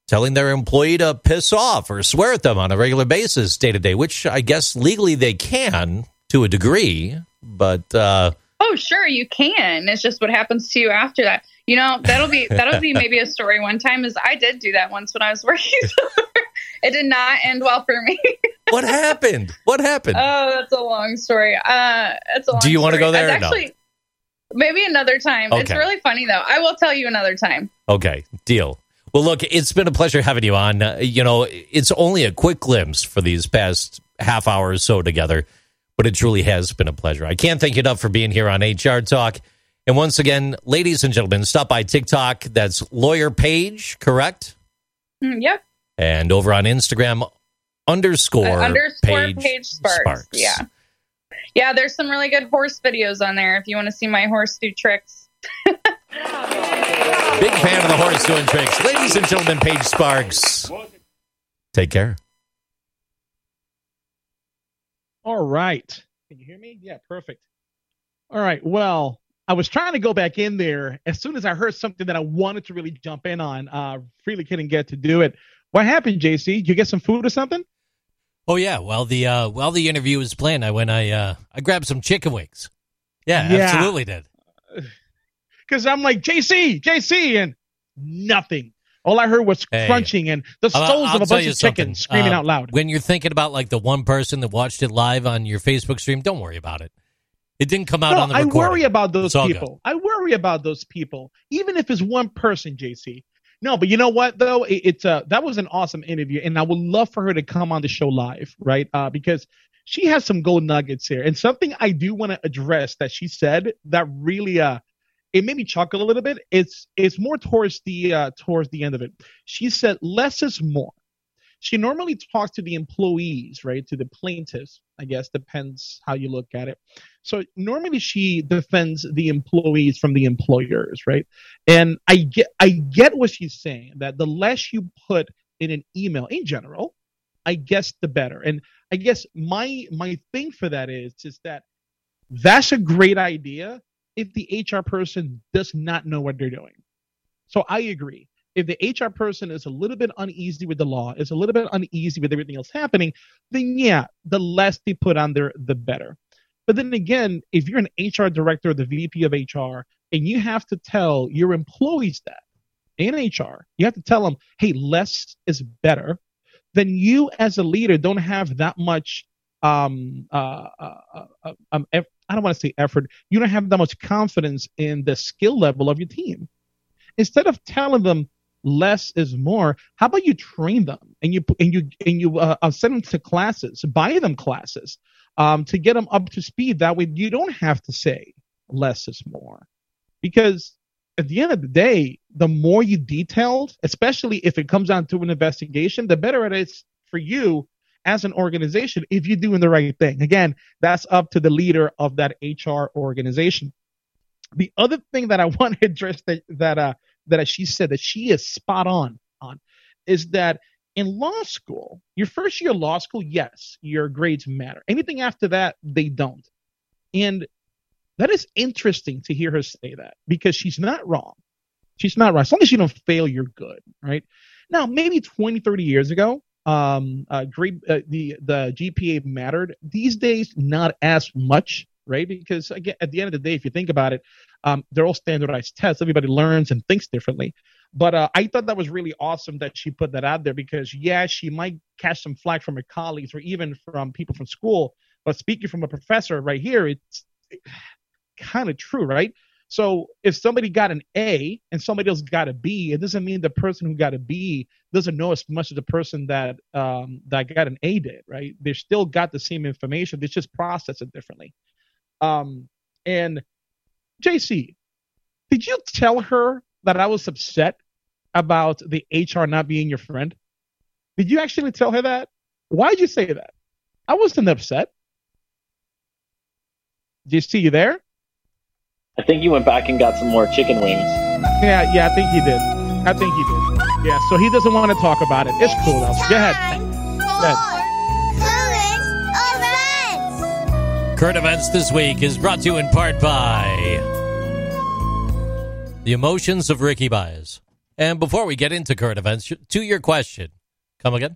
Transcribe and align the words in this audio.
Telling 0.10 0.34
their 0.34 0.49
employee 0.49 0.97
to 0.97 1.14
piss 1.14 1.53
off 1.53 1.91
or 1.91 2.01
swear 2.01 2.34
at 2.34 2.41
them 2.41 2.57
on 2.57 2.72
a 2.72 2.78
regular 2.78 3.05
basis, 3.05 3.57
day 3.57 3.72
to 3.72 3.78
day, 3.78 3.93
which 3.93 4.26
I 4.26 4.41
guess 4.41 4.76
legally 4.76 5.14
they 5.14 5.36
can 5.36 6.05
to 6.30 6.43
a 6.43 6.47
degree, 6.47 7.16
but 7.43 7.93
uh, 7.93 8.32
Oh, 8.60 8.76
sure, 8.76 9.07
you 9.07 9.28
can. 9.28 9.88
It's 9.88 10.01
just 10.01 10.20
what 10.20 10.32
happens 10.32 10.72
to 10.72 10.80
you 10.80 10.89
after 10.89 11.24
that. 11.26 11.43
You 11.68 11.76
know, 11.76 11.99
that'll 12.03 12.28
be 12.28 12.47
that'll 12.49 12.82
be 12.82 12.93
maybe 12.95 13.20
a 13.20 13.28
story 13.28 13.60
one 13.60 13.78
time. 13.78 14.03
Is 14.03 14.18
I 14.20 14.34
did 14.34 14.57
do 14.57 14.72
that 14.72 14.89
once 14.89 15.14
when 15.14 15.22
I 15.22 15.30
was 15.30 15.43
working. 15.43 15.72
it 16.84 16.89
did 16.91 17.05
not 17.05 17.38
end 17.43 17.62
well 17.62 17.84
for 17.86 18.01
me. 18.01 18.18
what 18.72 18.84
happened? 18.84 19.53
What 19.66 19.80
happened? 19.80 20.18
oh, 20.20 20.49
that's 20.55 20.74
a 20.74 20.82
long 20.82 21.18
story. 21.18 21.55
Uh, 21.64 22.16
it's 22.36 22.47
a 22.47 22.51
long 22.53 22.62
Do 22.62 22.72
you 22.72 22.82
wanna 22.82 22.97
go 22.97 23.12
there 23.12 23.28
or 23.28 23.39
no? 23.39 23.45
actually 23.45 23.76
maybe 24.55 24.84
another 24.84 25.20
time. 25.20 25.53
It's 25.53 25.70
really 25.70 25.99
funny 25.99 26.26
though. 26.26 26.41
I 26.43 26.57
will 26.62 26.74
tell 26.74 26.95
you 26.95 27.07
another 27.07 27.36
time. 27.36 27.70
okay, 27.88 28.26
deal. 28.45 28.80
Well, 29.14 29.24
look, 29.24 29.43
it's 29.43 29.72
been 29.74 29.88
a 29.88 29.91
pleasure 29.91 30.22
having 30.22 30.43
you 30.43 30.55
on. 30.55 30.82
Uh, 30.82 30.97
you 31.01 31.24
know, 31.24 31.47
it's 31.49 31.91
only 31.91 32.26
a 32.26 32.32
quick 32.32 32.60
glimpse 32.60 33.03
for 33.03 33.22
these 33.22 33.47
past 33.47 33.99
half 34.20 34.47
hour 34.47 34.70
or 34.70 34.78
so 34.78 35.01
together, 35.01 35.47
but 35.97 36.05
it 36.05 36.16
truly 36.16 36.43
has 36.43 36.74
been 36.74 36.88
a 36.88 36.93
pleasure. 36.93 37.26
I 37.26 37.36
can't 37.36 37.60
thank 37.60 37.76
you 37.76 37.80
enough 37.82 37.99
for 37.99 38.10
being 38.10 38.32
here 38.32 38.47
on 38.49 38.62
HR 38.62 39.01
Talk. 39.01 39.39
And 39.88 39.95
once 39.97 40.20
again, 40.20 40.55
ladies 40.66 41.03
and 41.03 41.14
gentlemen, 41.14 41.45
stop 41.45 41.68
by 41.70 41.84
TikTok. 41.84 42.43
That's 42.43 42.84
Lawyer 42.91 43.32
Paige, 43.32 43.97
correct? 43.99 44.55
Mm, 45.24 45.41
yep. 45.41 45.64
And 45.97 46.32
over 46.32 46.53
on 46.53 46.66
Instagram, 46.66 47.28
underscore, 47.88 48.47
Uh, 48.47 48.66
underscore 48.66 49.10
Paige, 49.10 49.38
Paige, 49.38 49.66
sparks. 49.66 50.28
Yeah. 50.32 50.66
Yeah, 51.55 51.74
there's 51.74 51.95
some 51.95 52.10
really 52.10 52.30
good 52.30 52.43
horse 52.51 52.80
videos 52.80 53.26
on 53.28 53.36
there 53.36 53.57
if 53.57 53.68
you 53.68 53.76
want 53.76 53.88
to 53.88 53.91
see 53.91 54.05
my 54.07 54.28
horse 54.28 54.57
do 54.60 54.72
tricks. 54.72 55.28
Big 57.39 57.53
fan 57.53 57.82
of 57.82 57.88
the 57.89 57.97
horse 57.97 58.23
doing 58.25 58.45
tricks. 58.47 58.84
Ladies 58.84 59.15
and 59.15 59.27
gentlemen, 59.27 59.59
Paige 59.59 59.84
Sparks. 59.84 60.69
Take 61.73 61.89
care. 61.91 62.15
All 65.23 65.45
right. 65.45 65.88
Can 66.27 66.39
you 66.39 66.45
hear 66.45 66.57
me? 66.57 66.77
Yeah, 66.82 66.97
perfect. 67.07 67.41
All 68.30 68.39
right. 68.41 68.63
Well, 68.65 69.19
I 69.47 69.53
was 69.53 69.67
trying 69.69 69.93
to 69.93 69.99
go 69.99 70.13
back 70.13 70.38
in 70.38 70.57
there 70.57 70.99
as 71.05 71.21
soon 71.21 71.36
as 71.36 71.45
I 71.45 71.53
heard 71.53 71.75
something 71.75 72.07
that 72.07 72.15
I 72.15 72.19
wanted 72.19 72.65
to 72.65 72.73
really 72.73 72.91
jump 72.91 73.25
in 73.25 73.39
on. 73.41 73.67
Uh, 73.67 73.99
really 74.25 74.43
couldn't 74.43 74.67
get 74.67 74.89
to 74.89 74.95
do 74.95 75.21
it. 75.21 75.36
What 75.71 75.86
happened, 75.86 76.21
JC? 76.21 76.45
Did 76.57 76.67
you 76.67 76.75
get 76.75 76.88
some 76.88 76.99
food 76.99 77.25
or 77.25 77.30
something? 77.30 77.63
Oh 78.47 78.55
yeah, 78.55 78.80
while 78.80 79.05
the 79.05 79.27
uh, 79.27 79.49
while 79.49 79.71
the 79.71 79.88
interview 79.89 80.17
was 80.17 80.34
planned, 80.34 80.65
I 80.65 80.71
went 80.71 80.89
I 80.89 81.11
uh, 81.11 81.36
I 81.53 81.61
grabbed 81.61 81.86
some 81.86 82.01
chicken 82.01 82.32
wings. 82.32 82.69
Yeah, 83.25 83.51
Yeah. 83.51 83.57
absolutely 83.63 84.05
did. 84.05 84.25
Because 85.70 85.86
I'm 85.86 86.01
like 86.01 86.22
JC, 86.22 86.82
JC, 86.82 87.36
and 87.38 87.55
nothing. 87.95 88.74
All 89.05 89.20
I 89.20 89.28
heard 89.28 89.45
was 89.45 89.65
Hey. 89.72 89.88
crunching 89.88 90.30
and 90.30 90.43
the 90.61 90.70
I'll- 90.74 90.88
souls 90.88 91.09
I'll 91.09 91.15
of 91.17 91.22
a 91.24 91.26
bunch 91.26 91.47
of 91.47 91.57
chickens 91.57 91.99
screaming 91.99 92.34
Uh, 92.34 92.38
out 92.38 92.45
loud. 92.45 92.72
When 92.72 92.89
you're 92.89 92.99
thinking 92.99 93.32
about 93.32 93.51
like 93.51 93.70
the 93.70 93.78
one 93.80 94.03
person 94.03 94.39
that 94.41 94.49
watched 94.49 94.84
it 94.84 94.91
live 94.91 95.26
on 95.26 95.45
your 95.45 95.59
Facebook 95.59 95.99
stream, 95.99 96.22
don't 96.22 96.39
worry 96.39 96.57
about 96.57 96.82
it. 96.82 96.91
It 97.59 97.67
didn't 97.70 97.88
come 97.88 98.03
out 98.03 98.13
No, 98.15 98.22
on 98.22 98.30
the 98.30 98.36
I 98.36 98.39
recording. 98.41 98.70
worry 98.72 98.84
about 98.84 99.11
those 99.13 99.36
all 99.36 99.47
good. 99.47 99.53
people. 99.55 99.82
I 99.84 99.95
worry 99.95 100.34
about 100.34 100.63
those 100.63 100.84
people, 100.86 101.32
even 101.51 101.78
if 101.78 101.89
it's 101.89 102.01
one 102.01 102.30
person, 102.30 102.78
JC. 102.78 103.24
No, 103.61 103.76
but 103.78 103.89
you 103.89 103.97
know 103.97 104.09
what 104.09 104.38
though? 104.38 104.63
It, 104.63 104.82
it's 104.86 105.05
uh 105.05 105.24
that 105.28 105.43
was 105.43 105.57
an 105.57 105.67
awesome 105.67 106.03
interview, 106.05 106.41
and 106.43 106.57
I 106.57 106.61
would 106.61 106.78
love 106.80 107.09
for 107.09 107.24
her 107.24 107.34
to 107.34 107.41
come 107.43 107.72
on 107.72 107.82
the 107.82 107.88
show 107.89 108.07
live, 108.07 108.55
right? 108.59 108.88
Uh, 108.93 109.09
because 109.09 109.45
she 109.86 110.05
has 110.05 110.24
some 110.24 110.41
gold 110.41 110.63
nuggets 110.63 111.07
here, 111.07 111.22
and 111.24 111.38
something 111.38 111.74
I 111.80 111.91
do 111.91 112.13
want 112.15 112.32
to 112.32 112.39
address 112.43 112.95
that 112.99 113.11
she 113.11 113.28
said 113.28 113.74
that 113.86 114.07
really 114.09 114.59
uh 114.61 114.80
it 115.34 115.45
made 115.45 115.57
me 115.57 115.63
chuckle 115.63 116.01
a 116.01 116.05
little 116.05 116.21
bit. 116.21 116.39
It's 116.51 116.88
it's 116.97 117.19
more 117.19 117.38
towards 117.38 117.82
the 117.86 118.13
uh 118.13 118.32
towards 118.38 118.69
the 118.69 118.84
end 118.84 118.95
of 118.95 119.01
it. 119.01 119.11
She 119.45 119.69
said 119.69 119.97
less 120.01 120.41
is 120.43 120.61
more. 120.61 120.91
She 121.61 121.75
normally 121.75 122.17
talks 122.32 122.51
to 122.51 122.61
the 122.61 122.75
employees, 122.75 123.65
right? 123.65 123.86
To 123.88 123.97
the 123.97 124.05
plaintiffs, 124.05 124.80
I 124.97 125.05
guess 125.05 125.27
depends 125.30 125.99
how 126.05 126.13
you 126.13 126.30
look 126.30 126.47
at 126.53 126.69
it. 126.69 126.77
So 127.21 127.43
normally 127.57 127.99
she 127.99 128.41
defends 128.41 129.05
the 129.13 129.27
employees 129.27 129.97
from 129.97 130.13
the 130.13 130.23
employers, 130.23 131.03
right? 131.05 131.27
And 131.67 131.97
I 132.07 132.17
get 132.17 132.47
I 132.59 132.69
get 132.69 133.17
what 133.17 133.32
she's 133.32 133.59
saying 133.61 133.93
that 133.97 134.17
the 134.17 134.25
less 134.25 134.71
you 134.71 134.89
put 135.07 135.30
in 135.59 135.71
an 135.71 135.84
email 135.95 136.27
in 136.27 136.45
general, 136.45 136.95
I 137.45 137.55
guess 137.55 137.93
the 138.01 138.07
better. 138.07 138.39
And 138.39 138.61
I 138.91 138.95
guess 138.95 139.25
my 139.36 139.86
my 139.91 140.17
thing 140.32 140.51
for 140.51 140.69
that 140.69 140.89
is 140.89 141.13
is 141.25 141.39
that 141.43 141.63
that's 142.30 142.71
a 142.71 142.77
great 142.77 143.17
idea 143.17 143.82
if 144.16 144.34
the 144.34 144.66
HR 144.70 144.82
person 144.82 145.41
does 145.53 145.74
not 145.74 146.05
know 146.05 146.22
what 146.22 146.38
they're 146.38 146.49
doing. 146.49 146.74
So 147.47 147.64
I 147.68 147.80
agree. 147.80 148.28
If 148.55 148.68
the 148.68 148.78
HR 148.82 149.10
person 149.10 149.51
is 149.51 149.66
a 149.66 149.70
little 149.70 149.95
bit 149.95 150.12
uneasy 150.18 150.66
with 150.66 150.78
the 150.78 150.86
law, 150.86 151.14
is 151.14 151.32
a 151.32 151.36
little 151.36 151.53
bit 151.53 151.68
uneasy 151.72 152.20
with 152.20 152.34
everything 152.34 152.57
else 152.57 152.70
happening, 152.72 153.14
then 153.51 153.78
yeah, 153.78 154.05
the 154.26 154.39
less 154.39 154.80
they 154.86 154.93
put 154.93 155.18
on 155.18 155.34
there, 155.34 155.53
the 155.55 155.76
better. 155.76 156.18
But 156.68 156.76
then 156.76 156.93
again, 156.93 157.41
if 157.51 157.68
you're 157.68 157.80
an 157.80 157.88
HR 157.97 158.30
director 158.30 158.72
or 158.72 158.74
the 158.74 158.86
VP 158.86 159.24
of 159.24 159.32
HR 159.32 159.86
and 160.12 160.28
you 160.28 160.39
have 160.39 160.66
to 160.68 160.78
tell 160.78 161.28
your 161.32 161.53
employees 161.53 162.22
that 162.26 162.41
in 162.97 163.16
HR, 163.16 163.66
you 163.78 163.86
have 163.86 163.95
to 163.95 164.01
tell 164.01 164.24
them, 164.24 164.36
hey, 164.60 164.74
less 164.74 165.36
is 165.47 165.62
better, 165.82 166.20
then 166.74 166.89
you 166.89 167.32
as 167.39 167.57
a 167.57 167.64
leader 167.64 167.97
don't 167.97 168.18
have 168.18 168.57
that 168.57 168.78
much 168.78 169.26
um, 169.64 170.28
uh, 170.32 170.68
uh, 170.80 171.26
uh, 171.43 171.53
um, 171.72 171.88
I 172.30 172.36
don't 172.36 172.43
want 172.43 172.55
to 172.55 172.59
say 172.59 172.73
effort. 172.77 173.09
You 173.30 173.39
don't 173.39 173.49
have 173.49 173.69
that 173.69 173.77
much 173.77 173.97
confidence 173.99 174.67
in 174.77 175.03
the 175.03 175.15
skill 175.15 175.59
level 175.59 175.89
of 175.89 175.99
your 175.99 176.07
team. 176.07 176.47
Instead 177.17 177.47
of 177.47 177.61
telling 177.65 178.03
them 178.03 178.30
less 178.63 179.11
is 179.15 179.36
more, 179.36 179.77
how 179.95 180.05
about 180.05 180.25
you 180.25 180.34
train 180.36 180.86
them 180.86 181.15
and 181.21 181.34
you 181.34 181.43
and 181.59 181.73
you 181.73 181.89
and 182.05 182.21
you 182.21 182.38
uh, 182.38 182.55
uh, 182.61 182.71
send 182.71 182.93
them 182.93 183.01
to 183.01 183.19
classes, 183.19 183.82
buy 183.82 184.19
them 184.19 184.36
classes 184.36 184.99
um, 185.38 185.65
to 185.65 185.77
get 185.77 185.95
them 185.95 186.07
up 186.11 186.30
to 186.30 186.41
speed. 186.41 186.80
That 186.80 186.95
way, 186.95 187.07
you 187.11 187.30
don't 187.30 187.53
have 187.53 187.82
to 187.84 187.91
say 187.91 188.34
less 188.69 189.07
is 189.07 189.23
more, 189.30 189.65
because 190.21 190.73
at 191.17 191.27
the 191.27 191.41
end 191.41 191.51
of 191.51 191.61
the 191.61 191.67
day, 191.67 192.19
the 192.36 192.47
more 192.47 192.84
you 192.84 192.97
detailed, 192.97 193.75
especially 193.84 194.38
if 194.38 194.57
it 194.57 194.69
comes 194.69 194.88
down 194.88 195.05
to 195.07 195.21
an 195.23 195.30
investigation, 195.30 196.07
the 196.07 196.15
better 196.15 196.45
it 196.45 196.53
is 196.53 196.86
for 197.09 197.17
you 197.17 197.67
as 198.06 198.26
an 198.26 198.34
organization 198.34 199.04
if 199.10 199.28
you're 199.28 199.38
doing 199.38 199.60
the 199.60 199.70
right 199.70 199.97
thing. 199.97 200.22
Again, 200.22 200.56
that's 200.82 201.06
up 201.10 201.32
to 201.32 201.39
the 201.39 201.50
leader 201.50 201.91
of 202.00 202.16
that 202.18 202.38
HR 202.41 202.88
organization. 202.95 203.74
The 204.56 204.72
other 204.78 205.00
thing 205.12 205.28
that 205.30 205.39
I 205.39 205.45
want 205.60 205.80
to 205.80 205.86
address 205.86 206.22
that 206.28 206.43
that 206.50 206.78
uh 206.78 206.93
that 207.28 207.47
she 207.47 207.66
said 207.66 207.91
that 207.91 208.00
she 208.00 208.32
is 208.32 208.45
spot 208.45 208.88
on 208.88 209.20
on 209.41 209.60
is 210.08 210.30
that 210.30 210.60
in 210.95 211.20
law 211.20 211.43
school, 211.43 212.02
your 212.16 212.28
first 212.28 212.60
year 212.60 212.74
law 212.74 212.97
school, 212.97 213.22
yes, 213.22 213.78
your 213.82 214.10
grades 214.10 214.47
matter. 214.47 214.84
Anything 214.88 215.22
after 215.22 215.47
that, 215.50 215.76
they 215.84 216.10
don't. 216.10 216.47
And 217.14 217.47
that 218.18 218.30
is 218.30 218.47
interesting 218.56 219.22
to 219.26 219.34
hear 219.34 219.52
her 219.52 219.62
say 219.62 219.95
that 219.95 220.16
because 220.28 220.56
she's 220.56 220.80
not 220.80 221.08
wrong. 221.08 221.34
She's 221.97 222.18
not 222.18 222.34
wrong. 222.34 222.41
As 222.41 222.52
long 222.52 222.62
as 222.62 222.72
you 222.72 222.78
don't 222.78 222.91
fail, 223.06 223.28
you're 223.28 223.45
good, 223.45 223.80
right? 224.02 224.24
Now, 224.70 224.86
maybe 224.86 225.22
20, 225.22 225.60
30 225.60 225.84
years 225.84 226.12
ago, 226.12 226.43
um, 226.66 227.26
uh, 227.30 227.45
grade, 227.45 227.82
uh, 227.88 227.99
the 228.07 228.38
the 228.41 228.74
GPA 228.76 229.26
mattered. 229.26 229.76
These 229.82 230.18
days, 230.18 230.53
not 230.55 230.95
as 231.01 231.32
much, 231.36 231.88
right? 232.05 232.28
Because 232.28 232.72
again, 232.72 232.95
at 233.01 233.12
the 233.12 233.22
end 233.22 233.28
of 233.28 233.32
the 233.32 233.49
day, 233.49 233.55
if 233.55 233.66
you 233.66 233.72
think 233.72 233.89
about 233.89 234.14
it, 234.14 234.22
um, 234.64 234.84
they're 234.91 235.05
all 235.05 235.14
standardized 235.14 235.78
tests. 235.78 236.01
Everybody 236.01 236.28
learns 236.28 236.72
and 236.72 236.86
thinks 236.88 237.07
differently. 237.07 237.53
But 237.93 238.14
uh, 238.14 238.30
I 238.36 238.47
thought 238.47 238.68
that 238.68 238.78
was 238.78 238.89
really 238.89 239.14
awesome 239.20 239.57
that 239.60 239.78
she 239.78 239.89
put 239.89 240.12
that 240.12 240.24
out 240.24 240.43
there 240.43 240.53
because 240.53 240.93
yeah, 240.93 241.26
she 241.26 241.49
might 241.49 241.78
catch 241.97 242.22
some 242.22 242.36
flack 242.36 242.62
from 242.62 242.76
her 242.76 242.86
colleagues 242.88 243.34
or 243.34 243.39
even 243.39 243.76
from 243.86 244.12
people 244.12 244.36
from 244.36 244.45
school. 244.45 244.95
But 245.26 245.38
speaking 245.38 245.70
from 245.70 245.84
a 245.84 245.88
professor 245.88 246.41
right 246.41 246.62
here, 246.62 246.88
it's 246.88 247.26
kind 248.39 248.70
of 248.70 248.78
true, 248.78 249.03
right? 249.05 249.34
So 249.70 250.07
if 250.24 250.36
somebody 250.36 250.67
got 250.67 250.89
an 250.89 251.03
A 251.15 251.61
and 251.72 251.82
somebody 251.82 252.09
else 252.09 252.22
got 252.22 252.47
a 252.47 252.53
B, 252.53 252.91
it 252.91 253.01
doesn't 253.01 253.24
mean 253.24 253.39
the 253.39 253.51
person 253.51 253.88
who 253.88 253.93
got 253.93 254.15
a 254.15 254.20
B 254.20 254.67
doesn't 254.93 255.15
know 255.15 255.32
as 255.32 255.45
much 255.47 255.72
as 255.72 255.76
the 255.76 255.84
person 255.84 256.26
that 256.26 256.57
um, 256.74 257.22
that 257.28 257.53
got 257.53 257.67
an 257.67 257.78
A 257.84 257.99
did, 257.99 258.24
right? 258.28 258.55
They 258.59 258.74
still 258.74 259.05
got 259.05 259.32
the 259.32 259.39
same 259.39 259.67
information. 259.67 260.20
They 260.20 260.28
just 260.28 260.51
process 260.53 261.01
it 261.01 261.13
differently. 261.13 261.53
Um, 262.20 262.67
and 263.05 263.43
JC, 264.24 264.76
did 265.51 265.67
you 265.67 265.78
tell 265.88 266.20
her 266.20 266.63
that 266.84 266.99
I 266.99 267.05
was 267.05 267.28
upset 267.28 267.80
about 268.34 268.82
the 268.88 269.05
HR 269.13 269.45
not 269.45 269.67
being 269.67 269.88
your 269.88 269.99
friend? 269.99 270.34
Did 271.15 271.30
you 271.30 271.39
actually 271.39 271.72
tell 271.74 271.91
her 271.91 272.01
that? 272.01 272.30
Why 272.70 272.89
did 272.89 273.01
you 273.01 273.07
say 273.07 273.34
that? 273.34 273.51
I 274.07 274.15
wasn't 274.15 274.49
upset. 274.49 274.89
JC, 277.30 277.61
you 277.61 277.70
there? 277.70 277.99
I 279.20 279.22
think 279.22 279.43
you 279.43 279.51
went 279.51 279.65
back 279.65 279.89
and 279.89 279.99
got 279.99 280.17
some 280.17 280.30
more 280.30 280.47
chicken 280.47 280.80
wings. 280.80 281.01
Yeah, 281.61 281.91
yeah, 281.93 282.07
I 282.09 282.15
think 282.15 282.30
he 282.30 282.39
did. 282.39 282.61
I 283.05 283.11
think 283.11 283.34
he 283.36 283.43
did. 283.43 284.07
Yeah, 284.07 284.17
so 284.30 284.38
he 284.38 284.49
doesn't 284.49 284.74
want 284.74 284.93
to 284.93 284.97
talk 284.99 285.20
about 285.22 285.45
it. 285.45 285.53
It's 285.55 285.74
cool 285.84 285.99
though. 285.99 286.13
Go 286.30 286.38
ahead. 286.38 286.55
Go 287.20 287.51
ahead. 287.51 287.57
Current 291.20 291.38
events 291.38 291.67
this 291.67 291.91
week 291.91 292.24
is 292.24 292.38
brought 292.38 292.59
to 292.59 292.65
you 292.65 292.78
in 292.78 292.88
part 292.91 293.20
by 293.20 293.65
the 296.05 296.13
emotions 296.13 296.70
of 296.70 296.80
Ricky 296.80 297.09
Baez. 297.09 297.59
And 297.97 298.22
before 298.22 298.45
we 298.45 298.55
get 298.55 298.72
into 298.72 298.95
current 298.95 299.20
events, 299.20 299.51
to 299.67 299.82
your 299.82 299.99
question, 299.99 300.51
come 301.03 301.13
again? 301.13 301.36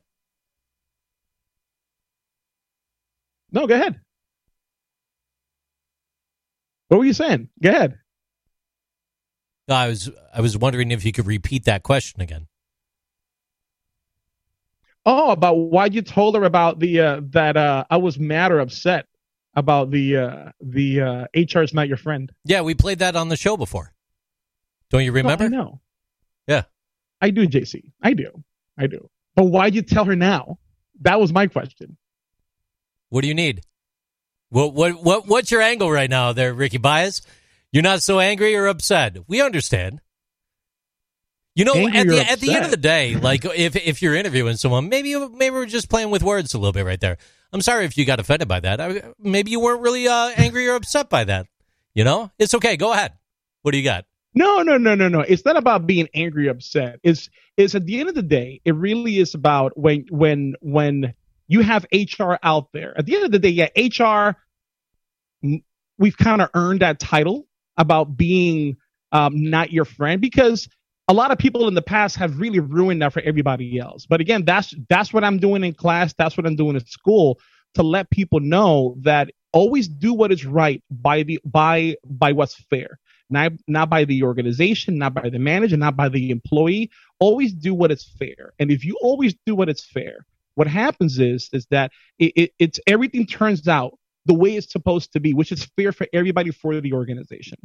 No, 3.51 3.67
go 3.67 3.75
ahead. 3.75 3.99
What 6.87 6.97
were 6.97 7.05
you 7.05 7.13
saying? 7.13 7.49
Go 7.61 7.69
ahead. 7.69 7.97
I 9.69 9.87
was 9.87 10.09
I 10.33 10.41
was 10.41 10.57
wondering 10.57 10.91
if 10.91 11.05
you 11.05 11.11
could 11.11 11.25
repeat 11.25 11.65
that 11.65 11.83
question 11.83 12.21
again. 12.21 12.47
Oh, 15.05 15.31
about 15.31 15.55
why 15.55 15.87
you 15.87 16.01
told 16.01 16.35
her 16.35 16.43
about 16.43 16.79
the 16.79 16.99
uh, 16.99 17.21
that 17.31 17.57
uh, 17.57 17.85
I 17.89 17.97
was 17.97 18.17
mad 18.17 18.51
or 18.51 18.59
upset 18.59 19.07
about 19.53 19.91
the 19.91 20.17
uh, 20.17 20.51
the 20.61 21.01
uh, 21.01 21.25
HR's 21.35 21.73
not 21.73 21.87
your 21.87 21.97
friend. 21.97 22.31
Yeah, 22.45 22.61
we 22.61 22.73
played 22.73 22.99
that 22.99 23.15
on 23.15 23.29
the 23.29 23.37
show 23.37 23.57
before. 23.57 23.93
Don't 24.89 25.03
you 25.03 25.11
remember? 25.11 25.49
No, 25.49 25.57
know. 25.57 25.81
Yeah, 26.47 26.63
I 27.21 27.29
do, 27.31 27.47
JC. 27.47 27.91
I 28.01 28.13
do. 28.13 28.43
I 28.77 28.87
do. 28.87 29.09
But 29.35 29.45
why'd 29.45 29.75
you 29.75 29.81
tell 29.81 30.05
her 30.05 30.15
now? 30.15 30.59
That 31.01 31.19
was 31.19 31.33
my 31.33 31.47
question. 31.47 31.97
What 33.09 33.21
do 33.21 33.27
you 33.27 33.33
need? 33.33 33.61
What 34.53 34.75
what 34.75 35.03
what 35.03 35.27
what's 35.27 35.49
your 35.49 35.63
angle 35.63 35.89
right 35.89 36.09
now, 36.09 36.31
there, 36.31 36.53
Ricky 36.53 36.77
Baez? 36.77 37.23
You're 37.71 37.81
not 37.81 38.03
so 38.03 38.19
angry 38.19 38.55
or 38.55 38.67
upset. 38.67 39.17
We 39.27 39.41
understand. 39.41 39.99
You 41.55 41.65
know, 41.65 41.73
Angry 41.73 42.19
at 42.19 42.25
the 42.27 42.31
at 42.33 42.39
the 42.39 42.53
end 42.53 42.65
of 42.65 42.69
the 42.69 42.77
day, 42.77 43.15
like 43.15 43.45
if 43.45 43.75
if 43.75 44.03
you're 44.03 44.13
interviewing 44.13 44.55
someone, 44.57 44.89
maybe 44.89 45.17
maybe 45.17 45.55
we're 45.55 45.65
just 45.65 45.89
playing 45.89 46.11
with 46.11 46.21
words 46.21 46.53
a 46.53 46.59
little 46.59 46.71
bit 46.71 46.85
right 46.85 47.01
there. 47.01 47.17
I'm 47.51 47.61
sorry 47.61 47.85
if 47.85 47.97
you 47.97 48.05
got 48.05 48.19
offended 48.19 48.47
by 48.47 48.59
that. 48.59 48.79
I, 48.79 49.01
maybe 49.17 49.49
you 49.49 49.59
weren't 49.59 49.81
really 49.81 50.07
uh, 50.07 50.29
angry 50.35 50.67
or 50.67 50.75
upset 50.75 51.09
by 51.09 51.23
that. 51.23 51.47
You 51.95 52.03
know, 52.03 52.31
it's 52.37 52.53
okay. 52.53 52.77
Go 52.77 52.93
ahead. 52.93 53.13
What 53.63 53.71
do 53.71 53.79
you 53.79 53.83
got? 53.83 54.05
No, 54.35 54.61
no, 54.61 54.77
no, 54.77 54.93
no, 54.93 55.07
no. 55.07 55.21
It's 55.21 55.45
not 55.45 55.57
about 55.57 55.87
being 55.87 56.09
angry 56.13 56.47
or 56.47 56.51
upset. 56.51 56.99
It's 57.01 57.27
it's 57.57 57.73
at 57.73 57.87
the 57.87 57.99
end 57.99 58.09
of 58.09 58.13
the 58.13 58.21
day, 58.21 58.61
it 58.65 58.75
really 58.75 59.17
is 59.17 59.33
about 59.33 59.75
when 59.75 60.05
when 60.11 60.53
when 60.61 61.15
you 61.47 61.61
have 61.61 61.85
HR 61.91 62.33
out 62.41 62.71
there. 62.71 62.97
At 62.97 63.05
the 63.05 63.15
end 63.15 63.25
of 63.25 63.31
the 63.31 63.39
day, 63.39 63.49
yeah, 63.49 63.69
HR 63.75 64.35
we've 65.97 66.17
kind 66.17 66.41
of 66.41 66.49
earned 66.53 66.81
that 66.81 66.99
title 66.99 67.45
about 67.77 68.17
being 68.17 68.77
um, 69.11 69.49
not 69.49 69.71
your 69.71 69.85
friend 69.85 70.21
because 70.21 70.67
a 71.07 71.13
lot 71.13 71.31
of 71.31 71.37
people 71.37 71.67
in 71.67 71.73
the 71.73 71.81
past 71.81 72.15
have 72.15 72.39
really 72.39 72.59
ruined 72.59 73.01
that 73.01 73.13
for 73.13 73.21
everybody 73.21 73.77
else. 73.77 74.05
But 74.05 74.21
again, 74.21 74.45
that's 74.45 74.73
that's 74.89 75.13
what 75.13 75.23
I'm 75.23 75.37
doing 75.37 75.63
in 75.63 75.73
class. 75.73 76.13
That's 76.17 76.37
what 76.37 76.45
I'm 76.45 76.55
doing 76.55 76.75
at 76.75 76.87
school 76.87 77.39
to 77.75 77.83
let 77.83 78.09
people 78.09 78.39
know 78.39 78.95
that 79.01 79.31
always 79.51 79.87
do 79.87 80.13
what 80.13 80.31
is 80.31 80.45
right 80.45 80.81
by 80.89 81.23
the 81.23 81.39
by 81.45 81.95
by 82.05 82.31
what's 82.31 82.55
fair. 82.55 82.99
Not 83.29 83.53
not 83.67 83.89
by 83.89 84.05
the 84.05 84.23
organization, 84.23 84.97
not 84.97 85.13
by 85.13 85.29
the 85.29 85.39
manager, 85.39 85.77
not 85.77 85.95
by 85.95 86.09
the 86.09 86.29
employee. 86.31 86.89
Always 87.19 87.53
do 87.53 87.73
what 87.73 87.91
is 87.91 88.03
fair. 88.17 88.53
And 88.59 88.71
if 88.71 88.85
you 88.85 88.97
always 89.01 89.35
do 89.45 89.55
what 89.55 89.69
is 89.69 89.83
fair, 89.83 90.25
what 90.55 90.67
happens 90.67 91.19
is 91.19 91.49
is 91.51 91.65
that 91.71 91.91
it, 92.19 92.33
it, 92.35 92.51
it's 92.59 92.79
everything 92.87 93.25
turns 93.25 93.67
out 93.67 93.97
the 94.25 94.33
way 94.33 94.55
it's 94.55 94.71
supposed 94.71 95.13
to 95.13 95.19
be, 95.19 95.33
which 95.33 95.51
is 95.51 95.65
fair 95.77 95.91
for 95.91 96.07
everybody 96.13 96.51
for 96.51 96.79
the 96.79 96.93
organization. 96.93 97.57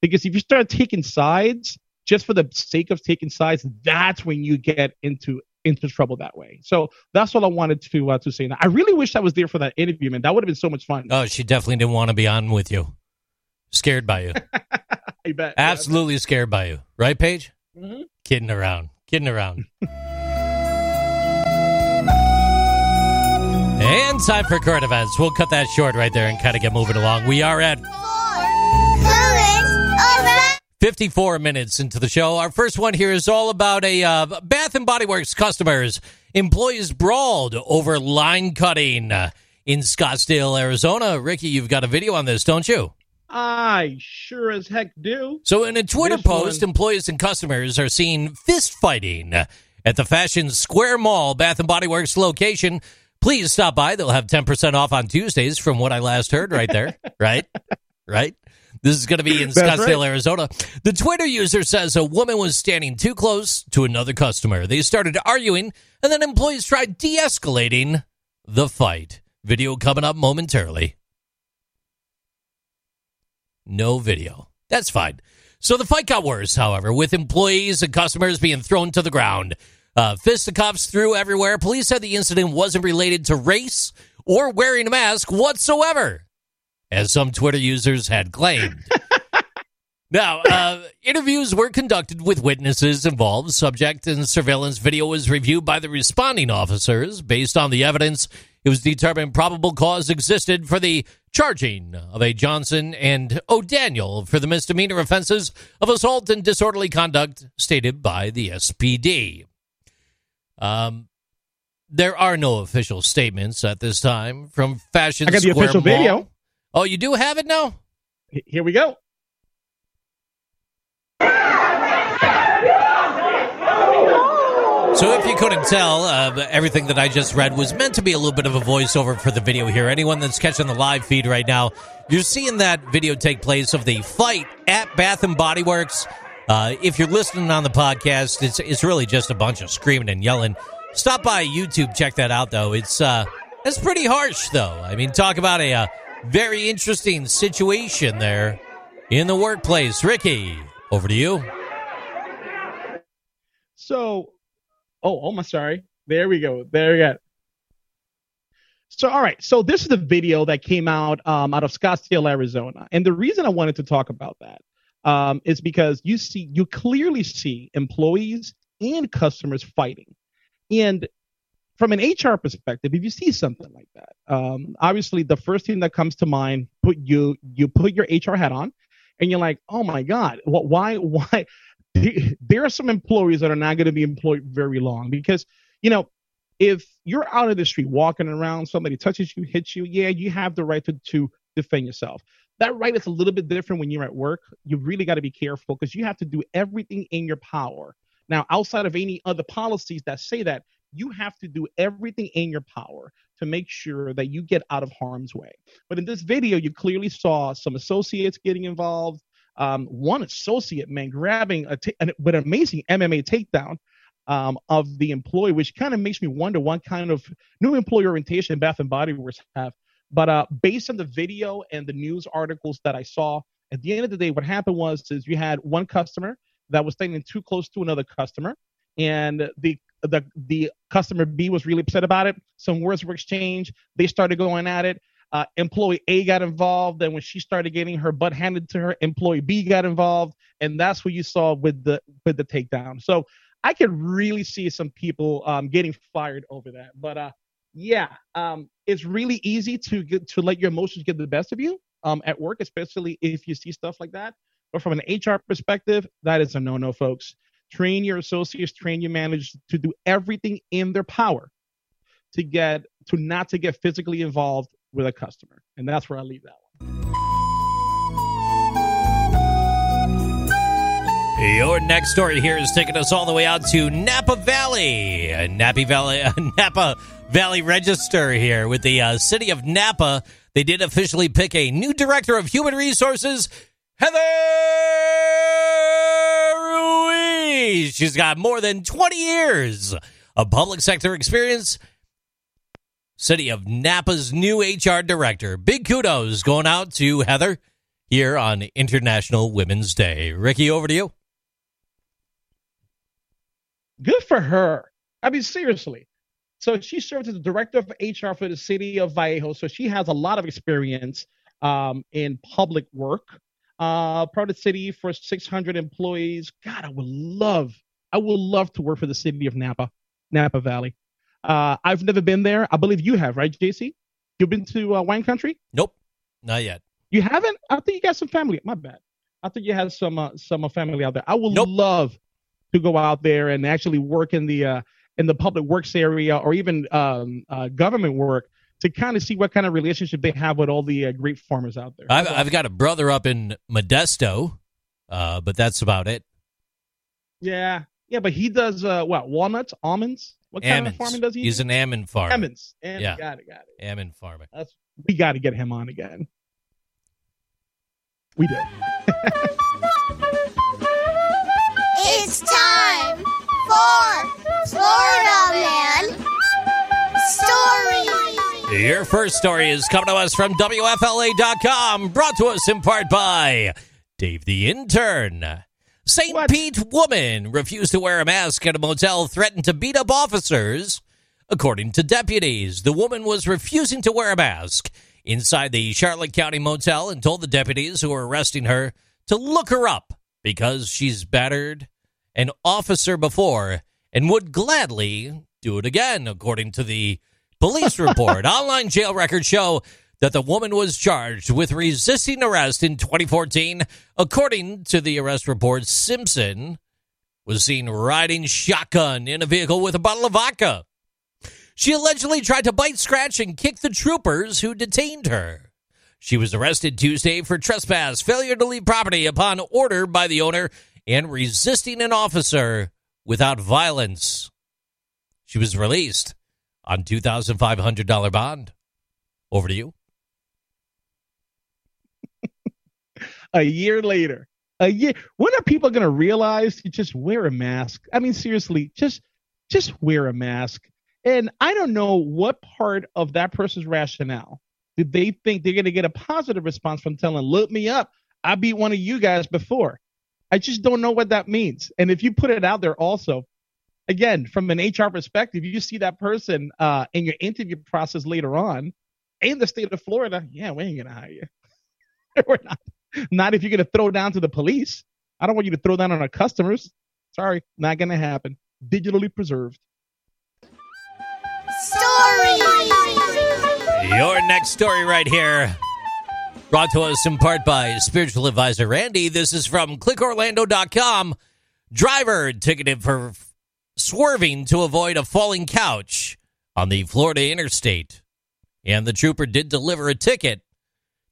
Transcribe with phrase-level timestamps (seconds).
[0.00, 4.42] Because if you start taking sides just for the sake of taking sides, that's when
[4.44, 6.60] you get into into trouble that way.
[6.64, 8.48] So that's all I wanted to uh, to say.
[8.48, 10.22] Now, I really wish I was there for that interview, man.
[10.22, 11.06] That would have been so much fun.
[11.10, 12.94] Oh, she definitely didn't want to be on with you.
[13.70, 14.32] Scared by you.
[15.24, 15.54] I bet.
[15.56, 16.80] Absolutely scared by you.
[16.96, 17.52] Right, Paige?
[17.76, 18.02] Mm-hmm.
[18.24, 18.90] Kidding around.
[19.06, 19.66] Kidding around.
[23.92, 25.18] and time for current events.
[25.18, 27.26] We'll cut that short right there and kind of get moving along.
[27.26, 27.78] We are at
[30.80, 32.38] 54 minutes into the show.
[32.38, 36.00] Our first one here is all about a uh, Bath and Body Works customers.
[36.34, 39.30] Employees brawled over line cutting uh,
[39.66, 41.20] in Scottsdale, Arizona.
[41.20, 42.92] Ricky, you've got a video on this, don't you?
[43.28, 45.40] I sure as heck do.
[45.44, 49.96] So, in a Twitter This post, one- employees and customers are seen fist fighting at
[49.96, 52.80] the Fashion Square Mall, Bath and Body Works location.
[53.22, 53.94] Please stop by.
[53.96, 56.98] They'll have 10% off on Tuesdays, from what I last heard right there.
[57.20, 57.46] right?
[58.06, 58.34] Right?
[58.82, 60.08] This is going to be in That's Scottsdale, right.
[60.08, 60.48] Arizona.
[60.82, 64.66] The Twitter user says a woman was standing too close to another customer.
[64.66, 68.02] They started arguing, and then employees tried de escalating
[68.44, 69.20] the fight.
[69.44, 70.96] Video coming up momentarily.
[73.64, 74.48] No video.
[74.68, 75.20] That's fine.
[75.60, 79.54] So the fight got worse, however, with employees and customers being thrown to the ground.
[79.94, 81.58] Uh, fisticuffs threw everywhere.
[81.58, 83.92] Police said the incident wasn't related to race
[84.24, 86.24] or wearing a mask whatsoever,
[86.90, 88.84] as some Twitter users had claimed.
[90.10, 93.52] now, uh, interviews were conducted with witnesses involved.
[93.52, 97.20] Subject and surveillance video was reviewed by the responding officers.
[97.20, 98.28] Based on the evidence,
[98.64, 102.32] it was determined probable cause existed for the charging of A.
[102.32, 108.50] Johnson and O'Daniel for the misdemeanor offenses of assault and disorderly conduct stated by the
[108.50, 109.44] SPD.
[110.62, 111.08] Um,
[111.90, 115.80] there are no official statements at this time from Fashion I got the Square official
[115.82, 115.96] Mall.
[115.98, 116.28] video.
[116.72, 117.74] Oh, you do have it now?
[118.32, 118.96] H- Here we go.
[124.94, 128.12] So, if you couldn't tell, uh, everything that I just read was meant to be
[128.12, 129.88] a little bit of a voiceover for the video here.
[129.88, 131.70] Anyone that's catching the live feed right now,
[132.10, 136.06] you're seeing that video take place of the fight at Bath and Body Works.
[136.48, 140.08] Uh, if you're listening on the podcast, it's it's really just a bunch of screaming
[140.08, 140.56] and yelling.
[140.92, 142.72] Stop by YouTube, check that out though.
[142.72, 143.24] It's uh,
[143.64, 144.80] it's pretty harsh though.
[144.84, 145.86] I mean, talk about a uh,
[146.26, 148.60] very interesting situation there
[149.10, 150.02] in the workplace.
[150.02, 150.58] Ricky,
[150.90, 151.44] over to you.
[153.76, 154.32] So,
[155.02, 155.84] oh, oh, my sorry.
[156.06, 156.64] There we go.
[156.70, 157.16] There we go.
[158.88, 159.42] So, all right.
[159.42, 163.12] So this is the video that came out um, out of Scottsdale, Arizona, and the
[163.12, 164.60] reason I wanted to talk about that
[165.04, 170.14] um, is because you see, you clearly see employees and customers fighting,
[170.70, 171.08] and
[171.76, 175.80] from an HR perspective, if you see something like that, um, obviously the first thing
[175.80, 178.72] that comes to mind, put you you put your HR hat on,
[179.20, 180.66] and you're like, oh my god, what?
[180.66, 180.96] Why?
[180.96, 181.46] Why?
[181.94, 185.44] there are some employees that are not going to be employed very long because
[185.82, 186.08] you know
[186.58, 190.30] if you're out of the street walking around somebody touches you hits you yeah you
[190.30, 192.22] have the right to, to defend yourself
[192.58, 194.40] that right is a little bit different when you're at work.
[194.64, 197.94] You really got to be careful because you have to do everything in your power.
[198.28, 202.50] Now outside of any other policies that say that you have to do everything in
[202.50, 205.50] your power to make sure that you get out of harm's way.
[205.88, 209.22] But in this video you clearly saw some associates getting involved.
[209.56, 213.76] Um, one associate man grabbing a ta- an, an amazing MMA takedown
[214.26, 217.24] um, of the employee, which kind of makes me wonder what kind of
[217.60, 219.72] new employee orientation Bath and Body Works have.
[220.12, 223.40] But uh, based on the video and the news articles that I saw,
[223.72, 226.36] at the end of the day, what happened was is you had one customer
[226.70, 228.54] that was standing too close to another customer,
[228.98, 232.36] and the the the customer B was really upset about it.
[232.56, 233.72] Some words were exchanged.
[233.96, 235.00] They started going at it
[235.32, 238.96] uh, employee A got involved, and when she started getting her butt handed to her,
[239.00, 243.02] employee B got involved, and that's what you saw with the with the takedown.
[243.02, 243.24] So
[243.64, 246.90] I could really see some people um, getting fired over that.
[247.00, 247.30] But uh,
[247.74, 251.60] yeah, um, it's really easy to get to let your emotions get the best of
[251.60, 254.34] you um, at work, especially if you see stuff like that.
[254.72, 257.34] But from an HR perspective, that is a no-no, folks.
[257.70, 261.50] Train your associates, train your managers to do everything in their power
[262.34, 265.62] to get to not to get physically involved with a customer.
[265.76, 266.62] And that's where I leave that one.
[271.56, 275.84] Your next story here is taking us all the way out to Napa Valley, Napa
[275.84, 276.22] Valley,
[276.56, 276.96] Napa
[277.32, 280.22] Valley Register here with the uh, city of Napa.
[280.54, 283.48] They did officially pick a new director of human resources,
[283.94, 284.18] Heather
[286.54, 287.94] Ruiz.
[287.94, 289.94] She's got more than 20 years
[290.36, 291.78] of public sector experience.
[293.16, 295.56] City of Napa's new HR director.
[295.56, 297.58] Big kudos going out to Heather
[298.08, 300.32] here on International Women's Day.
[300.32, 301.12] Ricky, over to you.
[304.02, 304.92] Good for her.
[305.22, 306.08] I mean, seriously.
[306.62, 309.52] So she served as the director of HR for the city of Vallejo.
[309.52, 311.26] So she has a lot of experience
[311.60, 313.26] um, in public work.
[313.80, 316.52] Uh, part of the city for 600 employees.
[316.64, 317.74] God, I would love,
[318.12, 319.90] I would love to work for the city of Napa,
[320.30, 320.94] Napa Valley.
[321.42, 322.68] Uh, I've never been there.
[322.70, 323.94] I believe you have, right, JC?
[324.38, 325.58] You've been to uh, wine country?
[325.72, 325.96] Nope,
[326.44, 326.80] not yet.
[327.10, 327.58] You haven't?
[327.70, 328.60] I think you got some family.
[328.62, 328.98] My bad.
[329.42, 331.24] I think you had some uh, some family out there.
[331.26, 331.68] I would Nope.
[331.68, 332.16] love
[332.72, 334.82] to go out there and actually work in the uh,
[335.18, 338.48] in the public works area or even um, uh, government work
[338.80, 341.38] to kind of see what kind of relationship they have with all the uh, grape
[341.38, 342.06] farmers out there.
[342.10, 344.58] I've, I've got a brother up in Modesto,
[345.08, 346.24] uh, but that's about it.
[347.40, 350.34] yeah, yeah, but he does uh, what walnuts, almonds.
[350.50, 350.98] What kind of Almonds.
[350.98, 351.42] farming does he?
[351.44, 351.62] He's do?
[351.62, 352.32] an almond farmer.
[352.32, 352.74] almonds.
[352.82, 353.16] And Yeah.
[353.16, 353.88] got it, got it.
[353.88, 354.46] Almond farmer.
[354.52, 354.74] That's
[355.08, 356.26] we got to get him on again.
[358.36, 358.56] We do.
[362.04, 364.31] It's time for
[364.66, 366.04] Florida Man
[367.30, 368.80] Stories.
[368.80, 373.74] Your first story is coming to us from WFLA.com, brought to us in part by
[374.18, 375.64] Dave the Intern.
[376.06, 376.48] St.
[376.48, 381.02] Pete woman refused to wear a mask at a motel, threatened to beat up officers.
[381.48, 384.90] According to deputies, the woman was refusing to wear a mask
[385.24, 388.92] inside the Charlotte County motel and told the deputies who were arresting her
[389.26, 391.88] to look her up because she's battered
[392.34, 393.82] an officer before
[394.12, 397.18] and would gladly do it again, according to the
[397.60, 398.44] police report.
[398.46, 399.82] Online jail records show
[400.20, 403.82] that the woman was charged with resisting arrest in 2014.
[404.16, 406.78] According to the arrest report, Simpson
[407.44, 410.84] was seen riding shotgun in a vehicle with a bottle of vodka.
[411.74, 415.72] She allegedly tried to bite, scratch, and kick the troopers who detained her.
[416.20, 420.70] She was arrested Tuesday for trespass, failure to leave property upon order by the owner,
[421.04, 422.91] and resisting an officer
[423.24, 424.50] without violence.
[425.46, 426.34] She was released
[426.84, 428.72] on $2,500 bond.
[429.50, 429.92] Over to you.
[433.52, 434.48] a year later.
[434.80, 435.12] A year.
[435.36, 438.04] When are people going to realize you just wear a mask?
[438.12, 439.20] I mean, seriously, just
[439.70, 440.88] just wear a mask.
[441.24, 444.60] And I don't know what part of that person's rationale
[444.96, 448.10] did they think they're going to get a positive response from telling, "Look me up.
[448.42, 450.00] I beat one of you guys before."
[450.52, 451.90] I just don't know what that means.
[451.98, 453.46] And if you put it out there, also,
[454.06, 458.54] again, from an HR perspective, you see that person uh, in your interview process later
[458.54, 458.92] on
[459.40, 460.46] in the state of Florida.
[460.52, 461.42] Yeah, we ain't gonna hire you.
[462.46, 462.78] We're not.
[463.30, 465.04] Not if you're going to throw down to the police.
[465.40, 466.90] I don't want you to throw down on our customers.
[467.32, 468.56] Sorry, not going to happen.
[468.86, 469.78] Digitally preserved.
[471.80, 472.62] Stories.
[474.08, 475.76] Your next story right here.
[476.72, 479.28] Brought to us in part by spiritual advisor Randy.
[479.28, 481.34] This is from clickorlando.com.
[481.92, 483.32] Driver ticketed for
[483.98, 486.38] swerving to avoid a falling couch
[486.74, 488.22] on the Florida interstate.
[488.86, 490.62] And the trooper did deliver a ticket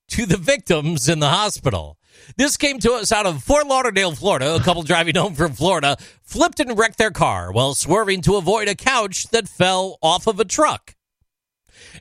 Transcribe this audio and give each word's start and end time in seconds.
to 0.08 0.26
the 0.26 0.36
victims 0.36 1.08
in 1.08 1.20
the 1.20 1.30
hospital. 1.30 1.96
This 2.36 2.58
came 2.58 2.78
to 2.80 2.92
us 2.92 3.10
out 3.10 3.24
of 3.24 3.42
Fort 3.42 3.66
Lauderdale, 3.66 4.12
Florida. 4.12 4.54
A 4.54 4.60
couple 4.60 4.82
driving 4.82 5.14
home 5.14 5.34
from 5.34 5.54
Florida 5.54 5.96
flipped 6.22 6.60
and 6.60 6.78
wrecked 6.78 6.98
their 6.98 7.10
car 7.10 7.50
while 7.50 7.72
swerving 7.72 8.20
to 8.22 8.36
avoid 8.36 8.68
a 8.68 8.74
couch 8.74 9.28
that 9.28 9.48
fell 9.48 9.96
off 10.02 10.26
of 10.26 10.38
a 10.38 10.44
truck. 10.44 10.96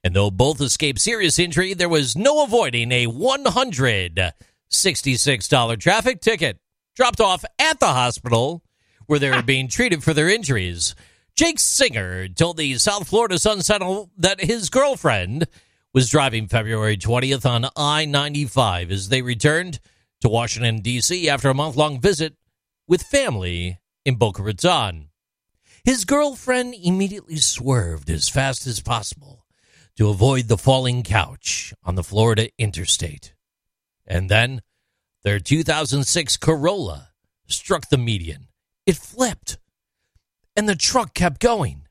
And 0.04 0.16
though 0.16 0.32
both 0.32 0.62
escaped 0.62 1.00
serious 1.00 1.40
injury, 1.40 1.74
there 1.74 1.90
was 1.90 2.16
no 2.16 2.44
avoiding 2.44 2.92
a 2.92 3.08
$166 3.08 5.80
traffic 5.80 6.22
ticket 6.22 6.60
dropped 6.96 7.22
off 7.22 7.44
at 7.58 7.80
the 7.80 7.88
hospital 7.88 8.64
where 9.06 9.20
they 9.20 9.32
were 9.32 9.42
being 9.42 9.68
treated 9.68 10.04
for 10.04 10.14
their 10.14 10.30
injuries. 10.30 10.94
Jake 11.36 11.60
Singer 11.60 12.28
told 12.28 12.58
the 12.58 12.78
South 12.78 13.08
Florida 13.08 13.40
Sun 13.40 13.62
Sentinel 13.62 14.12
that 14.18 14.42
his 14.42 14.70
girlfriend 14.70 15.48
was 15.94 16.10
driving 16.10 16.48
February 16.48 16.98
20th 16.98 17.50
on 17.50 17.70
I 17.76 18.06
95 18.06 18.92
as 18.92 19.10
they 19.10 19.22
returned 19.22 19.80
to 20.22 20.30
Washington, 20.30 20.82
D.C. 20.82 21.30
after 21.30 21.50
a 21.50 21.54
month 21.54 21.76
long 21.76 22.02
visit 22.02 22.36
with 22.88 23.04
family 23.04 23.80
in 24.06 24.16
Boca 24.16 24.44
Raton. 24.44 25.10
His 25.84 26.06
girlfriend 26.06 26.76
immediately 26.76 27.38
swerved 27.38 28.10
as 28.10 28.30
fast 28.30 28.68
as 28.68 28.82
possible 28.82 29.39
to 29.98 30.10
avoid 30.10 30.48
the 30.48 30.58
falling 30.58 31.04
couch 31.04 31.74
on 31.84 31.96
the 31.96 32.04
Florida 32.04 32.50
interstate. 32.58 33.34
And 34.06 34.30
then 34.30 34.62
their 35.24 35.40
2006 35.40 36.38
Corolla 36.38 37.10
struck 37.48 37.90
the 37.90 37.98
median. 37.98 38.48
It 38.86 38.96
flipped, 38.96 39.58
and 40.56 40.68
the 40.68 40.76
truck 40.76 41.14
kept 41.14 41.42
going. 41.42 41.88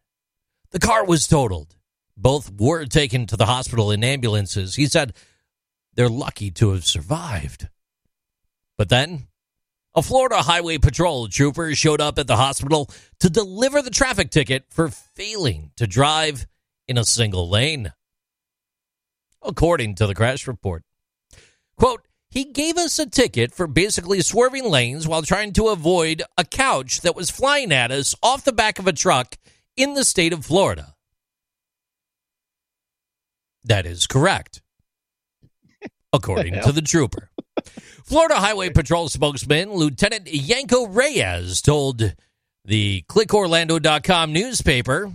The 0.71 0.79
car 0.79 1.05
was 1.05 1.27
totaled. 1.27 1.77
Both 2.17 2.51
were 2.59 2.85
taken 2.85 3.27
to 3.27 3.37
the 3.37 3.47
hospital 3.47 3.91
in 3.91 4.03
ambulances. 4.03 4.75
He 4.75 4.87
said 4.87 5.15
they're 5.95 6.09
lucky 6.09 6.51
to 6.53 6.71
have 6.71 6.85
survived. 6.85 7.69
But 8.77 8.89
then, 8.89 9.29
a 9.95 10.03
Florida 10.03 10.43
Highway 10.43 10.79
Patrol 10.79 11.29
trooper 11.29 11.75
showed 11.75 12.01
up 12.01 12.19
at 12.19 12.27
the 12.27 12.37
hospital 12.37 12.91
to 13.21 13.31
deliver 13.31 13.83
the 13.83 13.91
traffic 13.91 14.31
ticket 14.31 14.65
for 14.69 14.89
failing 14.89 15.73
to 15.77 15.87
drive 15.87 16.47
in 16.89 16.99
a 16.99 17.05
single 17.05 17.49
lane. 17.49 17.93
According 19.43 19.95
to 19.97 20.07
the 20.07 20.15
crash 20.15 20.49
report, 20.49 20.83
quote, 21.77 22.03
he 22.31 22.45
gave 22.45 22.77
us 22.77 22.99
a 22.99 23.07
ticket 23.07 23.55
for 23.55 23.67
basically 23.67 24.21
swerving 24.21 24.65
lanes 24.65 25.07
while 25.09 25.23
trying 25.23 25.53
to 25.55 25.69
avoid 25.69 26.23
a 26.37 26.45
couch 26.45 27.01
that 27.01 27.17
was 27.17 27.31
flying 27.31 27.73
at 27.73 27.91
us 27.91 28.15
off 28.23 28.45
the 28.45 28.53
back 28.53 28.79
of 28.79 28.87
a 28.87 28.93
truck 28.93 29.37
in 29.77 29.95
the 29.95 30.05
state 30.05 30.33
of 30.33 30.45
Florida. 30.45 30.95
That 33.65 33.87
is 33.87 34.07
correct, 34.07 34.63
according 36.13 36.61
to 36.63 36.73
the 36.73 36.83
trooper. 36.83 37.31
Florida 38.05 38.37
Highway 38.37 38.71
Patrol 38.71 39.09
spokesman 39.09 39.73
Lieutenant 39.73 40.33
Yanko 40.33 40.87
Reyes 40.87 41.61
told 41.61 42.15
the 42.65 43.05
ClickOrlando.com 43.09 44.33
newspaper, 44.33 45.13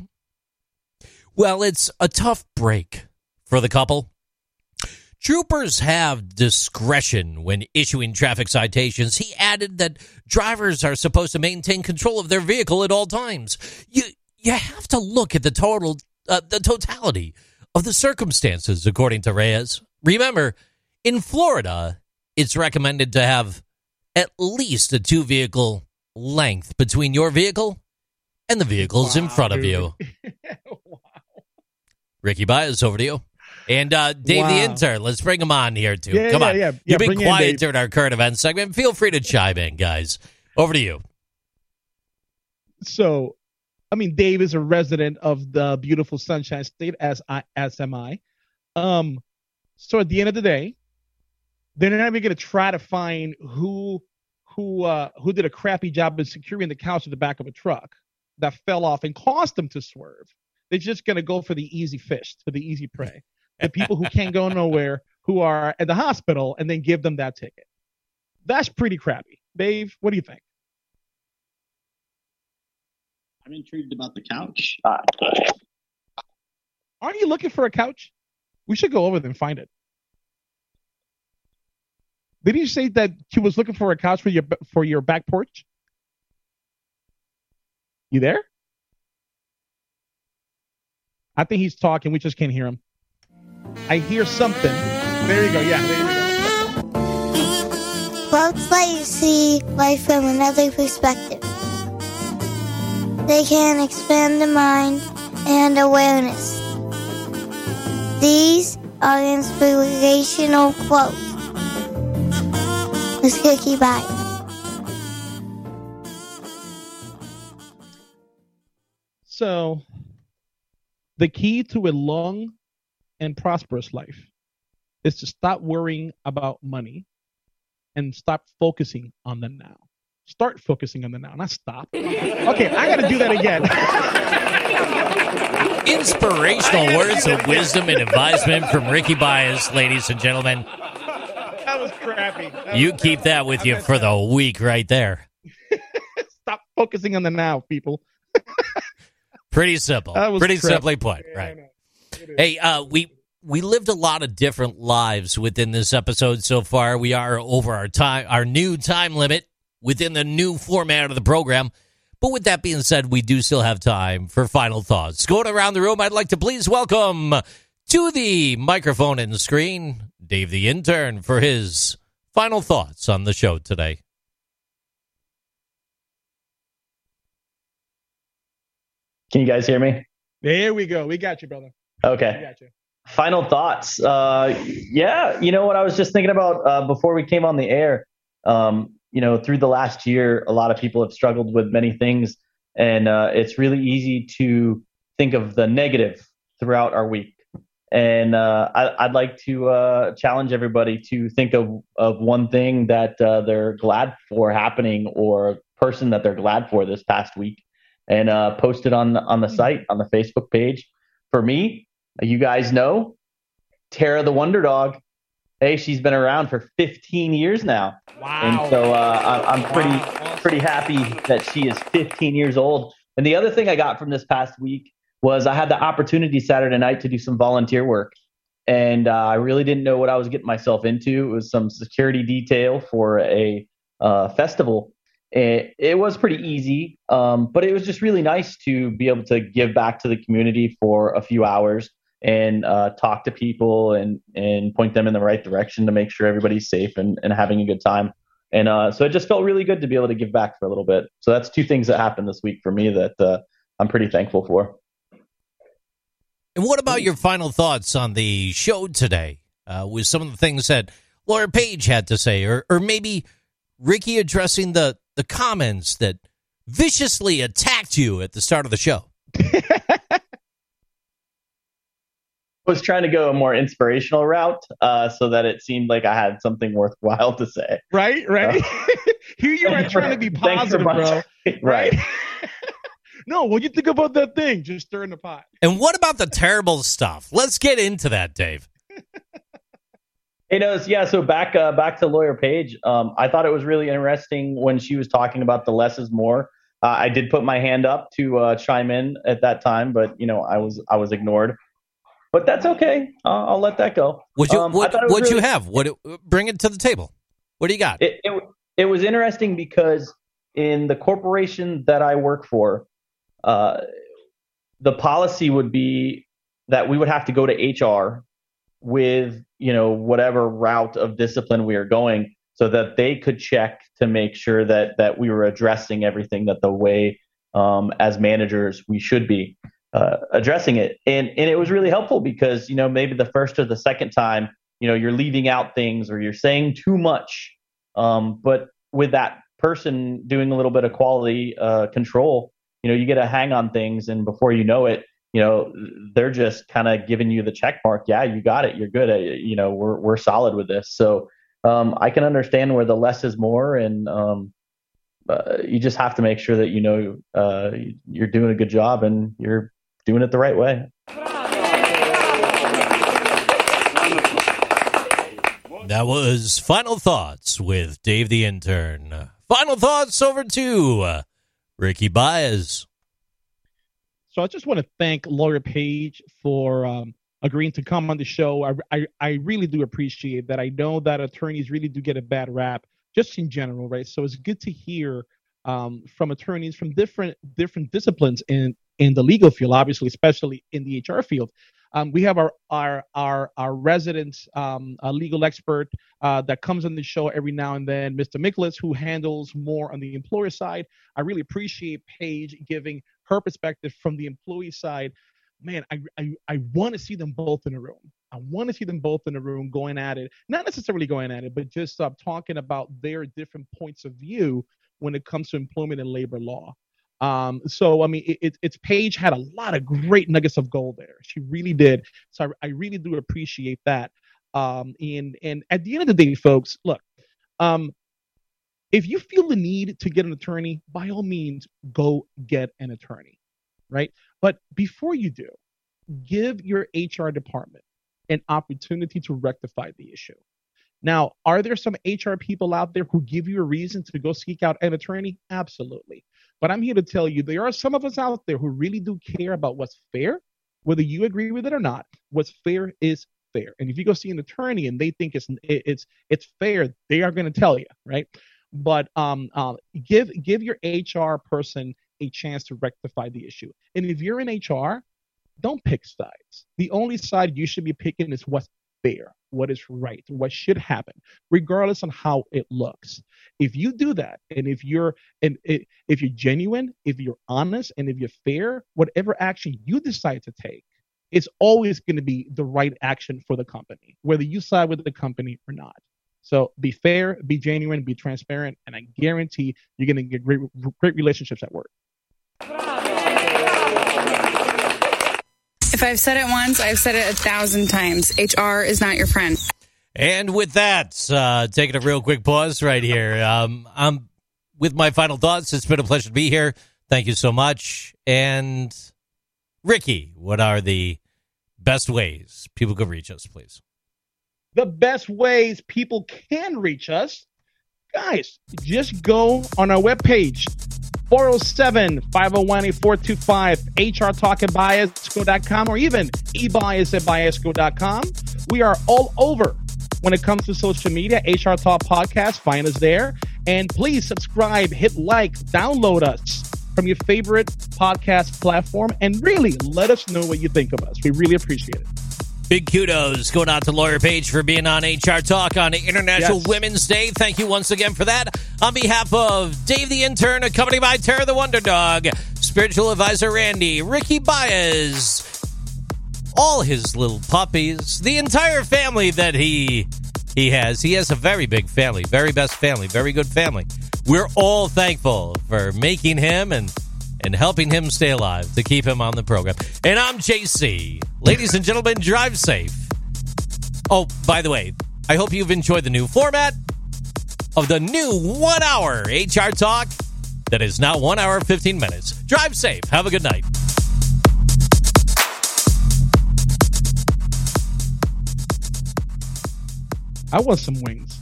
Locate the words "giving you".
347.08-347.42